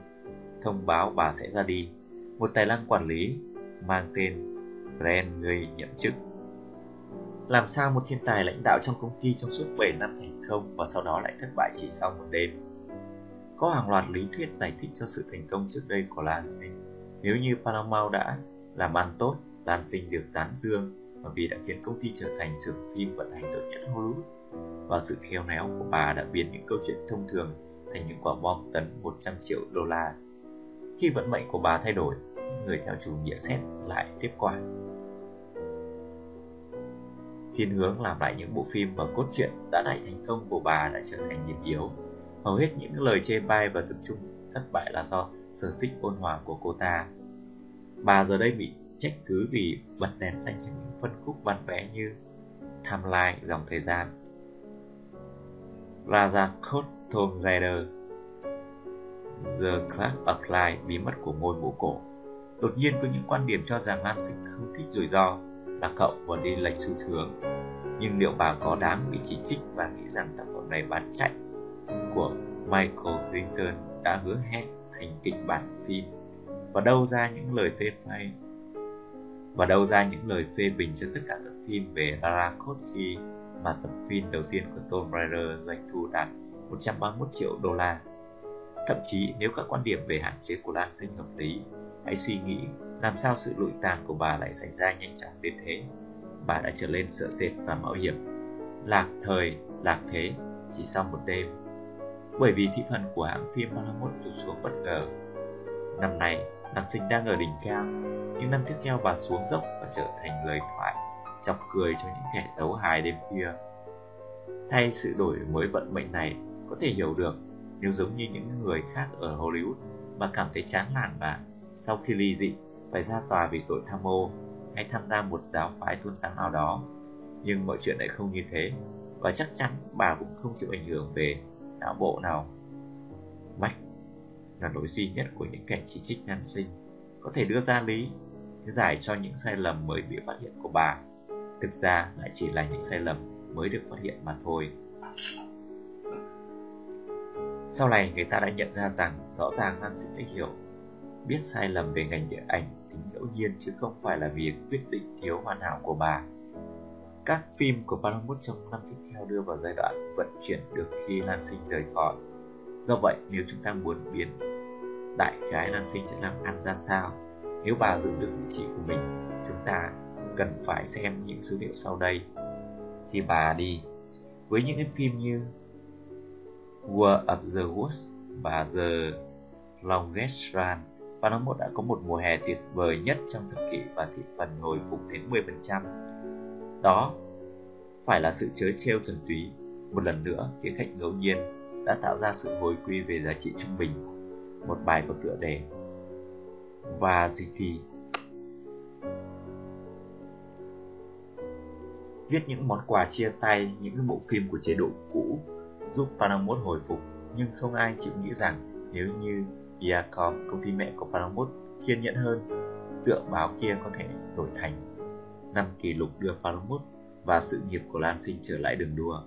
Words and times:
thông 0.62 0.86
báo 0.86 1.14
bà 1.16 1.32
sẽ 1.34 1.50
ra 1.50 1.64
đi, 1.64 1.90
một 2.38 2.52
tài 2.54 2.66
năng 2.66 2.86
quản 2.88 3.08
lý 3.08 3.40
mang 3.88 4.12
tên 4.16 4.56
Glenn 5.00 5.42
người 5.42 5.68
nhậm 5.78 5.90
chức. 5.98 6.14
Làm 7.48 7.70
sao 7.70 7.92
một 7.92 8.04
thiên 8.08 8.20
tài 8.26 8.44
lãnh 8.44 8.64
đạo 8.64 8.80
trong 8.84 8.96
công 9.02 9.20
ty 9.22 9.36
trong 9.38 9.54
suốt 9.54 9.66
7 9.78 9.94
năm 10.00 10.16
thành 10.20 10.42
công 10.50 10.76
và 10.76 10.86
sau 10.86 11.04
đó 11.04 11.20
lại 11.20 11.34
thất 11.42 11.48
bại 11.56 11.72
chỉ 11.76 11.88
sau 11.90 12.12
một 12.12 12.26
đêm? 12.32 12.69
Có 13.60 13.70
hàng 13.70 13.90
loạt 13.90 14.10
lý 14.10 14.28
thuyết 14.34 14.54
giải 14.54 14.74
thích 14.80 14.90
cho 14.94 15.06
sự 15.06 15.26
thành 15.32 15.48
công 15.48 15.68
trước 15.70 15.82
đây 15.88 16.06
của 16.10 16.22
Lan 16.22 16.48
Sinh. 16.48 16.72
Nếu 17.22 17.38
như 17.38 17.56
Paramount 17.64 18.12
đã 18.12 18.38
làm 18.76 18.98
ăn 18.98 19.16
tốt, 19.18 19.36
Lan 19.66 19.84
Sinh 19.86 20.10
được 20.10 20.24
tán 20.34 20.54
dương 20.56 20.94
và 21.24 21.30
vì 21.36 21.48
đã 21.48 21.58
khiến 21.66 21.82
công 21.84 22.00
ty 22.02 22.12
trở 22.16 22.30
thành 22.40 22.58
xưởng 22.58 22.76
phim 22.96 23.16
vận 23.16 23.32
hành 23.32 23.52
tốt 23.54 23.62
nhất 23.72 23.82
Hollywood. 23.94 24.88
Và 24.88 25.00
sự 25.00 25.18
khéo 25.22 25.44
léo 25.48 25.70
của 25.80 25.86
bà 25.90 26.14
đã 26.14 26.26
biến 26.32 26.52
những 26.52 26.66
câu 26.68 26.78
chuyện 26.88 26.98
thông 27.10 27.28
thường 27.28 27.54
thành 27.94 28.08
những 28.08 28.18
quả 28.22 28.36
bom 28.42 28.70
tấn 28.74 29.02
100 29.02 29.34
triệu 29.44 29.60
đô 29.72 29.84
la. 29.84 30.14
Khi 30.98 31.10
vận 31.10 31.32
mệnh 31.32 31.48
của 31.52 31.60
bà 31.60 31.78
thay 31.78 31.94
đổi, 31.94 32.16
những 32.36 32.66
người 32.66 32.82
theo 32.86 32.96
chủ 33.02 33.12
nghĩa 33.24 33.38
xét 33.38 33.60
lại 33.86 34.08
tiếp 34.20 34.32
quản. 34.38 34.76
Thiên 37.56 37.72
hướng 37.72 38.02
làm 38.02 38.20
lại 38.20 38.36
những 38.38 38.54
bộ 38.56 38.66
phim 38.72 38.96
và 38.96 39.06
cốt 39.16 39.26
truyện 39.34 39.50
đã 39.72 39.82
đại 39.86 40.00
thành 40.06 40.26
công 40.28 40.46
của 40.50 40.60
bà 40.60 40.90
đã 40.94 41.02
trở 41.06 41.18
thành 41.18 41.48
điểm 41.48 41.58
yếu 41.64 41.92
Hầu 42.44 42.56
hết 42.56 42.70
những 42.78 43.02
lời 43.02 43.20
chê 43.24 43.40
bai 43.40 43.70
và 43.70 43.82
tập 43.82 43.98
trung 44.04 44.18
thất 44.54 44.64
bại 44.72 44.92
là 44.94 45.06
do 45.06 45.30
sở 45.54 45.74
thích 45.82 45.92
ôn 46.02 46.16
hòa 46.16 46.40
của 46.46 46.58
cô 46.62 46.74
ta. 46.74 47.08
Bà 48.04 48.26
giờ 48.26 48.38
đây 48.38 48.52
bị 48.52 48.74
trách 49.00 49.14
cứ 49.26 49.48
vì 49.52 49.80
bật 49.98 50.10
đèn 50.20 50.40
xanh 50.40 50.56
trong 50.62 50.74
những 50.76 51.02
phân 51.02 51.12
khúc 51.26 51.36
văn 51.44 51.64
vẽ 51.68 51.90
như 51.94 52.14
"tham 52.84 53.04
lai 53.04 53.38
dòng 53.44 53.62
thời 53.68 53.80
gian, 53.80 54.08
Raja 56.08 56.48
Code 56.72 56.88
Tom 57.12 57.42
Raider, 57.44 57.88
The 59.44 59.96
Clash 59.96 60.18
of 60.26 60.42
Life 60.48 60.88
bí 60.88 61.00
mật 61.00 61.14
của 61.24 61.34
ngôi 61.34 61.56
mộ 61.56 61.74
cổ. 61.78 62.02
Đột 62.62 62.78
nhiên 62.78 62.94
có 63.02 63.08
những 63.14 63.24
quan 63.28 63.48
điểm 63.48 63.64
cho 63.66 63.80
rằng 63.80 64.04
Lan 64.04 64.20
Sinh 64.20 64.36
không 64.46 64.74
thích 64.78 64.86
rủi 64.92 65.08
ro, 65.08 65.38
là 65.66 65.94
cậu 65.96 66.16
còn 66.28 66.44
đi 66.44 66.56
lệch 66.56 66.78
xu 66.78 66.92
hướng. 67.10 67.32
Nhưng 68.00 68.20
liệu 68.20 68.32
bà 68.38 68.56
có 68.60 68.76
đáng 68.76 69.12
bị 69.12 69.20
chỉ 69.24 69.38
trích 69.46 69.60
và 69.76 69.90
nghĩ 69.90 70.10
rằng 70.10 70.28
tác 70.38 70.44
phẩm 70.54 70.70
này 70.70 70.86
bán 70.90 71.12
chạy 71.16 71.32
của 72.20 72.32
Michael 72.66 73.18
Winton 73.32 73.74
đã 74.04 74.22
hứa 74.24 74.38
hẹn 74.52 74.66
thành 74.94 75.10
kịch 75.24 75.36
bản 75.48 75.78
phim 75.88 76.06
và 76.74 76.82
đâu 76.82 77.06
ra 77.06 77.30
những 77.30 77.54
lời 77.54 77.72
phê 77.80 77.92
phai 78.06 78.32
và 79.56 79.66
đâu 79.66 79.86
ra 79.86 80.08
những 80.10 80.28
lời 80.28 80.46
phê 80.58 80.70
bình 80.70 80.94
cho 80.96 81.08
tất 81.14 81.20
cả 81.28 81.36
tập 81.44 81.54
phim 81.68 81.94
về 81.94 82.20
Lara 82.22 82.54
Croft 82.60 82.94
khi 82.94 83.18
mà 83.64 83.76
tập 83.84 83.92
phim 84.10 84.32
đầu 84.32 84.44
tiên 84.44 84.64
của 84.76 84.82
Tomb 84.90 85.14
Raider 85.14 85.66
doanh 85.66 85.88
thu 85.92 86.08
đạt 86.12 86.28
131 86.70 87.30
triệu 87.34 87.58
đô 87.64 87.74
la. 87.74 88.00
Thậm 88.88 88.98
chí 89.06 89.34
nếu 89.40 89.50
các 89.56 89.66
quan 89.70 89.84
điểm 89.84 90.00
về 90.08 90.20
hạn 90.20 90.34
chế 90.44 90.56
của 90.64 90.72
Lan 90.72 90.90
Sinh 90.92 91.18
hợp 91.18 91.38
lý, 91.38 91.62
hãy 92.06 92.18
suy 92.18 92.40
nghĩ 92.46 92.58
làm 93.02 93.18
sao 93.18 93.36
sự 93.36 93.54
lụi 93.58 93.72
tàn 93.82 94.04
của 94.08 94.14
bà 94.14 94.38
lại 94.38 94.54
xảy 94.54 94.70
ra 94.74 94.94
nhanh 95.00 95.18
chóng 95.18 95.32
đến 95.42 95.54
thế. 95.66 95.84
Bà 96.48 96.62
đã 96.62 96.72
trở 96.76 96.88
lên 96.88 97.06
sợ 97.10 97.32
sệt 97.32 97.52
và 97.66 97.76
mạo 97.76 97.94
hiểm, 97.94 98.16
lạc 98.86 99.08
thời, 99.22 99.58
lạc 99.84 100.00
thế 100.12 100.34
chỉ 100.74 100.86
sau 100.86 101.04
một 101.04 101.20
đêm 101.26 101.59
bởi 102.40 102.52
vì 102.52 102.70
thị 102.76 102.84
phần 102.90 103.04
của 103.16 103.24
hãng 103.24 103.50
phim 103.56 103.70
Paramount 103.70 104.24
tụt 104.24 104.34
xuống 104.36 104.56
bất 104.64 104.72
ngờ. 104.84 105.08
Năm 106.00 106.18
nay, 106.20 106.46
nam 106.76 106.84
sinh 106.88 107.02
đang 107.10 107.26
ở 107.26 107.36
đỉnh 107.36 107.54
cao, 107.62 107.86
nhưng 108.40 108.52
năm 108.52 108.64
tiếp 108.68 108.76
theo 108.84 109.00
bà 109.04 109.16
xuống 109.18 109.42
dốc 109.52 109.64
và 109.64 109.88
trở 109.96 110.08
thành 110.22 110.48
lời 110.48 110.60
thoại, 110.60 110.96
chọc 111.44 111.60
cười 111.74 111.94
cho 111.94 112.08
những 112.08 112.26
kẻ 112.34 112.54
tấu 112.58 112.74
hài 112.74 113.02
đêm 113.02 113.16
khuya. 113.30 113.52
Thay 114.70 114.92
sự 114.94 115.14
đổi 115.18 115.38
mới 115.52 115.68
vận 115.68 115.94
mệnh 115.94 116.12
này 116.12 116.36
có 116.70 116.76
thể 116.80 116.88
hiểu 116.88 117.14
được 117.18 117.36
nếu 117.80 117.92
giống 117.92 118.16
như 118.16 118.28
những 118.32 118.64
người 118.64 118.84
khác 118.94 119.08
ở 119.20 119.38
Hollywood 119.38 119.74
mà 120.18 120.30
cảm 120.34 120.48
thấy 120.54 120.64
chán 120.68 120.86
nản 120.94 121.10
và 121.20 121.40
sau 121.78 122.00
khi 122.04 122.14
ly 122.14 122.36
dị 122.36 122.54
phải 122.92 123.04
ra 123.04 123.22
tòa 123.30 123.48
vì 123.48 123.62
tội 123.68 123.82
tham 123.88 124.08
ô 124.08 124.30
hay 124.76 124.86
tham 124.92 125.02
gia 125.08 125.22
một 125.22 125.42
giáo 125.46 125.72
phái 125.80 125.96
tôn 125.96 126.16
giáo 126.18 126.32
nào 126.36 126.50
đó. 126.50 126.84
Nhưng 127.44 127.66
mọi 127.66 127.78
chuyện 127.82 127.96
lại 128.00 128.08
không 128.08 128.32
như 128.32 128.44
thế 128.52 128.72
và 129.20 129.32
chắc 129.32 129.50
chắn 129.56 129.72
bà 129.94 130.16
cũng 130.20 130.36
không 130.38 130.54
chịu 130.58 130.70
ảnh 130.72 130.88
hưởng 130.88 131.12
về 131.14 131.42
não 131.80 131.96
bộ 132.00 132.20
nào. 132.24 132.48
Mách 133.60 133.76
là 134.60 134.72
lối 134.74 134.88
duy 134.88 135.10
nhất 135.16 135.28
của 135.36 135.46
những 135.52 135.66
kẻ 135.68 135.84
chỉ 135.88 136.00
trích 136.04 136.26
nan 136.26 136.40
sinh, 136.44 136.68
có 137.22 137.32
thể 137.34 137.46
đưa 137.46 137.62
ra 137.62 137.82
lý, 137.82 138.10
giải 138.66 138.98
cho 139.02 139.14
những 139.14 139.38
sai 139.38 139.56
lầm 139.56 139.88
mới 139.88 140.02
bị 140.02 140.18
phát 140.26 140.38
hiện 140.42 140.52
của 140.64 140.70
bà. 140.70 140.98
Thực 141.62 141.76
ra 141.76 142.12
lại 142.18 142.32
chỉ 142.34 142.50
là 142.52 142.68
những 142.70 142.84
sai 142.84 143.00
lầm 143.00 143.18
mới 143.56 143.70
được 143.70 143.82
phát 143.90 143.98
hiện 144.02 144.26
mà 144.26 144.38
thôi. 144.44 144.72
Sau 147.68 147.90
này 147.90 148.12
người 148.16 148.26
ta 148.26 148.40
đã 148.40 148.50
nhận 148.50 148.74
ra 148.74 148.90
rằng 148.90 149.36
rõ 149.38 149.50
ràng 149.52 149.82
Nan 149.82 149.98
Sinh 149.98 150.16
đã 150.16 150.24
hiểu, 150.34 150.50
biết 151.28 151.38
sai 151.40 151.70
lầm 151.70 151.94
về 151.94 152.06
ngành 152.06 152.30
điện 152.30 152.44
ảnh 152.48 152.64
tính 152.90 153.02
ngẫu 153.14 153.28
nhiên 153.36 153.56
chứ 153.60 153.72
không 153.80 153.94
phải 154.02 154.18
là 154.18 154.32
vì 154.34 154.54
quyết 154.70 154.90
định 154.90 155.16
thiếu 155.22 155.42
hoàn 155.44 155.62
hảo 155.62 155.80
của 155.84 155.94
bà. 155.94 156.24
Các 157.26 157.46
phim 157.58 157.84
của 157.86 158.00
Paramount 158.04 158.42
trong 158.42 158.72
năm 158.72 158.82
tiếp 158.90 158.96
theo 159.20 159.28
đưa 159.28 159.42
vào 159.42 159.58
giai 159.58 159.74
đoạn 159.78 160.14
vận 160.16 160.28
chuyển 160.42 160.60
được 160.74 160.90
khi 161.08 161.22
Lan 161.22 161.44
Sinh 161.44 161.60
rời 161.66 161.84
khỏi. 161.96 162.16
Do 162.84 162.96
vậy, 163.02 163.16
nếu 163.30 163.44
chúng 163.48 163.60
ta 163.64 163.74
muốn 163.74 163.98
biến 164.14 164.28
đại 165.18 165.34
khái 165.52 165.70
Lan 165.70 165.86
Sinh 165.86 166.08
sẽ 166.08 166.16
làm 166.22 166.34
ăn 166.44 166.64
ra 166.64 166.76
sao, 166.76 167.12
Nếu 167.64 167.76
bà 167.80 168.00
giữ 168.00 168.12
được 168.20 168.30
vị 168.38 168.46
trí 168.50 168.64
của 168.64 168.82
mình, 168.88 169.30
chúng 169.48 169.56
ta 169.66 169.92
cần 170.36 170.58
phải 170.66 170.86
xem 170.86 171.26
những 171.26 171.44
số 171.44 171.58
liệu 171.60 171.76
sau 171.76 171.96
đây. 171.96 172.22
Khi 173.12 173.22
bà 173.22 173.54
đi, 173.54 173.82
với 174.50 174.64
những 174.64 174.76
cái 174.78 174.90
phim 174.94 175.18
như 175.18 175.42
War 176.88 177.26
of 177.26 177.38
the 177.56 177.62
Woods 177.62 178.12
và 178.42 178.68
The 178.76 179.18
Longest 179.82 180.54
Run, 180.54 180.78
Paramount 181.22 181.60
đã 181.60 181.70
có 181.74 181.84
một 181.84 182.00
mùa 182.08 182.18
hè 182.18 182.38
tuyệt 182.38 182.60
vời 182.74 183.00
nhất 183.00 183.18
trong 183.30 183.50
thập 183.50 183.60
kỷ 183.72 183.82
và 183.96 184.08
thị 184.16 184.24
phần 184.38 184.50
hồi 184.62 184.80
phục 184.90 185.00
đến 185.12 185.22
10%. 185.30 186.82
Đó 186.82 187.14
phải 188.10 188.22
là 188.22 188.32
sự 188.32 188.50
chớ 188.56 188.72
trêu 188.78 189.00
thuần 189.06 189.18
túy. 189.28 189.52
Một 189.92 190.04
lần 190.04 190.24
nữa, 190.24 190.50
khía 190.64 190.74
cạnh 190.78 191.00
ngẫu 191.00 191.14
nhiên 191.14 191.38
đã 191.86 191.98
tạo 192.02 192.18
ra 192.18 192.34
sự 192.34 192.60
hồi 192.60 192.78
quy 192.86 193.02
về 193.02 193.22
giá 193.22 193.34
trị 193.34 193.54
trung 193.58 193.78
bình. 193.78 193.92
Một 194.68 194.78
bài 194.86 195.04
có 195.08 195.14
tựa 195.22 195.36
đề 195.40 195.62
và 197.00 197.28
GT 197.28 197.60
viết 202.30 202.44
những 202.48 202.68
món 202.68 202.80
quà 202.88 203.06
chia 203.10 203.32
tay 203.40 203.76
những 203.82 203.96
cái 203.96 204.06
bộ 204.08 204.22
phim 204.30 204.48
của 204.52 204.58
chế 204.62 204.74
độ 204.74 204.88
cũ 205.14 205.40
giúp 205.94 206.08
Paramount 206.20 206.60
hồi 206.64 206.80
phục 206.88 207.00
nhưng 207.36 207.48
không 207.56 207.74
ai 207.74 207.96
chịu 208.00 208.14
nghĩ 208.24 208.34
rằng 208.34 208.90
nếu 208.94 209.08
như 209.22 209.46
Viacom, 209.82 210.48
công 210.52 210.64
ty 210.64 210.72
mẹ 210.72 210.94
của 210.96 211.08
Paramount, 211.14 211.50
kiên 211.86 212.02
nhẫn 212.02 212.16
hơn, 212.16 212.40
tượng 213.06 213.32
báo 213.32 213.54
kia 213.62 213.78
có 213.84 213.90
thể 213.94 214.06
đổi 214.38 214.48
thành 214.56 214.74
năm 215.54 215.66
kỷ 215.80 215.94
lục 215.94 216.10
đưa 216.20 216.34
Paramount 216.44 216.82
và 217.26 217.42
sự 217.42 217.62
nghiệp 217.70 217.82
của 217.92 218.00
Lan 218.00 218.20
Sinh 218.20 218.38
trở 218.42 218.58
lại 218.58 218.76
đường 218.76 218.96
đua. 218.96 219.22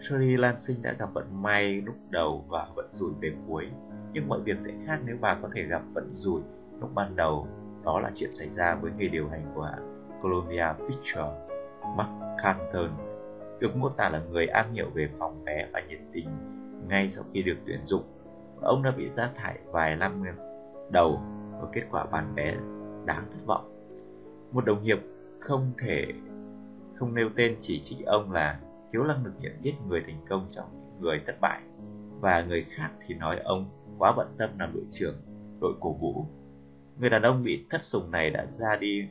Shirley 0.00 0.36
Lan 0.36 0.56
Sinh 0.56 0.82
đã 0.82 0.92
gặp 0.98 1.08
vận 1.12 1.42
may 1.42 1.80
lúc 1.80 1.94
đầu 2.10 2.44
và 2.48 2.68
vận 2.74 2.86
rủi 2.90 3.10
về 3.20 3.32
cuối, 3.48 3.66
nhưng 4.12 4.28
mọi 4.28 4.40
việc 4.40 4.60
sẽ 4.60 4.72
khác 4.86 4.98
nếu 5.06 5.16
bà 5.20 5.38
có 5.42 5.48
thể 5.54 5.62
gặp 5.62 5.82
vận 5.94 6.12
rủi 6.16 6.40
lúc 6.80 6.94
ban 6.94 7.16
đầu. 7.16 7.48
Đó 7.84 8.00
là 8.00 8.10
chuyện 8.16 8.34
xảy 8.34 8.48
ra 8.48 8.74
với 8.74 8.92
người 8.98 9.08
điều 9.08 9.28
hành 9.28 9.52
của 9.54 9.70
Columbia 10.22 10.66
Pictures, 10.88 11.38
Mark 11.96 12.10
Canton, 12.42 12.90
được 13.60 13.76
mô 13.76 13.88
tả 13.88 14.08
là 14.08 14.22
người 14.30 14.46
am 14.46 14.72
hiểu 14.72 14.90
về 14.94 15.08
phòng 15.18 15.44
vé 15.44 15.68
và 15.72 15.80
nhiệt 15.80 16.00
tình 16.12 16.28
ngay 16.88 17.10
sau 17.10 17.24
khi 17.32 17.42
được 17.42 17.56
tuyển 17.66 17.84
dụng. 17.84 18.02
Ông 18.62 18.82
đã 18.82 18.90
bị 18.90 19.08
sa 19.08 19.30
thải 19.34 19.58
vài 19.66 19.96
năm 19.96 20.24
đầu 20.90 21.20
và 21.60 21.68
kết 21.72 21.82
quả 21.90 22.04
bán 22.04 22.34
vé 22.34 22.56
đáng 23.04 23.24
thất 23.30 23.46
vọng. 23.46 23.88
Một 24.52 24.64
đồng 24.64 24.82
nghiệp 24.82 24.98
không 25.40 25.72
thể 25.78 26.06
không 26.96 27.14
nêu 27.14 27.30
tên 27.36 27.56
chỉ 27.60 27.80
trích 27.84 28.06
ông 28.06 28.32
là 28.32 28.60
thiếu 28.92 29.04
năng 29.04 29.24
lực 29.24 29.32
nhận 29.40 29.62
biết 29.62 29.74
người 29.88 30.02
thành 30.06 30.24
công 30.28 30.46
trong 30.50 30.64
những 30.72 31.00
người 31.00 31.22
thất 31.26 31.40
bại 31.40 31.60
và 32.20 32.42
người 32.42 32.64
khác 32.64 32.90
thì 33.06 33.14
nói 33.14 33.40
ông 33.44 33.70
quá 33.98 34.12
bận 34.16 34.34
tâm 34.38 34.58
làm 34.58 34.74
đội 34.74 34.84
trưởng 34.92 35.16
đội 35.60 35.74
cổ 35.80 35.92
vũ. 35.92 36.26
Người 36.98 37.10
đàn 37.10 37.22
ông 37.22 37.42
bị 37.44 37.66
thất 37.70 37.84
sủng 37.84 38.10
này 38.10 38.30
đã 38.30 38.46
ra 38.46 38.76
đi 38.80 39.08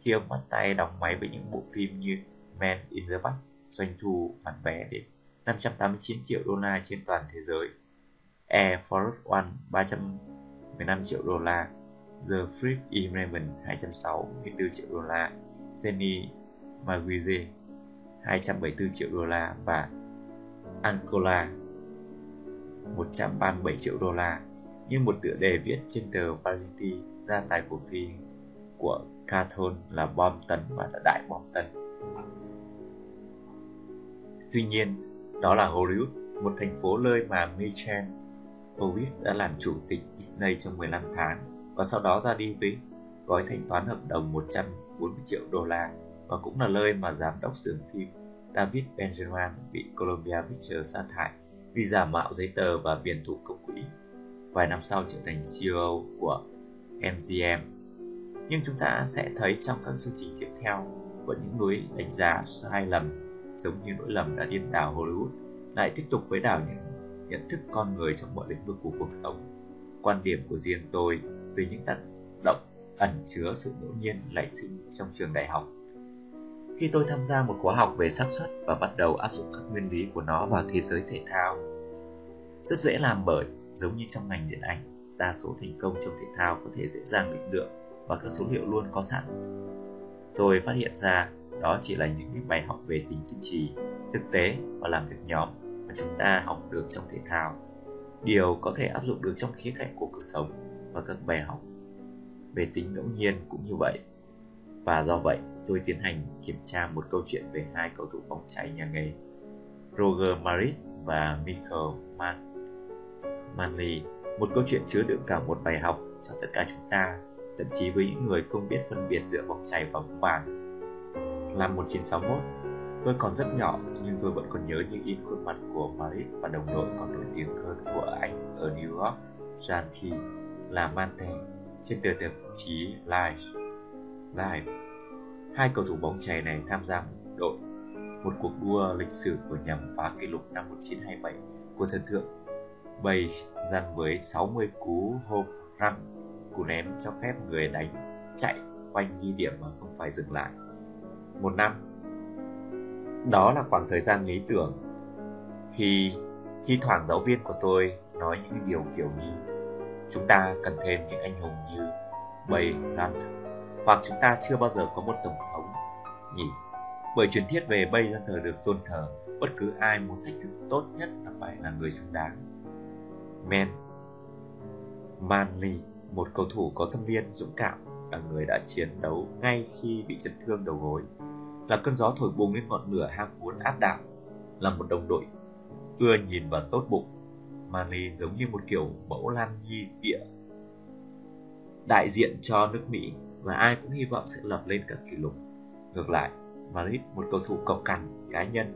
khi 0.00 0.10
ông 0.10 0.28
bắt 0.28 0.40
tay 0.50 0.74
đóng 0.74 1.00
máy 1.00 1.16
với 1.16 1.28
những 1.28 1.50
bộ 1.50 1.62
phim 1.74 2.00
như 2.00 2.18
Man 2.58 2.78
in 2.90 3.04
the 3.10 3.18
Back, 3.22 3.36
doanh 3.70 3.94
thu 4.00 4.34
bán 4.42 4.54
vé 4.64 4.88
đến 4.90 5.02
589 5.44 6.18
triệu 6.24 6.40
đô 6.46 6.56
la 6.56 6.80
trên 6.84 6.98
toàn 7.06 7.24
thế 7.32 7.42
giới. 7.42 7.68
Air 8.46 8.78
Force 8.88 9.12
One 9.24 9.46
315 9.70 11.04
triệu 11.04 11.22
đô 11.22 11.38
la, 11.38 11.68
The 12.30 12.36
Flip 12.60 12.76
Eleven 12.90 13.48
264 13.66 14.74
triệu 14.74 14.86
đô 14.90 15.00
la, 15.00 15.32
Jenny 15.76 16.26
Maguire 16.86 17.46
274 18.22 18.92
triệu 18.94 19.08
đô 19.12 19.24
la 19.24 19.54
và 19.64 19.88
Angola 20.82 21.50
137 22.96 23.76
triệu 23.76 23.98
đô 23.98 24.12
la 24.12 24.40
như 24.88 24.98
một 25.00 25.16
tựa 25.22 25.34
đề 25.38 25.58
viết 25.58 25.80
trên 25.88 26.04
tờ 26.12 26.34
Variety 26.34 26.96
gia 27.22 27.40
tài 27.40 27.62
của 27.68 27.78
phi 27.90 28.08
của 28.78 29.00
Carthon 29.26 29.74
là 29.90 30.06
bom 30.06 30.40
tấn 30.48 30.60
và 30.68 30.88
là 30.92 31.00
đại 31.04 31.22
bom 31.28 31.42
tấn. 31.54 31.64
Tuy 34.52 34.62
nhiên, 34.62 34.94
đó 35.42 35.54
là 35.54 35.68
Hollywood, 35.68 36.42
một 36.42 36.54
thành 36.58 36.78
phố 36.82 36.98
nơi 36.98 37.26
mà 37.28 37.46
Michel 37.58 38.04
Ovis 38.80 39.12
đã 39.22 39.34
làm 39.34 39.50
chủ 39.58 39.74
tịch 39.88 40.00
Disney 40.18 40.56
trong 40.58 40.78
15 40.78 41.02
tháng 41.16 41.38
và 41.74 41.84
sau 41.84 42.00
đó 42.00 42.20
ra 42.20 42.34
đi 42.34 42.56
với 42.60 42.78
gói 43.26 43.44
thanh 43.48 43.68
toán 43.68 43.86
hợp 43.86 43.98
đồng 44.08 44.32
140 44.32 45.18
triệu 45.24 45.40
đô 45.50 45.64
la 45.64 45.90
và 46.28 46.36
cũng 46.42 46.60
là 46.60 46.68
nơi 46.68 46.94
mà 46.94 47.12
giám 47.12 47.34
đốc 47.40 47.56
xưởng 47.56 47.78
phim 47.92 48.08
David 48.54 48.84
Benjamin 48.96 49.50
bị 49.72 49.84
Columbia 49.96 50.42
Pictures 50.48 50.94
sa 50.94 51.04
thải 51.08 51.30
vì 51.72 51.86
giả 51.86 52.04
mạo 52.04 52.34
giấy 52.34 52.52
tờ 52.54 52.78
và 52.78 52.94
biển 53.04 53.24
thủ 53.26 53.38
công 53.44 53.62
quỹ. 53.66 53.82
Vài 54.52 54.66
năm 54.66 54.82
sau 54.82 55.04
trở 55.08 55.18
thành 55.26 55.44
CEO 55.44 56.04
của 56.20 56.42
MGM. 56.98 57.82
Nhưng 58.48 58.60
chúng 58.64 58.78
ta 58.78 59.04
sẽ 59.06 59.30
thấy 59.36 59.58
trong 59.62 59.78
các 59.84 59.94
chương 60.00 60.14
trình 60.16 60.36
tiếp 60.40 60.48
theo, 60.62 60.86
vẫn 61.26 61.40
những 61.44 61.58
núi 61.58 61.82
đánh 61.96 62.12
giá 62.12 62.42
sai 62.44 62.86
lầm 62.86 63.10
giống 63.58 63.82
như 63.82 63.92
lỗi 63.98 64.10
lầm 64.10 64.36
đã 64.36 64.44
điên 64.44 64.72
đảo 64.72 64.94
Hollywood 64.94 65.30
lại 65.76 65.92
tiếp 65.94 66.04
tục 66.10 66.22
với 66.28 66.40
đảo 66.40 66.60
những 66.68 66.82
nhận 67.28 67.48
thức 67.48 67.60
con 67.72 67.96
người 67.96 68.14
trong 68.16 68.34
mọi 68.34 68.46
lĩnh 68.48 68.64
vực 68.66 68.76
của 68.82 68.92
cuộc 68.98 69.12
sống. 69.12 69.48
Quan 70.02 70.22
điểm 70.22 70.46
của 70.48 70.58
riêng 70.58 70.88
tôi 70.92 71.20
về 71.54 71.66
những 71.70 71.84
tác 71.86 71.96
động 72.44 72.66
ẩn 72.98 73.24
chứa 73.26 73.52
sự 73.54 73.72
ngẫu 73.80 73.92
nhiên 74.00 74.16
nảy 74.32 74.50
sinh 74.50 74.90
trong 74.92 75.08
trường 75.14 75.32
đại 75.32 75.48
học 75.48 75.68
khi 76.78 76.88
tôi 76.88 77.04
tham 77.08 77.26
gia 77.26 77.42
một 77.42 77.56
khóa 77.62 77.74
học 77.74 77.94
về 77.96 78.10
xác 78.10 78.26
suất 78.28 78.50
và 78.66 78.74
bắt 78.74 78.96
đầu 78.96 79.16
áp 79.16 79.32
dụng 79.32 79.52
các 79.52 79.62
nguyên 79.70 79.90
lý 79.90 80.06
của 80.14 80.22
nó 80.22 80.46
vào 80.46 80.64
thế 80.68 80.80
giới 80.80 81.02
thể 81.08 81.22
thao. 81.26 81.56
Rất 82.64 82.78
dễ 82.78 82.98
làm 82.98 83.24
bởi, 83.24 83.44
giống 83.74 83.96
như 83.96 84.04
trong 84.10 84.28
ngành 84.28 84.50
điện 84.50 84.60
ảnh, 84.60 85.14
đa 85.18 85.32
số 85.32 85.56
thành 85.60 85.78
công 85.80 85.94
trong 86.04 86.16
thể 86.20 86.26
thao 86.36 86.54
có 86.54 86.70
thể 86.76 86.88
dễ 86.88 87.00
dàng 87.06 87.32
định 87.32 87.52
lượng 87.52 87.70
và 88.06 88.16
các 88.16 88.28
số 88.28 88.44
liệu 88.50 88.66
luôn 88.66 88.84
có 88.92 89.02
sẵn. 89.02 89.24
Tôi 90.36 90.60
phát 90.60 90.72
hiện 90.76 90.94
ra 90.94 91.30
đó 91.60 91.78
chỉ 91.82 91.94
là 91.94 92.06
những 92.06 92.48
bài 92.48 92.62
học 92.62 92.80
về 92.86 93.04
tính 93.08 93.20
kiên 93.28 93.38
trì, 93.42 93.72
thực 94.12 94.22
tế 94.32 94.56
và 94.78 94.88
làm 94.88 95.08
việc 95.08 95.16
nhóm 95.26 95.48
mà 95.88 95.94
chúng 95.96 96.14
ta 96.18 96.42
học 96.46 96.62
được 96.70 96.86
trong 96.90 97.04
thể 97.10 97.18
thao. 97.28 97.54
Điều 98.24 98.58
có 98.60 98.72
thể 98.76 98.86
áp 98.86 99.04
dụng 99.04 99.22
được 99.22 99.34
trong 99.36 99.52
khía 99.52 99.72
cạnh 99.78 99.94
của 99.96 100.06
cuộc 100.06 100.22
sống 100.22 100.52
và 100.92 101.00
các 101.00 101.16
bài 101.26 101.40
học 101.40 101.60
về 102.54 102.68
tính 102.74 102.94
ngẫu 102.94 103.04
nhiên 103.16 103.34
cũng 103.48 103.64
như 103.64 103.74
vậy. 103.78 103.98
Và 104.84 105.02
do 105.02 105.18
vậy, 105.18 105.38
tôi 105.66 105.82
tiến 105.84 106.00
hành 106.00 106.16
kiểm 106.42 106.56
tra 106.64 106.90
một 106.94 107.04
câu 107.10 107.22
chuyện 107.26 107.44
về 107.52 107.66
hai 107.74 107.90
cầu 107.96 108.06
thủ 108.12 108.18
bóng 108.28 108.44
chày 108.48 108.70
nhà 108.70 108.88
nghề, 108.92 109.12
Roger 109.98 110.42
Maris 110.42 110.84
và 111.04 111.38
Michael 111.46 112.16
Man 112.16 112.52
Manley 113.56 114.02
một 114.38 114.48
câu 114.54 114.64
chuyện 114.66 114.82
chứa 114.88 115.02
đựng 115.02 115.22
cả 115.26 115.40
một 115.40 115.58
bài 115.64 115.78
học 115.78 116.00
cho 116.28 116.34
tất 116.40 116.46
cả 116.52 116.66
chúng 116.68 116.90
ta, 116.90 117.18
thậm 117.58 117.66
chí 117.74 117.90
với 117.90 118.06
những 118.06 118.24
người 118.24 118.44
không 118.50 118.68
biết 118.68 118.80
phân 118.90 119.08
biệt 119.08 119.22
giữa 119.26 119.42
bóng 119.48 119.62
chày 119.66 119.84
và 119.84 120.00
bóng 120.00 120.20
bàn. 120.20 120.44
Năm 121.58 121.76
1961 121.76 122.42
tôi 123.04 123.14
còn 123.18 123.36
rất 123.36 123.46
nhỏ, 123.58 123.80
nhưng 124.04 124.18
tôi 124.20 124.30
vẫn 124.30 124.46
còn 124.50 124.66
nhớ 124.66 124.82
như 124.90 124.98
in 125.04 125.18
khuôn 125.24 125.44
mặt 125.44 125.56
của 125.74 125.88
Maris 125.88 126.26
và 126.40 126.48
đồng 126.48 126.66
đội 126.66 126.86
còn 126.98 127.12
nổi 127.12 127.24
tiếng 127.34 127.48
hơn 127.66 127.76
của 127.84 128.16
anh 128.20 128.56
ở 128.58 128.74
New 128.76 128.98
York 128.98 129.14
John 129.58 129.82
Key 130.00 130.12
là 130.70 130.88
Mante 130.88 131.28
trên 131.84 132.00
tờ 132.02 132.10
tạp 132.20 132.32
chí 132.56 132.94
Life. 133.06 133.34
Life 134.36 134.81
hai 135.54 135.70
cầu 135.74 135.84
thủ 135.84 135.96
bóng 135.96 136.20
chày 136.20 136.42
này 136.42 136.62
tham 136.68 136.84
gia 136.84 137.00
một 137.00 137.36
đội, 137.36 137.56
một 138.24 138.32
cuộc 138.42 138.52
đua 138.62 138.94
lịch 138.94 139.12
sử 139.12 139.38
của 139.48 139.56
nhằm 139.64 139.94
phá 139.96 140.12
kỷ 140.20 140.26
lục 140.26 140.52
năm 140.52 140.68
1927 140.68 141.34
của 141.76 141.86
thần 141.86 142.02
tượng 142.10 142.24
Bays 143.02 143.46
dàn 143.70 143.82
với 143.96 144.18
60 144.18 144.70
cú 144.80 145.14
home 145.26 145.48
run 145.80 145.92
cú 146.56 146.64
ném 146.64 146.86
cho 147.00 147.12
phép 147.22 147.34
người 147.48 147.68
đánh 147.68 147.88
chạy 148.38 148.58
quanh 148.92 149.18
ghi 149.22 149.32
điểm 149.32 149.52
mà 149.60 149.66
không 149.80 149.94
phải 149.98 150.10
dừng 150.10 150.32
lại. 150.32 150.50
Một 151.40 151.54
năm, 151.56 151.72
đó 153.30 153.52
là 153.52 153.62
khoảng 153.70 153.88
thời 153.88 154.00
gian 154.00 154.26
lý 154.26 154.42
tưởng. 154.48 154.72
Khi 155.72 156.12
khi 156.64 156.78
thoảng 156.82 157.06
giáo 157.08 157.20
viên 157.20 157.38
của 157.44 157.54
tôi 157.60 157.98
nói 158.14 158.38
những 158.44 158.66
điều 158.66 158.84
kiểu 158.96 159.06
như, 159.06 159.32
chúng 160.10 160.26
ta 160.28 160.54
cần 160.64 160.76
thêm 160.82 161.00
những 161.08 161.20
anh 161.20 161.34
hùng 161.34 161.54
như 161.74 161.86
Bay 162.48 162.72
Run 162.72 163.42
hoặc 163.86 164.00
chúng 164.04 164.16
ta 164.20 164.38
chưa 164.48 164.56
bao 164.56 164.70
giờ 164.70 164.86
có 164.94 165.02
một 165.02 165.14
tổng 165.24 165.34
thống. 165.52 165.72
Nhỉ? 166.36 166.50
Bởi 167.16 167.26
truyền 167.26 167.44
thuyết 167.48 167.64
về 167.68 167.88
bây 167.92 168.12
ra 168.12 168.18
thờ 168.26 168.40
được 168.44 168.64
tôn 168.64 168.78
thờ, 168.84 169.08
bất 169.40 169.48
cứ 169.56 169.72
ai 169.78 170.00
muốn 170.00 170.24
thách 170.24 170.34
thức 170.42 170.50
tốt 170.70 170.84
nhất 170.96 171.08
là 171.24 171.30
phải 171.40 171.56
là 171.60 171.70
người 171.70 171.90
xứng 171.90 172.12
đáng. 172.12 172.36
Men. 173.48 173.68
Manly, 175.20 175.80
một 176.10 176.28
cầu 176.34 176.46
thủ 176.54 176.72
có 176.74 176.88
thâm 176.92 177.06
niên 177.06 177.24
dũng 177.34 177.52
cảm, 177.56 177.78
là 178.10 178.18
người 178.18 178.44
đã 178.48 178.60
chiến 178.66 178.88
đấu 179.00 179.26
ngay 179.40 179.66
khi 179.80 180.04
bị 180.08 180.18
chấn 180.20 180.32
thương 180.46 180.64
đầu 180.64 180.76
gối. 180.76 181.02
Là 181.68 181.76
cơn 181.76 181.94
gió 181.94 182.14
thổi 182.18 182.30
bùng 182.36 182.54
lên 182.54 182.68
ngọn 182.68 182.92
lửa 182.92 183.08
ham 183.12 183.28
muốn 183.40 183.58
áp 183.58 183.74
đảo, 183.80 183.98
là 184.60 184.70
một 184.70 184.86
đồng 184.88 185.08
đội 185.08 185.24
ưa 185.98 186.14
nhìn 186.28 186.48
và 186.50 186.66
tốt 186.70 186.86
bụng. 186.88 187.06
Manly 187.68 188.10
giống 188.18 188.36
như 188.36 188.46
một 188.52 188.60
kiểu 188.66 188.90
mẫu 189.08 189.28
lan 189.28 189.48
nhi 189.62 189.86
địa 190.00 190.18
đại 191.88 192.08
diện 192.10 192.36
cho 192.42 192.70
nước 192.72 192.90
Mỹ 192.90 193.12
và 193.42 193.54
ai 193.54 193.76
cũng 193.82 193.90
hy 193.90 194.04
vọng 194.04 194.28
sẽ 194.28 194.40
lập 194.44 194.62
lên 194.66 194.82
các 194.88 194.98
kỷ 195.10 195.16
lục. 195.16 195.32
Ngược 195.94 196.10
lại, 196.10 196.30
Madrid 196.72 197.00
một 197.14 197.24
cầu 197.30 197.40
thủ 197.40 197.58
cộc 197.64 197.82
cằn, 197.84 198.28
cá 198.30 198.44
nhân, 198.44 198.66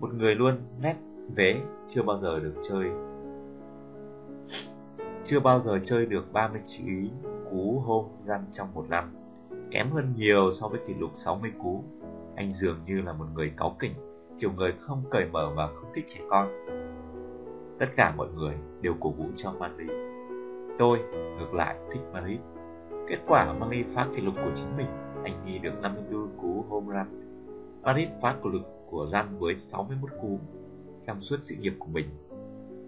một 0.00 0.14
người 0.14 0.34
luôn 0.34 0.54
nét 0.80 0.96
vế 1.36 1.56
chưa 1.88 2.02
bao 2.02 2.18
giờ 2.18 2.40
được 2.40 2.54
chơi 2.68 2.90
chưa 5.24 5.40
bao 5.40 5.60
giờ 5.60 5.78
chơi 5.84 6.06
được 6.06 6.32
39 6.32 7.08
cú 7.50 7.82
hôm 7.86 8.04
răn 8.26 8.40
trong 8.52 8.74
một 8.74 8.84
năm, 8.88 9.04
kém 9.70 9.90
hơn 9.90 10.12
nhiều 10.16 10.52
so 10.52 10.68
với 10.68 10.80
kỷ 10.86 10.94
lục 10.94 11.10
60 11.14 11.52
cú. 11.62 11.84
Anh 12.36 12.52
dường 12.52 12.76
như 12.86 13.00
là 13.00 13.12
một 13.12 13.24
người 13.34 13.52
cáu 13.56 13.76
kỉnh, 13.78 13.92
kiểu 14.38 14.50
người 14.56 14.72
không 14.72 15.04
cởi 15.10 15.26
mở 15.26 15.52
và 15.56 15.66
không 15.66 15.92
thích 15.94 16.04
trẻ 16.08 16.20
con. 16.30 16.48
Tất 17.78 17.86
cả 17.96 18.14
mọi 18.16 18.28
người 18.34 18.54
đều 18.80 18.94
cổ 19.00 19.10
vũ 19.10 19.24
cho 19.36 19.52
Madrid 19.52 19.90
Tôi, 20.78 20.98
ngược 21.38 21.54
lại, 21.54 21.76
thích 21.92 22.00
Madrid 22.12 22.38
Kết 23.10 23.18
quả 23.26 23.52
Manly 23.52 23.82
phá 23.82 24.06
kỷ 24.14 24.22
lục 24.22 24.34
của 24.34 24.50
chính 24.54 24.76
mình, 24.76 24.86
anh 25.24 25.32
ghi 25.46 25.58
được 25.58 25.72
54 25.82 26.28
cú 26.36 26.64
home 26.68 26.86
run. 26.86 27.06
Paris 27.84 28.08
phá 28.22 28.34
kỷ 28.44 28.50
lục 28.52 28.62
của 28.90 29.06
Run 29.06 29.38
với 29.38 29.56
61 29.56 30.10
cú 30.22 30.38
trong 31.06 31.20
suốt 31.20 31.36
sự 31.42 31.54
nghiệp 31.54 31.74
của 31.78 31.88
mình. 31.92 32.06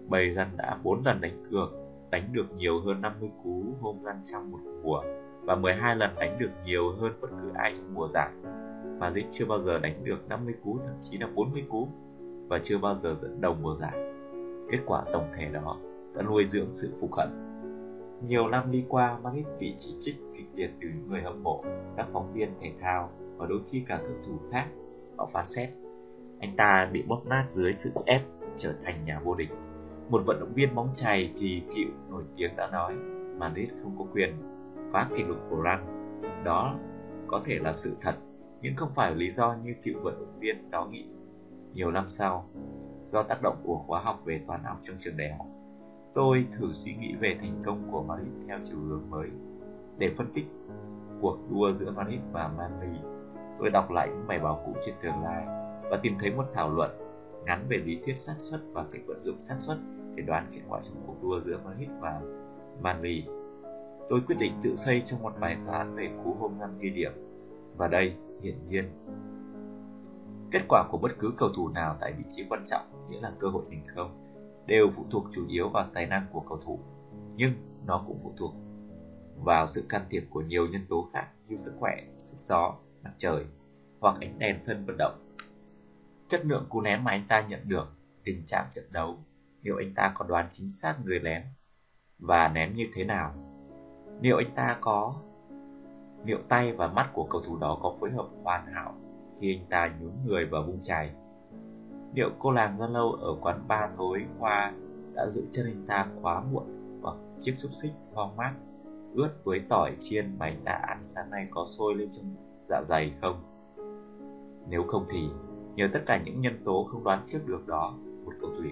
Bầy 0.07 0.29
Run 0.29 0.47
đã 0.57 0.77
4 0.83 1.05
lần 1.05 1.21
đánh 1.21 1.43
cược, 1.51 1.73
đánh 2.11 2.23
được 2.31 2.45
nhiều 2.57 2.81
hơn 2.81 3.01
50 3.01 3.29
cú 3.43 3.63
home 3.81 3.99
run 4.03 4.15
trong 4.25 4.51
một 4.51 4.59
mùa 4.83 5.03
và 5.41 5.55
12 5.55 5.95
lần 5.95 6.15
đánh 6.15 6.39
được 6.39 6.51
nhiều 6.65 6.91
hơn 6.91 7.13
bất 7.21 7.27
cứ 7.41 7.51
ai 7.55 7.73
trong 7.77 7.93
mùa 7.93 8.07
giải. 8.07 8.29
Madrid 8.99 9.25
chưa 9.33 9.45
bao 9.45 9.63
giờ 9.63 9.79
đánh 9.79 10.03
được 10.03 10.29
50 10.29 10.53
cú, 10.63 10.79
thậm 10.85 10.95
chí 11.01 11.17
là 11.17 11.27
40 11.35 11.63
cú 11.69 11.87
và 12.47 12.59
chưa 12.63 12.77
bao 12.77 12.95
giờ 12.95 13.15
dẫn 13.21 13.41
đầu 13.41 13.55
mùa 13.61 13.75
giải. 13.75 13.97
Kết 14.71 14.79
quả 14.85 15.03
tổng 15.13 15.31
thể 15.35 15.49
đó 15.53 15.77
đã 16.15 16.21
nuôi 16.21 16.45
dưỡng 16.45 16.71
sự 16.71 16.93
phục 17.01 17.13
hận. 17.13 17.52
Nhiều 18.27 18.47
năm 18.47 18.71
đi 18.71 18.85
qua, 18.89 19.19
Madrid 19.23 19.45
bị 19.59 19.75
chỉ 19.79 19.95
trích 20.01 20.15
kịch 20.37 20.47
liệt 20.55 20.71
từ 20.81 20.87
những 20.87 21.09
người 21.09 21.21
hâm 21.21 21.43
mộ, 21.43 21.63
các 21.97 22.07
phóng 22.13 22.33
viên 22.33 22.49
thể 22.61 22.71
thao 22.81 23.09
và 23.37 23.45
đôi 23.45 23.61
khi 23.65 23.83
cả 23.87 23.99
cầu 24.03 24.15
thủ 24.25 24.39
khác. 24.51 24.67
Họ 25.17 25.25
phán 25.25 25.47
xét 25.47 25.69
anh 26.39 26.55
ta 26.57 26.89
bị 26.91 27.03
bóp 27.07 27.21
nát 27.25 27.45
dưới 27.49 27.73
sự 27.73 27.91
ép 28.05 28.21
trở 28.57 28.73
thành 28.83 28.95
nhà 29.05 29.19
vô 29.19 29.35
địch. 29.35 29.49
Một 30.09 30.23
vận 30.25 30.39
động 30.39 30.53
viên 30.53 30.75
bóng 30.75 30.89
chày 30.95 31.33
kỳ 31.39 31.61
cựu 31.75 31.93
nổi 32.09 32.23
tiếng 32.35 32.55
đã 32.55 32.67
nói 32.67 32.93
Madrid 33.37 33.69
không 33.83 33.95
có 33.97 34.05
quyền 34.13 34.33
phá 34.91 35.09
kỷ 35.15 35.23
lục 35.23 35.37
của 35.49 35.61
Ran. 35.61 35.85
Đó 36.43 36.75
có 37.27 37.41
thể 37.45 37.59
là 37.59 37.73
sự 37.73 37.95
thật, 38.01 38.15
nhưng 38.61 38.75
không 38.75 38.89
phải 38.93 39.15
lý 39.15 39.31
do 39.31 39.55
như 39.63 39.73
cựu 39.83 39.99
vận 40.03 40.19
động 40.19 40.39
viên 40.39 40.71
đó 40.71 40.85
nghĩ. 40.85 41.05
Nhiều 41.73 41.91
năm 41.91 42.09
sau, 42.09 42.49
do 43.05 43.23
tác 43.23 43.41
động 43.41 43.61
của 43.63 43.83
khóa 43.87 44.01
học 44.01 44.21
về 44.25 44.41
toán 44.47 44.63
học 44.63 44.77
trong 44.83 44.95
trường 44.99 45.17
đại 45.17 45.31
học, 45.37 45.47
tôi 46.13 46.47
thử 46.51 46.73
suy 46.73 46.93
nghĩ 46.93 47.15
về 47.15 47.37
thành 47.41 47.61
công 47.65 47.91
của 47.91 48.03
Madrid 48.03 48.33
theo 48.47 48.59
chiều 48.63 48.77
hướng 48.77 49.09
mới. 49.09 49.29
Để 49.97 50.13
phân 50.17 50.27
tích 50.33 50.45
cuộc 51.21 51.37
đua 51.51 51.71
giữa 51.71 51.91
Madrid 51.91 52.19
và 52.31 52.51
Manly, 52.57 52.99
tôi 53.59 53.69
đọc 53.69 53.91
lại 53.91 54.07
những 54.11 54.27
bài 54.27 54.39
báo 54.39 54.63
cũ 54.65 54.73
trên 54.85 54.95
tương 55.03 55.23
lai 55.23 55.43
và 55.91 55.99
tìm 56.03 56.15
thấy 56.19 56.31
một 56.31 56.45
thảo 56.53 56.73
luận 56.73 56.91
ngắn 57.45 57.65
về 57.69 57.77
lý 57.77 57.99
thuyết 58.05 58.19
xác 58.19 58.35
suất 58.39 58.61
và 58.73 58.85
cách 58.91 59.01
vận 59.07 59.21
dụng 59.21 59.41
xác 59.41 59.55
suất 59.59 59.77
để 60.15 60.23
đoán 60.23 60.47
kết 60.51 60.61
quả 60.69 60.79
trong 60.83 60.95
cuộc 61.07 61.15
đua 61.23 61.39
giữa 61.39 61.59
Madrid 61.65 61.89
và 61.99 62.21
Manly. 62.81 63.23
Tôi 64.09 64.21
quyết 64.27 64.35
định 64.39 64.53
tự 64.63 64.75
xây 64.75 65.03
cho 65.05 65.17
một 65.17 65.33
bài 65.39 65.57
toán 65.65 65.95
về 65.95 66.09
cú 66.23 66.33
home 66.33 66.59
run 66.59 66.79
ghi 66.79 66.89
điểm. 66.89 67.11
Và 67.77 67.87
đây, 67.87 68.13
hiển 68.41 68.55
nhiên, 68.67 68.85
kết 70.51 70.61
quả 70.69 70.83
của 70.91 70.97
bất 70.97 71.11
cứ 71.19 71.33
cầu 71.37 71.49
thủ 71.55 71.69
nào 71.69 71.97
tại 72.01 72.13
vị 72.17 72.23
trí 72.29 72.45
quan 72.49 72.63
trọng, 72.67 72.81
nghĩa 73.09 73.21
là 73.21 73.31
cơ 73.39 73.47
hội 73.47 73.63
thành 73.69 73.83
công, 73.95 74.22
đều 74.65 74.91
phụ 74.95 75.05
thuộc 75.11 75.25
chủ 75.31 75.47
yếu 75.47 75.69
vào 75.69 75.89
tài 75.93 76.05
năng 76.05 76.25
của 76.31 76.39
cầu 76.39 76.57
thủ. 76.65 76.79
Nhưng 77.35 77.53
nó 77.85 78.03
cũng 78.07 78.19
phụ 78.23 78.33
thuộc 78.37 78.53
vào 79.37 79.67
sự 79.67 79.85
can 79.89 80.01
thiệp 80.09 80.23
của 80.29 80.41
nhiều 80.41 80.67
nhân 80.67 80.81
tố 80.89 81.09
khác 81.13 81.27
như 81.47 81.55
sức 81.55 81.73
khỏe, 81.79 82.03
sức 82.19 82.37
gió, 82.39 82.75
mặt 83.03 83.11
trời 83.17 83.45
hoặc 83.99 84.17
ánh 84.21 84.39
đèn 84.39 84.59
sân 84.59 84.85
vận 84.85 84.97
động 84.97 85.23
chất 86.33 86.45
lượng 86.45 86.65
cú 86.69 86.81
ném 86.81 87.03
mà 87.03 87.11
anh 87.11 87.23
ta 87.27 87.41
nhận 87.41 87.59
được, 87.63 87.87
tình 88.23 88.45
trạng 88.45 88.65
trận 88.71 88.85
đấu, 88.91 89.17
liệu 89.61 89.77
anh 89.77 89.93
ta 89.95 90.11
có 90.15 90.25
đoán 90.25 90.47
chính 90.51 90.71
xác 90.71 90.95
người 91.05 91.19
ném 91.19 91.41
và 92.19 92.47
ném 92.47 92.75
như 92.75 92.87
thế 92.93 93.03
nào. 93.03 93.33
Liệu 94.21 94.37
anh 94.37 94.55
ta 94.55 94.77
có 94.81 95.15
liệu 96.25 96.39
tay 96.49 96.73
và 96.73 96.87
mắt 96.87 97.09
của 97.13 97.27
cầu 97.29 97.41
thủ 97.41 97.57
đó 97.57 97.79
có 97.81 97.95
phối 97.99 98.11
hợp 98.11 98.27
hoàn 98.43 98.73
hảo 98.73 98.95
khi 99.41 99.57
anh 99.59 99.69
ta 99.69 99.91
nhún 99.99 100.11
người 100.25 100.45
và 100.45 100.61
vung 100.61 100.83
chày. 100.83 101.09
Liệu 102.13 102.29
cô 102.39 102.51
làng 102.51 102.79
ra 102.79 102.87
Lâu 102.87 103.11
ở 103.11 103.35
quán 103.41 103.67
bar 103.67 103.91
tối 103.97 104.25
qua 104.39 104.73
đã 105.15 105.27
giữ 105.29 105.43
chân 105.51 105.65
anh 105.65 105.85
ta 105.87 106.07
quá 106.21 106.43
muộn 106.51 106.63
bằng 107.01 107.37
chiếc 107.41 107.53
xúc 107.57 107.71
xích 107.73 107.91
phong 108.15 108.35
mát 108.35 108.53
ướt 109.15 109.29
với 109.43 109.61
tỏi 109.69 109.91
chiên 110.01 110.35
mà 110.39 110.45
anh 110.45 110.61
ta 110.65 110.71
ăn 110.71 110.97
sáng 111.05 111.29
nay 111.29 111.47
có 111.51 111.65
sôi 111.67 111.95
lên 111.95 112.09
trong 112.15 112.35
dạ 112.69 112.81
dày 112.85 113.13
không? 113.21 113.43
Nếu 114.69 114.83
không 114.87 115.05
thì 115.09 115.29
Nhờ 115.75 115.87
tất 115.93 115.99
cả 116.05 116.21
những 116.25 116.41
nhân 116.41 116.53
tố 116.65 116.87
không 116.91 117.03
đoán 117.03 117.25
trước 117.29 117.39
được 117.45 117.67
đó, 117.67 117.93
một 118.25 118.33
cầu 118.41 118.49
thủ 118.49 118.69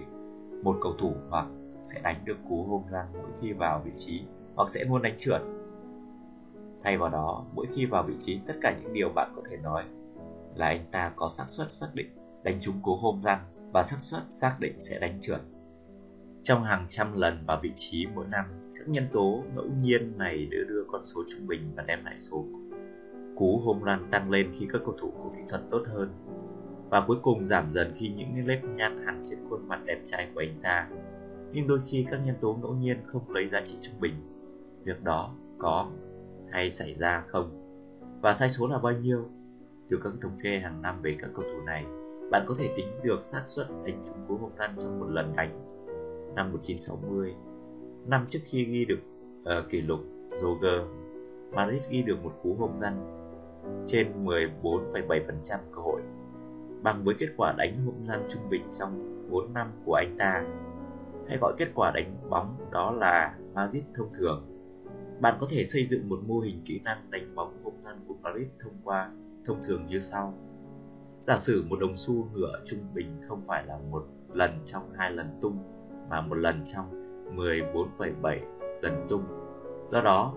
một 0.62 0.78
cầu 0.80 0.92
thủ 0.98 1.12
hoặc 1.30 1.46
sẽ 1.84 2.00
đánh 2.02 2.16
được 2.24 2.36
cú 2.48 2.64
hôm 2.64 2.82
răng 2.90 3.06
mỗi 3.12 3.30
khi 3.40 3.52
vào 3.52 3.82
vị 3.84 3.90
trí 3.96 4.22
hoặc 4.54 4.70
sẽ 4.70 4.84
luôn 4.84 5.02
đánh 5.02 5.14
trượt. 5.18 5.40
Thay 6.82 6.98
vào 6.98 7.08
đó, 7.08 7.44
mỗi 7.54 7.66
khi 7.66 7.86
vào 7.86 8.02
vị 8.02 8.14
trí, 8.20 8.40
tất 8.46 8.54
cả 8.60 8.76
những 8.82 8.92
điều 8.92 9.08
bạn 9.08 9.32
có 9.36 9.42
thể 9.50 9.56
nói 9.56 9.84
là 10.54 10.66
anh 10.66 10.84
ta 10.90 11.12
có 11.16 11.28
xác 11.28 11.44
suất 11.48 11.72
xác 11.72 11.86
định 11.94 12.08
đánh 12.44 12.58
trúng 12.60 12.82
cú 12.82 12.96
hôm 12.96 13.22
răng 13.22 13.40
và 13.72 13.82
xác 13.82 13.96
suất 14.00 14.22
xác 14.30 14.56
định 14.60 14.82
sẽ 14.82 14.98
đánh 14.98 15.20
trượt. 15.20 15.40
Trong 16.42 16.64
hàng 16.64 16.86
trăm 16.90 17.16
lần 17.16 17.46
vào 17.46 17.60
vị 17.62 17.70
trí 17.76 18.06
mỗi 18.14 18.26
năm, 18.30 18.44
các 18.74 18.88
nhân 18.88 19.04
tố 19.12 19.42
ngẫu 19.54 19.66
nhiên 19.80 20.18
này 20.18 20.46
đưa 20.50 20.64
đưa 20.64 20.84
con 20.92 21.04
số 21.04 21.20
trung 21.28 21.46
bình 21.46 21.72
và 21.76 21.82
đem 21.82 22.04
lại 22.04 22.18
số 22.18 22.44
cú 23.36 23.62
home 23.64 23.80
run 23.84 24.10
tăng 24.10 24.30
lên 24.30 24.52
khi 24.58 24.66
các 24.72 24.82
cầu 24.84 24.94
thủ 24.98 25.10
có 25.10 25.30
kỹ 25.36 25.42
thuật 25.48 25.62
tốt 25.70 25.82
hơn 25.86 26.32
và 26.92 27.04
cuối 27.06 27.16
cùng 27.22 27.44
giảm 27.44 27.72
dần 27.72 27.92
khi 27.96 28.08
những 28.08 28.46
nếp 28.46 28.64
nhăn 28.64 29.06
hẳn 29.06 29.24
trên 29.30 29.38
khuôn 29.48 29.68
mặt 29.68 29.80
đẹp 29.84 29.98
trai 30.06 30.28
của 30.34 30.40
anh 30.40 30.60
ta. 30.62 30.88
Nhưng 31.52 31.66
đôi 31.68 31.78
khi 31.90 32.06
các 32.10 32.20
nhân 32.24 32.36
tố 32.40 32.58
ngẫu 32.62 32.74
nhiên 32.74 32.96
không 33.06 33.30
lấy 33.30 33.48
giá 33.48 33.60
trị 33.64 33.78
trung 33.82 34.00
bình. 34.00 34.14
Việc 34.84 35.02
đó 35.02 35.34
có 35.58 35.90
hay 36.50 36.70
xảy 36.70 36.94
ra 36.94 37.24
không? 37.26 37.58
Và 38.22 38.34
sai 38.34 38.50
số 38.50 38.66
là 38.66 38.78
bao 38.78 38.92
nhiêu? 38.92 39.28
Từ 39.88 40.00
các 40.04 40.12
thống 40.22 40.38
kê 40.42 40.58
hàng 40.58 40.82
năm 40.82 41.02
về 41.02 41.16
các 41.20 41.30
cầu 41.34 41.44
thủ 41.52 41.62
này, 41.66 41.84
bạn 42.32 42.44
có 42.46 42.54
thể 42.58 42.72
tính 42.76 42.86
được 43.02 43.22
xác 43.22 43.42
suất 43.46 43.66
đánh 43.84 44.04
trúng 44.06 44.16
cú 44.28 44.36
home 44.36 44.54
run 44.58 44.70
trong 44.78 45.00
một 45.00 45.06
lần 45.10 45.36
đánh. 45.36 45.50
Năm 46.34 46.52
1960, 46.52 47.34
năm 48.06 48.26
trước 48.28 48.38
khi 48.44 48.64
ghi 48.64 48.84
được 48.84 49.00
uh, 49.42 49.70
kỷ 49.70 49.80
lục 49.80 50.00
Roger, 50.42 50.80
Madrid 51.52 51.82
ghi 51.90 52.02
được 52.02 52.24
một 52.24 52.32
cú 52.42 52.54
home 52.54 52.78
run 52.80 52.92
trên 53.86 54.24
14,7% 54.24 55.58
cơ 55.72 55.82
hội 55.82 56.00
bằng 56.82 57.04
với 57.04 57.14
kết 57.18 57.28
quả 57.36 57.54
đánh 57.58 57.74
home 57.74 58.06
run 58.06 58.28
trung 58.28 58.48
bình 58.50 58.62
trong 58.72 59.28
4 59.30 59.54
năm 59.54 59.68
của 59.84 59.94
anh 59.94 60.16
ta. 60.18 60.44
Hay 61.28 61.38
gọi 61.40 61.54
kết 61.58 61.68
quả 61.74 61.90
đánh 61.94 62.16
bóng 62.30 62.56
đó 62.70 62.90
là 62.90 63.36
Madrid 63.54 63.84
thông 63.94 64.12
thường. 64.14 64.46
Bạn 65.20 65.36
có 65.40 65.46
thể 65.50 65.64
xây 65.66 65.84
dựng 65.84 66.08
một 66.08 66.20
mô 66.26 66.40
hình 66.40 66.62
kỹ 66.64 66.80
năng 66.84 67.10
đánh 67.10 67.34
bóng 67.34 67.64
home 67.64 67.76
run 67.84 68.04
của 68.08 68.14
Madrid 68.22 68.48
thông 68.60 68.74
qua 68.84 69.10
thông 69.44 69.62
thường 69.64 69.86
như 69.86 69.98
sau. 70.00 70.34
Giả 71.22 71.38
sử 71.38 71.64
một 71.68 71.76
đồng 71.80 71.96
xu 71.96 72.28
ngựa 72.32 72.60
trung 72.66 72.78
bình 72.94 73.20
không 73.22 73.42
phải 73.46 73.64
là 73.66 73.78
một 73.90 74.06
lần 74.32 74.50
trong 74.64 74.90
hai 74.96 75.10
lần 75.10 75.38
tung 75.40 75.58
mà 76.10 76.20
một 76.20 76.34
lần 76.34 76.62
trong 76.66 76.86
14,7 77.36 78.38
lần 78.82 79.06
tung. 79.08 79.22
Do 79.88 80.00
đó, 80.00 80.34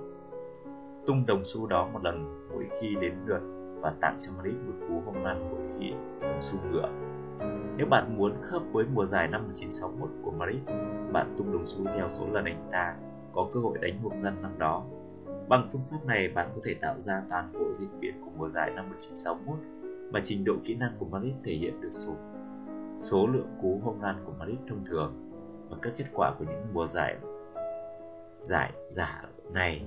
tung 1.06 1.26
đồng 1.26 1.42
xu 1.46 1.68
đó 1.68 1.90
một 1.94 2.04
lần 2.04 2.48
mỗi 2.50 2.66
khi 2.80 2.96
đến 3.02 3.14
lượt 3.26 3.42
và 3.82 3.94
tặng 4.02 4.18
cho 4.22 4.32
Madrid 4.38 4.56
một 4.56 4.74
cú 4.88 5.02
home 5.06 5.24
run 5.24 5.50
mỗi 5.52 5.66
khi 5.66 5.94
đồng 6.22 6.42
xu 6.42 6.58
ngựa. 6.72 6.90
Nếu 7.78 7.88
bạn 7.88 8.18
muốn 8.18 8.34
khớp 8.42 8.62
với 8.72 8.86
mùa 8.94 9.06
giải 9.06 9.28
năm 9.28 9.42
1961 9.42 10.10
của 10.24 10.32
Madrid, 10.32 10.62
bạn 11.12 11.36
tung 11.38 11.54
đồng 11.54 11.68
xu 11.68 11.86
theo 11.96 12.10
số 12.10 12.28
lần 12.32 12.46
anh 12.46 12.70
ta 12.72 12.96
có 13.34 13.50
cơ 13.54 13.60
hội 13.60 13.78
đánh 13.82 14.00
home 14.04 14.22
run 14.22 14.42
năm 14.42 14.60
đó. 14.60 14.84
Bằng 15.50 15.68
phương 15.72 15.82
pháp 15.92 16.06
này, 16.06 16.30
bạn 16.36 16.50
có 16.56 16.62
thể 16.64 16.74
tạo 16.82 16.96
ra 17.00 17.22
toàn 17.30 17.54
bộ 17.54 17.66
diễn 17.80 18.00
biến 18.00 18.22
của 18.26 18.32
mùa 18.38 18.50
giải 18.50 18.72
năm 18.76 18.90
1961 18.90 19.58
mà 20.12 20.22
trình 20.24 20.44
độ 20.44 20.54
kỹ 20.66 20.76
năng 20.76 20.92
của 21.00 21.06
Madrid 21.06 21.34
thể 21.44 21.54
hiện 21.54 21.82
được 21.82 21.92
số 21.94 22.12
số 23.02 23.28
lượng 23.28 23.50
cú 23.62 23.82
home 23.84 24.00
run 24.02 24.26
của 24.26 24.34
Madrid 24.40 24.58
thông 24.68 24.86
thường 24.86 25.32
và 25.70 25.78
các 25.82 25.94
kết 25.98 26.06
quả 26.14 26.34
của 26.40 26.46
những 26.46 26.74
mùa 26.74 26.88
giải 26.88 27.18
giải 28.42 28.72
giả 28.90 29.24
này 29.52 29.86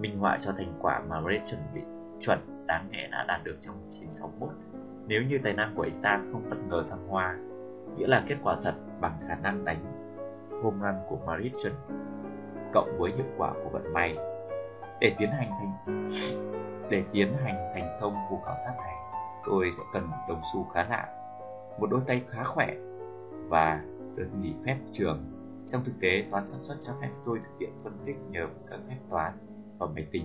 minh 0.00 0.18
họa 0.18 0.38
cho 0.40 0.52
thành 0.52 0.72
quả 0.80 1.02
mà 1.08 1.20
Madrid 1.20 1.42
chuẩn 1.46 1.60
bị 1.74 1.82
chuẩn 2.20 2.66
đáng 2.66 2.88
lẽ 2.92 3.08
đã 3.12 3.24
đạt 3.28 3.44
được 3.44 3.56
trong 3.60 3.74
1961 3.74 4.50
nếu 5.06 5.22
như 5.22 5.38
tài 5.44 5.52
năng 5.52 5.74
của 5.74 5.82
anh 5.82 6.02
ta 6.02 6.20
không 6.32 6.50
bất 6.50 6.56
ngờ 6.68 6.84
thăng 6.90 7.08
hoa, 7.08 7.36
nghĩa 7.96 8.06
là 8.06 8.22
kết 8.26 8.36
quả 8.42 8.56
thật 8.62 8.74
bằng 9.00 9.18
khả 9.28 9.36
năng 9.36 9.64
đánh 9.64 9.78
home 10.62 10.78
run 10.80 10.94
của 11.08 11.18
Madrid 11.26 11.52
chuẩn 11.62 11.72
cộng 12.72 12.98
với 12.98 13.12
hiệu 13.12 13.26
quả 13.38 13.52
của 13.52 13.70
vận 13.70 13.92
may. 13.92 14.16
Để 15.00 15.14
tiến 15.18 15.30
hành 15.30 15.50
thành 15.58 16.10
để 16.90 17.04
tiến 17.12 17.32
hành 17.44 17.54
thành 17.74 17.98
công 18.00 18.14
cuộc 18.30 18.40
khảo 18.44 18.54
sát 18.64 18.72
này, 18.76 18.94
tôi 19.46 19.70
sẽ 19.72 19.82
cần 19.92 20.08
đồng 20.28 20.40
xu 20.52 20.64
khá 20.64 20.86
lạ, 20.90 21.06
một 21.80 21.86
đôi 21.90 22.00
tay 22.06 22.22
khá 22.28 22.44
khỏe 22.44 22.74
và 23.48 23.84
được 24.14 24.28
nghỉ 24.40 24.54
phép 24.66 24.76
trường. 24.92 25.24
Trong 25.68 25.84
thực 25.84 25.92
tế, 26.00 26.24
toán 26.30 26.48
sản 26.48 26.62
xuất 26.62 26.76
cho 26.82 26.92
phép 27.00 27.10
tôi 27.24 27.38
thực 27.44 27.60
hiện 27.60 27.70
phân 27.82 27.98
tích 28.04 28.16
nhờ 28.30 28.46
các 28.70 28.80
phép 28.88 28.98
toán 29.10 29.32
và 29.78 29.86
máy 29.86 30.06
tính 30.10 30.24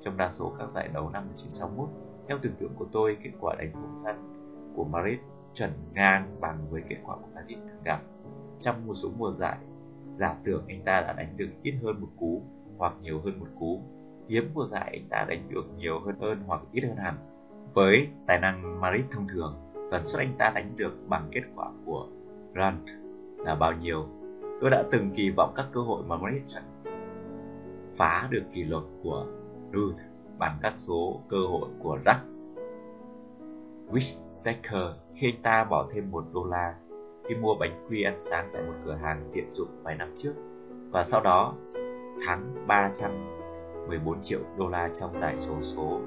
trong 0.00 0.16
đa 0.16 0.30
số 0.30 0.52
các 0.58 0.70
giải 0.70 0.88
đấu 0.88 1.10
năm 1.10 1.24
1961, 1.28 1.88
theo 2.28 2.38
tưởng 2.42 2.54
tượng 2.60 2.74
của 2.74 2.86
tôi, 2.92 3.16
kết 3.22 3.30
quả 3.40 3.54
đánh 3.58 3.72
home 3.72 4.00
run 4.04 4.16
của 4.76 4.84
Madrid 4.84 5.18
chuẩn 5.54 5.70
ngang 5.94 6.40
bằng 6.40 6.66
với 6.70 6.82
kết 6.88 6.96
quả 7.04 7.16
của 7.16 7.28
Madrid 7.34 7.58
thường 7.58 7.82
gặp. 7.84 8.00
Trong 8.60 8.86
một 8.86 8.94
số 8.94 9.08
mùa 9.18 9.32
giải, 9.32 9.58
giả 10.14 10.36
tưởng 10.44 10.64
anh 10.68 10.84
ta 10.84 11.00
đã 11.00 11.12
đánh 11.12 11.36
được 11.36 11.48
ít 11.62 11.74
hơn 11.82 12.00
một 12.00 12.08
cú 12.18 12.42
hoặc 12.78 12.92
nhiều 13.02 13.20
hơn 13.24 13.40
một 13.40 13.48
cú. 13.58 13.82
hiếm 14.28 14.50
của 14.54 14.66
giải 14.66 14.90
anh 14.92 15.08
ta 15.10 15.26
đánh 15.28 15.48
được 15.48 15.64
nhiều 15.76 16.00
hơn 16.00 16.20
hơn 16.20 16.42
hoặc 16.46 16.62
ít 16.72 16.80
hơn 16.80 16.96
hẳn. 16.96 17.14
Với 17.74 18.08
tài 18.26 18.40
năng 18.40 18.80
Marit 18.80 19.04
thông 19.10 19.28
thường, 19.28 19.54
tần 19.90 20.06
suất 20.06 20.20
anh 20.20 20.32
ta 20.38 20.52
đánh 20.54 20.76
được 20.76 21.08
bằng 21.08 21.28
kết 21.32 21.42
quả 21.54 21.66
của 21.84 22.06
Grant 22.52 22.86
là 23.36 23.54
bao 23.54 23.72
nhiêu. 23.72 24.06
Tôi 24.60 24.70
đã 24.70 24.84
từng 24.90 25.10
kỳ 25.10 25.30
vọng 25.30 25.52
các 25.56 25.66
cơ 25.72 25.80
hội 25.80 26.02
mà 26.06 26.16
Marit 26.16 26.42
phá 27.96 28.28
được 28.30 28.42
kỷ 28.52 28.64
lục 28.64 28.82
của 29.02 29.26
Ruth 29.72 30.00
bằng 30.38 30.58
các 30.62 30.74
số 30.76 31.20
cơ 31.28 31.36
hội 31.36 31.68
của 31.78 31.98
Jack 32.04 32.18
Whittaker 33.90 34.92
khi 35.14 35.32
anh 35.32 35.42
ta 35.42 35.64
bỏ 35.64 35.88
thêm 35.90 36.10
một 36.10 36.24
đô 36.32 36.44
la 36.44 36.74
khi 37.28 37.36
mua 37.36 37.54
bánh 37.54 37.86
quy 37.88 38.02
ăn 38.02 38.18
sáng 38.18 38.50
tại 38.52 38.62
một 38.62 38.74
cửa 38.84 38.94
hàng 38.94 39.30
tiện 39.32 39.52
dụng 39.52 39.68
vài 39.82 39.96
năm 39.96 40.14
trước 40.16 40.32
và 40.90 41.04
sau 41.04 41.20
đó 41.20 41.54
thắng 42.26 42.66
14 43.88 44.22
triệu 44.22 44.40
đô 44.58 44.68
la 44.68 44.90
trong 45.00 45.20
giải 45.20 45.36
số 45.36 45.62
số 45.62 46.00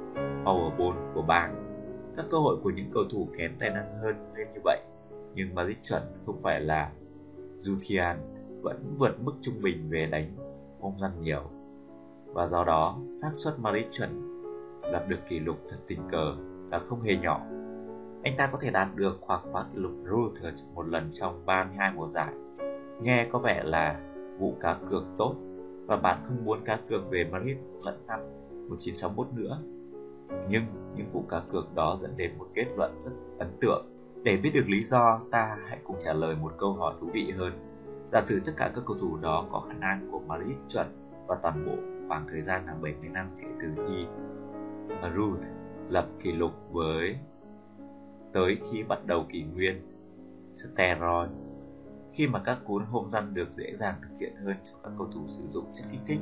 Powerball 0.43 1.13
của 1.13 1.21
bang. 1.21 1.55
Các 2.17 2.25
cơ 2.31 2.37
hội 2.37 2.57
của 2.63 2.69
những 2.69 2.91
cầu 2.93 3.03
thủ 3.11 3.27
kém 3.37 3.51
tài 3.59 3.69
năng 3.69 3.99
hơn 4.01 4.15
lên 4.35 4.47
như 4.53 4.59
vậy, 4.63 4.81
nhưng 5.35 5.55
Madrid 5.55 5.77
chuẩn 5.83 6.03
không 6.25 6.41
phải 6.41 6.61
là 6.61 6.91
Juthian 7.61 8.15
vẫn 8.61 8.95
vượt 8.97 9.21
mức 9.21 9.33
trung 9.41 9.61
bình 9.61 9.89
về 9.89 10.07
đánh 10.11 10.25
không 10.81 10.99
gian 11.01 11.21
nhiều 11.21 11.41
và 12.33 12.47
do 12.47 12.63
đó 12.63 12.97
xác 13.21 13.31
suất 13.35 13.59
Madrid 13.59 13.85
chuẩn 13.91 14.33
lập 14.91 15.05
được 15.07 15.19
kỷ 15.27 15.39
lục 15.39 15.57
thật 15.69 15.77
tình 15.87 15.99
cờ 16.11 16.35
là 16.71 16.79
không 16.79 17.01
hề 17.01 17.15
nhỏ. 17.17 17.41
Anh 18.23 18.33
ta 18.37 18.49
có 18.51 18.57
thể 18.61 18.71
đạt 18.71 18.87
được 18.95 19.17
hoặc 19.21 19.41
phá 19.53 19.65
kỷ 19.73 19.79
lục 19.79 19.91
Ruther 20.03 20.63
một 20.73 20.87
lần 20.87 21.09
trong 21.13 21.45
32 21.45 21.91
mùa 21.95 22.07
giải. 22.07 22.33
Nghe 23.01 23.27
có 23.31 23.39
vẻ 23.39 23.61
là 23.63 23.99
vụ 24.39 24.53
cá 24.61 24.77
cược 24.89 25.03
tốt 25.17 25.35
và 25.85 25.97
bạn 25.97 26.23
không 26.23 26.45
muốn 26.45 26.59
cá 26.65 26.79
cược 26.89 27.09
về 27.09 27.25
Madrid 27.31 27.57
lẫn 27.83 28.03
năm 28.07 28.19
1961 28.69 29.27
nữa. 29.33 29.61
Nhưng 30.49 30.63
những 30.95 31.11
vụ 31.13 31.23
cá 31.29 31.39
cược 31.49 31.75
đó 31.75 31.97
dẫn 32.01 32.17
đến 32.17 32.31
một 32.37 32.47
kết 32.53 32.65
luận 32.77 33.01
rất 33.01 33.11
ấn 33.39 33.47
tượng. 33.61 33.85
Để 34.23 34.37
biết 34.37 34.51
được 34.53 34.65
lý 34.67 34.83
do, 34.83 35.21
ta 35.31 35.57
hãy 35.67 35.79
cùng 35.83 35.97
trả 36.01 36.13
lời 36.13 36.35
một 36.35 36.53
câu 36.57 36.73
hỏi 36.73 36.93
thú 36.99 37.07
vị 37.13 37.31
hơn. 37.37 37.53
Giả 38.07 38.21
sử 38.21 38.41
tất 38.45 38.51
cả 38.57 38.71
các 38.75 38.83
cầu 38.87 38.97
thủ 38.99 39.17
đó 39.21 39.47
có 39.51 39.59
khả 39.59 39.73
năng 39.73 40.11
của 40.11 40.19
Madrid 40.19 40.57
chuẩn 40.67 40.87
và 41.27 41.35
toàn 41.41 41.65
bộ 41.65 41.75
khoảng 42.07 42.27
thời 42.29 42.41
gian 42.41 42.65
là 42.65 42.73
70 42.73 43.09
năm 43.09 43.27
kể 43.39 43.47
từ 43.61 43.85
khi 43.87 44.05
Ruth 45.15 45.43
lập 45.89 46.07
kỷ 46.19 46.31
lục 46.31 46.51
với 46.71 47.17
tới 48.33 48.57
khi 48.71 48.83
bắt 48.83 49.05
đầu 49.05 49.25
kỷ 49.29 49.43
nguyên 49.43 49.75
steroid 50.55 51.29
khi 52.13 52.27
mà 52.27 52.39
các 52.39 52.57
cú 52.65 52.79
home 52.91 53.09
run 53.11 53.33
được 53.33 53.51
dễ 53.51 53.75
dàng 53.75 53.95
thực 54.01 54.19
hiện 54.19 54.35
hơn 54.45 54.55
cho 54.65 54.73
các 54.83 54.91
cầu 54.97 55.07
thủ 55.13 55.21
sử 55.29 55.43
dụng 55.47 55.65
chất 55.73 55.83
kích 55.91 56.01
thích. 56.07 56.19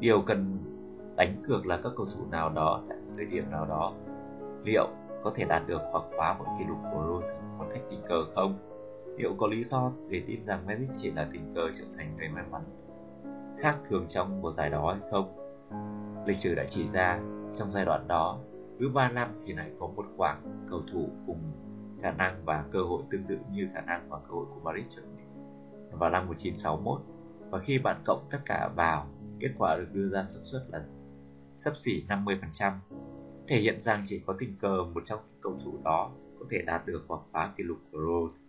Điều 0.00 0.22
cần 0.22 0.58
đánh 1.16 1.34
cược 1.46 1.66
là 1.66 1.76
các 1.76 1.92
cầu 1.96 2.06
thủ 2.06 2.26
nào 2.30 2.50
đó 2.50 2.82
tại 2.88 2.98
một 2.98 3.12
thời 3.16 3.26
điểm 3.26 3.50
nào 3.50 3.66
đó 3.66 3.94
liệu 4.64 4.88
có 5.22 5.32
thể 5.34 5.44
đạt 5.44 5.62
được 5.66 5.80
hoặc 5.92 6.04
phá 6.18 6.36
một 6.38 6.44
kỷ 6.58 6.64
lục 6.64 6.78
của 6.92 7.04
Ruth 7.08 7.58
một 7.58 7.66
cách 7.70 7.82
tình 7.90 8.00
cờ 8.08 8.24
không? 8.34 8.58
Liệu 9.18 9.34
có 9.38 9.46
lý 9.46 9.64
do 9.64 9.92
để 10.08 10.22
tin 10.26 10.44
rằng 10.44 10.66
Merritt 10.66 10.92
chỉ 10.96 11.10
là 11.10 11.28
tình 11.32 11.52
cờ 11.54 11.70
trở 11.74 11.84
thành 11.96 12.16
người 12.16 12.28
may 12.28 12.44
mắn 12.50 12.62
khác 13.58 13.76
thường 13.84 14.06
trong 14.08 14.42
một 14.42 14.52
giải 14.52 14.70
đó 14.70 14.92
hay 14.92 15.10
không? 15.10 15.36
Lịch 16.26 16.36
sử 16.36 16.54
đã 16.54 16.64
chỉ 16.68 16.88
ra 16.88 17.20
trong 17.56 17.70
giai 17.70 17.84
đoạn 17.84 18.08
đó, 18.08 18.38
cứ 18.80 18.88
3 18.88 19.10
năm 19.10 19.28
thì 19.46 19.52
lại 19.52 19.70
có 19.80 19.86
một 19.86 20.04
khoảng 20.16 20.66
cầu 20.70 20.82
thủ 20.92 21.08
cùng 21.26 21.40
khả 22.04 22.12
năng 22.12 22.44
và 22.44 22.64
cơ 22.70 22.82
hội 22.82 23.02
tương 23.10 23.22
tự 23.22 23.38
như 23.50 23.68
khả 23.74 23.80
năng 23.80 24.08
và 24.08 24.18
cơ 24.18 24.28
hội 24.28 24.46
của 24.54 24.60
Paris 24.64 24.94
chuẩn 24.94 25.16
bị 25.16 25.22
vào 25.90 26.10
năm 26.10 26.26
1961 26.26 27.00
và 27.50 27.58
khi 27.58 27.78
bạn 27.78 28.02
cộng 28.04 28.28
tất 28.30 28.38
cả 28.46 28.70
vào, 28.76 29.08
kết 29.40 29.50
quả 29.58 29.76
được 29.76 29.88
đưa 29.92 30.08
ra 30.08 30.24
xác 30.24 30.40
suất 30.42 30.62
là 30.68 30.84
sấp 31.58 31.76
xỉ 31.76 32.04
50% 32.08 32.72
thể 33.48 33.56
hiện 33.56 33.82
rằng 33.82 34.02
chỉ 34.06 34.22
có 34.26 34.34
tình 34.38 34.56
cờ 34.58 34.84
một 34.94 35.02
trong 35.06 35.20
những 35.30 35.40
cầu 35.40 35.58
thủ 35.64 35.78
đó 35.84 36.12
có 36.38 36.46
thể 36.50 36.62
đạt 36.66 36.86
được 36.86 37.04
hoặc 37.08 37.20
phá 37.32 37.52
kỷ 37.56 37.64
lục 37.64 37.78
của 37.92 37.98
Rose. 37.98 38.44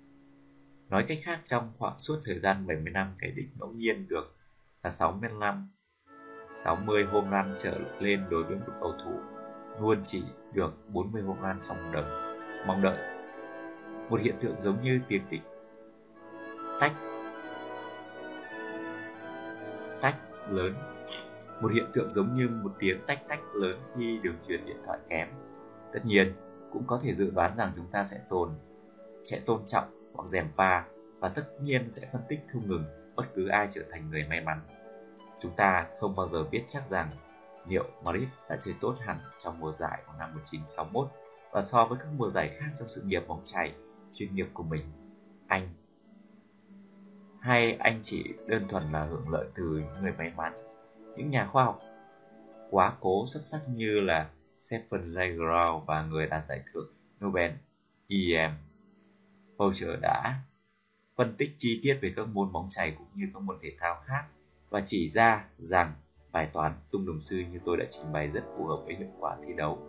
Nói 0.90 1.06
cách 1.08 1.18
khác, 1.24 1.40
trong 1.46 1.72
khoảng 1.78 2.00
suốt 2.00 2.22
thời 2.26 2.40
gian 2.40 2.68
70 2.68 2.92
năm 2.92 3.08
cái 3.20 3.32
đích 3.32 3.50
ngẫu 3.60 3.72
nhiên 3.72 4.08
được 4.08 4.36
là 4.84 4.90
65 4.90 5.70
60 6.52 7.04
home 7.04 7.30
run 7.32 7.56
trở 7.58 7.80
lên 8.00 8.24
đối 8.30 8.44
với 8.44 8.56
một 8.56 8.74
cầu 8.82 8.94
thủ 9.04 9.14
luôn 9.82 9.98
chỉ 10.06 10.24
được 10.54 10.90
40 10.90 11.22
home 11.22 11.42
run 11.42 11.58
trong 11.68 11.92
đời 11.94 12.06
mong 12.68 12.82
đợi. 12.82 13.15
Một 14.10 14.22
hiện 14.22 14.36
tượng 14.40 14.60
giống 14.60 14.82
như 14.82 15.00
tiếng 15.08 15.22
tịch 15.30 15.42
tách 16.80 16.94
tách 20.02 20.16
lớn 20.50 20.74
một 21.62 21.72
hiện 21.72 21.86
tượng 21.94 22.12
giống 22.12 22.36
như 22.36 22.50
một 22.50 22.72
tiếng 22.80 23.06
tách 23.08 23.28
tách 23.28 23.40
lớn 23.54 23.80
khi 23.96 24.20
đường 24.24 24.36
truyền 24.48 24.66
điện 24.66 24.78
thoại 24.86 25.00
kém. 25.10 25.28
Tất 25.94 26.06
nhiên, 26.06 26.34
cũng 26.72 26.84
có 26.88 27.00
thể 27.04 27.14
dự 27.14 27.32
đoán 27.32 27.56
rằng 27.58 27.72
chúng 27.76 27.88
ta 27.92 28.06
sẽ 28.06 28.20
tồn 28.30 28.50
sẽ 29.26 29.40
tôn 29.46 29.62
trọng 29.68 30.12
hoặc 30.14 30.30
dèm 30.30 30.48
pha 30.56 30.86
và 31.20 31.30
tất 31.30 31.44
nhiên 31.62 31.90
sẽ 31.90 32.08
phân 32.12 32.22
tích 32.28 32.40
không 32.54 32.68
ngừng 32.68 32.84
bất 33.16 33.24
cứ 33.36 33.48
ai 33.48 33.68
trở 33.72 33.82
thành 33.92 34.10
người 34.10 34.26
may 34.30 34.42
mắn. 34.42 34.60
Chúng 35.40 35.52
ta 35.56 35.88
không 36.00 36.16
bao 36.16 36.28
giờ 36.28 36.44
biết 36.44 36.64
chắc 36.68 36.90
rằng 36.90 37.10
liệu 37.68 37.86
Madrid 38.04 38.28
đã 38.50 38.58
chơi 38.62 38.76
tốt 38.82 38.96
hẳn 39.00 39.18
trong 39.40 39.60
mùa 39.60 39.72
giải 39.72 40.04
của 40.08 40.14
năm 40.20 40.30
1961 40.36 41.08
và 41.52 41.62
so 41.62 41.86
với 41.86 42.00
các 42.00 42.08
mùa 42.18 42.30
giải 42.30 42.50
khác 42.50 42.68
trong 42.80 42.90
sự 42.90 43.02
nghiệp 43.02 43.24
bóng 43.28 43.42
chày 43.46 43.74
chuyên 44.16 44.36
nghiệp 44.36 44.48
của 44.54 44.64
mình. 44.64 44.86
Anh 45.48 45.70
hay 47.40 47.74
anh 47.74 48.00
chỉ 48.04 48.24
đơn 48.48 48.68
thuần 48.70 48.84
là 48.92 49.06
hưởng 49.06 49.30
lợi 49.30 49.48
từ 49.56 49.64
những 49.64 50.04
người 50.04 50.14
may 50.18 50.32
mắn, 50.38 50.54
những 51.18 51.30
nhà 51.30 51.46
khoa 51.46 51.64
học 51.64 51.82
quá 52.70 52.94
cố 53.00 53.26
xuất 53.28 53.40
sắc 53.40 53.62
như 53.70 54.02
là 54.02 54.30
Stephen 54.62 55.08
Jay 55.08 55.36
Gould 55.36 55.88
và 55.88 56.06
người 56.06 56.28
đạt 56.28 56.46
giải 56.46 56.62
thưởng 56.74 56.88
Nobel 57.26 57.52
E.M. 58.08 58.52
Đã 60.02 60.42
phân 61.16 61.36
tích 61.38 61.56
chi 61.58 61.80
tiết 61.84 62.00
về 62.02 62.14
các 62.16 62.28
môn 62.28 62.52
bóng 62.52 62.70
chày 62.72 62.92
cũng 62.98 63.08
như 63.16 63.26
các 63.34 63.40
môn 63.44 63.58
thể 63.62 63.72
thao 63.80 63.96
khác 64.06 64.26
và 64.70 64.84
chỉ 64.86 65.10
ra 65.10 65.46
rằng 65.58 65.94
bài 66.32 66.50
toán 66.54 66.74
tung 66.92 67.06
đồng 67.06 67.22
sư 67.22 67.38
như 67.52 67.60
tôi 67.66 67.78
đã 67.78 67.86
trình 67.90 68.12
bày 68.12 68.28
rất 68.28 68.44
phù 68.58 68.66
hợp 68.66 68.82
với 68.86 68.96
hiệu 68.96 69.10
quả 69.20 69.38
thi 69.48 69.54
đấu 69.58 69.80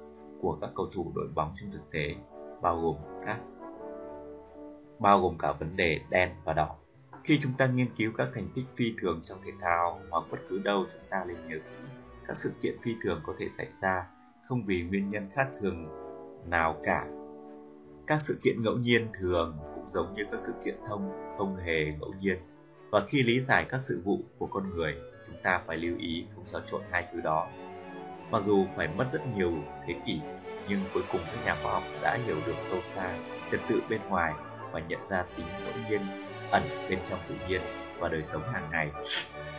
của 0.41 0.59
các 0.61 0.70
cầu 0.77 0.91
thủ 0.95 1.12
đội 1.14 1.29
bóng 1.35 1.55
trong 1.57 1.70
thực 1.72 1.91
tế, 1.91 2.14
bao 2.62 2.81
gồm 2.81 2.97
các 3.27 3.41
bao 4.99 5.20
gồm 5.20 5.38
cả 5.38 5.53
vấn 5.53 5.76
đề 5.76 6.01
đen 6.11 6.30
và 6.44 6.53
đỏ. 6.53 6.76
Khi 7.24 7.38
chúng 7.42 7.53
ta 7.59 7.66
nghiên 7.66 7.88
cứu 7.97 8.12
các 8.18 8.28
thành 8.34 8.49
tích 8.55 8.64
phi 8.76 8.94
thường 8.99 9.20
trong 9.24 9.38
thể 9.44 9.51
thao 9.61 10.01
hoặc 10.11 10.24
bất 10.30 10.38
cứ 10.49 10.59
đâu 10.59 10.86
chúng 10.92 11.03
ta 11.11 11.24
nên 11.28 11.36
nhớ 11.49 11.57
kỹ, 11.57 11.84
các 12.28 12.38
sự 12.38 12.53
kiện 12.62 12.76
phi 12.82 12.94
thường 13.03 13.20
có 13.26 13.34
thể 13.38 13.49
xảy 13.49 13.66
ra 13.82 14.07
không 14.49 14.64
vì 14.66 14.82
nguyên 14.82 15.11
nhân 15.11 15.28
khác 15.34 15.49
thường 15.61 15.88
nào 16.47 16.76
cả. 16.84 17.07
Các 18.07 18.22
sự 18.22 18.38
kiện 18.42 18.62
ngẫu 18.62 18.76
nhiên 18.76 19.09
thường 19.20 19.57
cũng 19.74 19.88
giống 19.88 20.14
như 20.14 20.22
các 20.32 20.40
sự 20.40 20.53
kiện 20.64 20.76
thông, 20.88 21.34
không 21.38 21.57
hề 21.57 21.84
ngẫu 21.84 22.14
nhiên 22.20 22.38
và 22.90 23.07
khi 23.09 23.22
lý 23.22 23.40
giải 23.40 23.66
các 23.68 23.82
sự 23.82 24.01
vụ 24.05 24.18
của 24.38 24.47
con 24.47 24.76
người, 24.76 24.94
chúng 25.26 25.36
ta 25.42 25.62
phải 25.66 25.76
lưu 25.76 25.99
ý 25.99 26.26
không 26.34 26.49
xáo 26.49 26.61
trộn 26.66 26.82
hai 26.90 27.07
thứ 27.12 27.20
đó 27.20 27.49
mặc 28.30 28.42
dù 28.44 28.66
phải 28.76 28.88
mất 28.88 29.09
rất 29.09 29.26
nhiều 29.36 29.53
thế 29.86 29.94
kỷ, 30.07 30.20
nhưng 30.68 30.80
cuối 30.94 31.03
cùng 31.12 31.20
các 31.26 31.44
nhà 31.44 31.57
khoa 31.62 31.72
học 31.72 31.82
đã 32.03 32.18
hiểu 32.26 32.36
được 32.47 32.55
sâu 32.62 32.78
xa 32.86 33.18
trật 33.51 33.61
tự 33.68 33.82
bên 33.88 34.01
ngoài 34.09 34.34
và 34.73 34.81
nhận 34.89 35.05
ra 35.05 35.25
tính 35.37 35.47
ngẫu 35.64 35.75
nhiên 35.91 36.01
ẩn 36.51 36.62
bên 36.91 36.99
trong 37.05 37.19
tự 37.29 37.35
nhiên 37.49 37.61
và 37.99 38.09
đời 38.09 38.25
sống 38.25 38.43
hàng 38.53 38.69
ngày. 38.73 38.91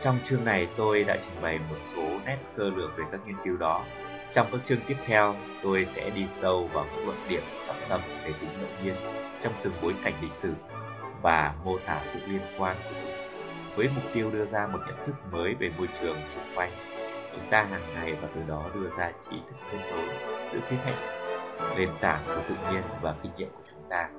Trong 0.02 0.20
chương 0.24 0.46
này, 0.46 0.68
tôi 0.78 1.04
đã 1.04 1.18
trình 1.22 1.42
bày 1.42 1.60
một 1.70 1.78
số 1.96 2.04
nét 2.26 2.38
sơ 2.48 2.70
lược 2.70 2.98
về 2.98 3.04
các 3.12 3.22
nghiên 3.26 3.36
cứu 3.44 3.58
đó. 3.58 3.84
Trong 4.34 4.48
các 4.52 4.62
chương 4.64 4.80
tiếp 4.88 4.98
theo, 5.06 5.36
tôi 5.64 5.86
sẽ 5.86 6.10
đi 6.10 6.26
sâu 6.30 6.70
vào 6.74 6.86
các 6.96 7.06
luận 7.06 7.18
điểm 7.30 7.44
trọng 7.68 7.78
tâm 7.90 8.02
về 8.24 8.32
tính 8.42 8.50
ngẫu 8.62 8.84
nhiên 8.84 8.96
trong 9.42 9.54
từng 9.64 9.74
bối 9.82 9.94
cảnh 10.04 10.14
lịch 10.22 10.32
sử 10.32 10.54
và 11.22 11.54
mô 11.64 11.78
tả 11.86 12.02
sự 12.04 12.20
liên 12.28 12.42
quan 12.58 12.78
của 12.84 13.18
với 13.78 13.90
mục 13.96 14.04
tiêu 14.14 14.32
đưa 14.32 14.46
ra 14.46 14.68
một 14.68 14.80
nhận 14.88 15.06
thức 15.06 15.16
mới 15.32 15.56
về 15.56 15.72
môi 15.78 15.88
trường 16.00 16.18
xung 16.28 16.56
quanh, 16.56 16.72
chúng 17.32 17.50
ta 17.50 17.64
hàng 17.64 17.94
ngày 17.94 18.14
và 18.22 18.28
từ 18.36 18.42
đó 18.48 18.66
đưa 18.76 18.90
ra 18.98 19.12
trí 19.22 19.38
thức 19.48 19.56
kết 19.72 19.78
nối 19.92 20.08
giữa 20.54 20.60
khía 20.68 20.76
cạnh 20.86 20.96
nền 21.76 21.90
tảng 22.02 22.22
của 22.26 22.42
tự 22.50 22.56
nhiên 22.72 22.82
và 23.02 23.16
kinh 23.24 23.32
nghiệm 23.38 23.50
của 23.50 23.64
chúng 23.66 23.90
ta. 23.90 24.10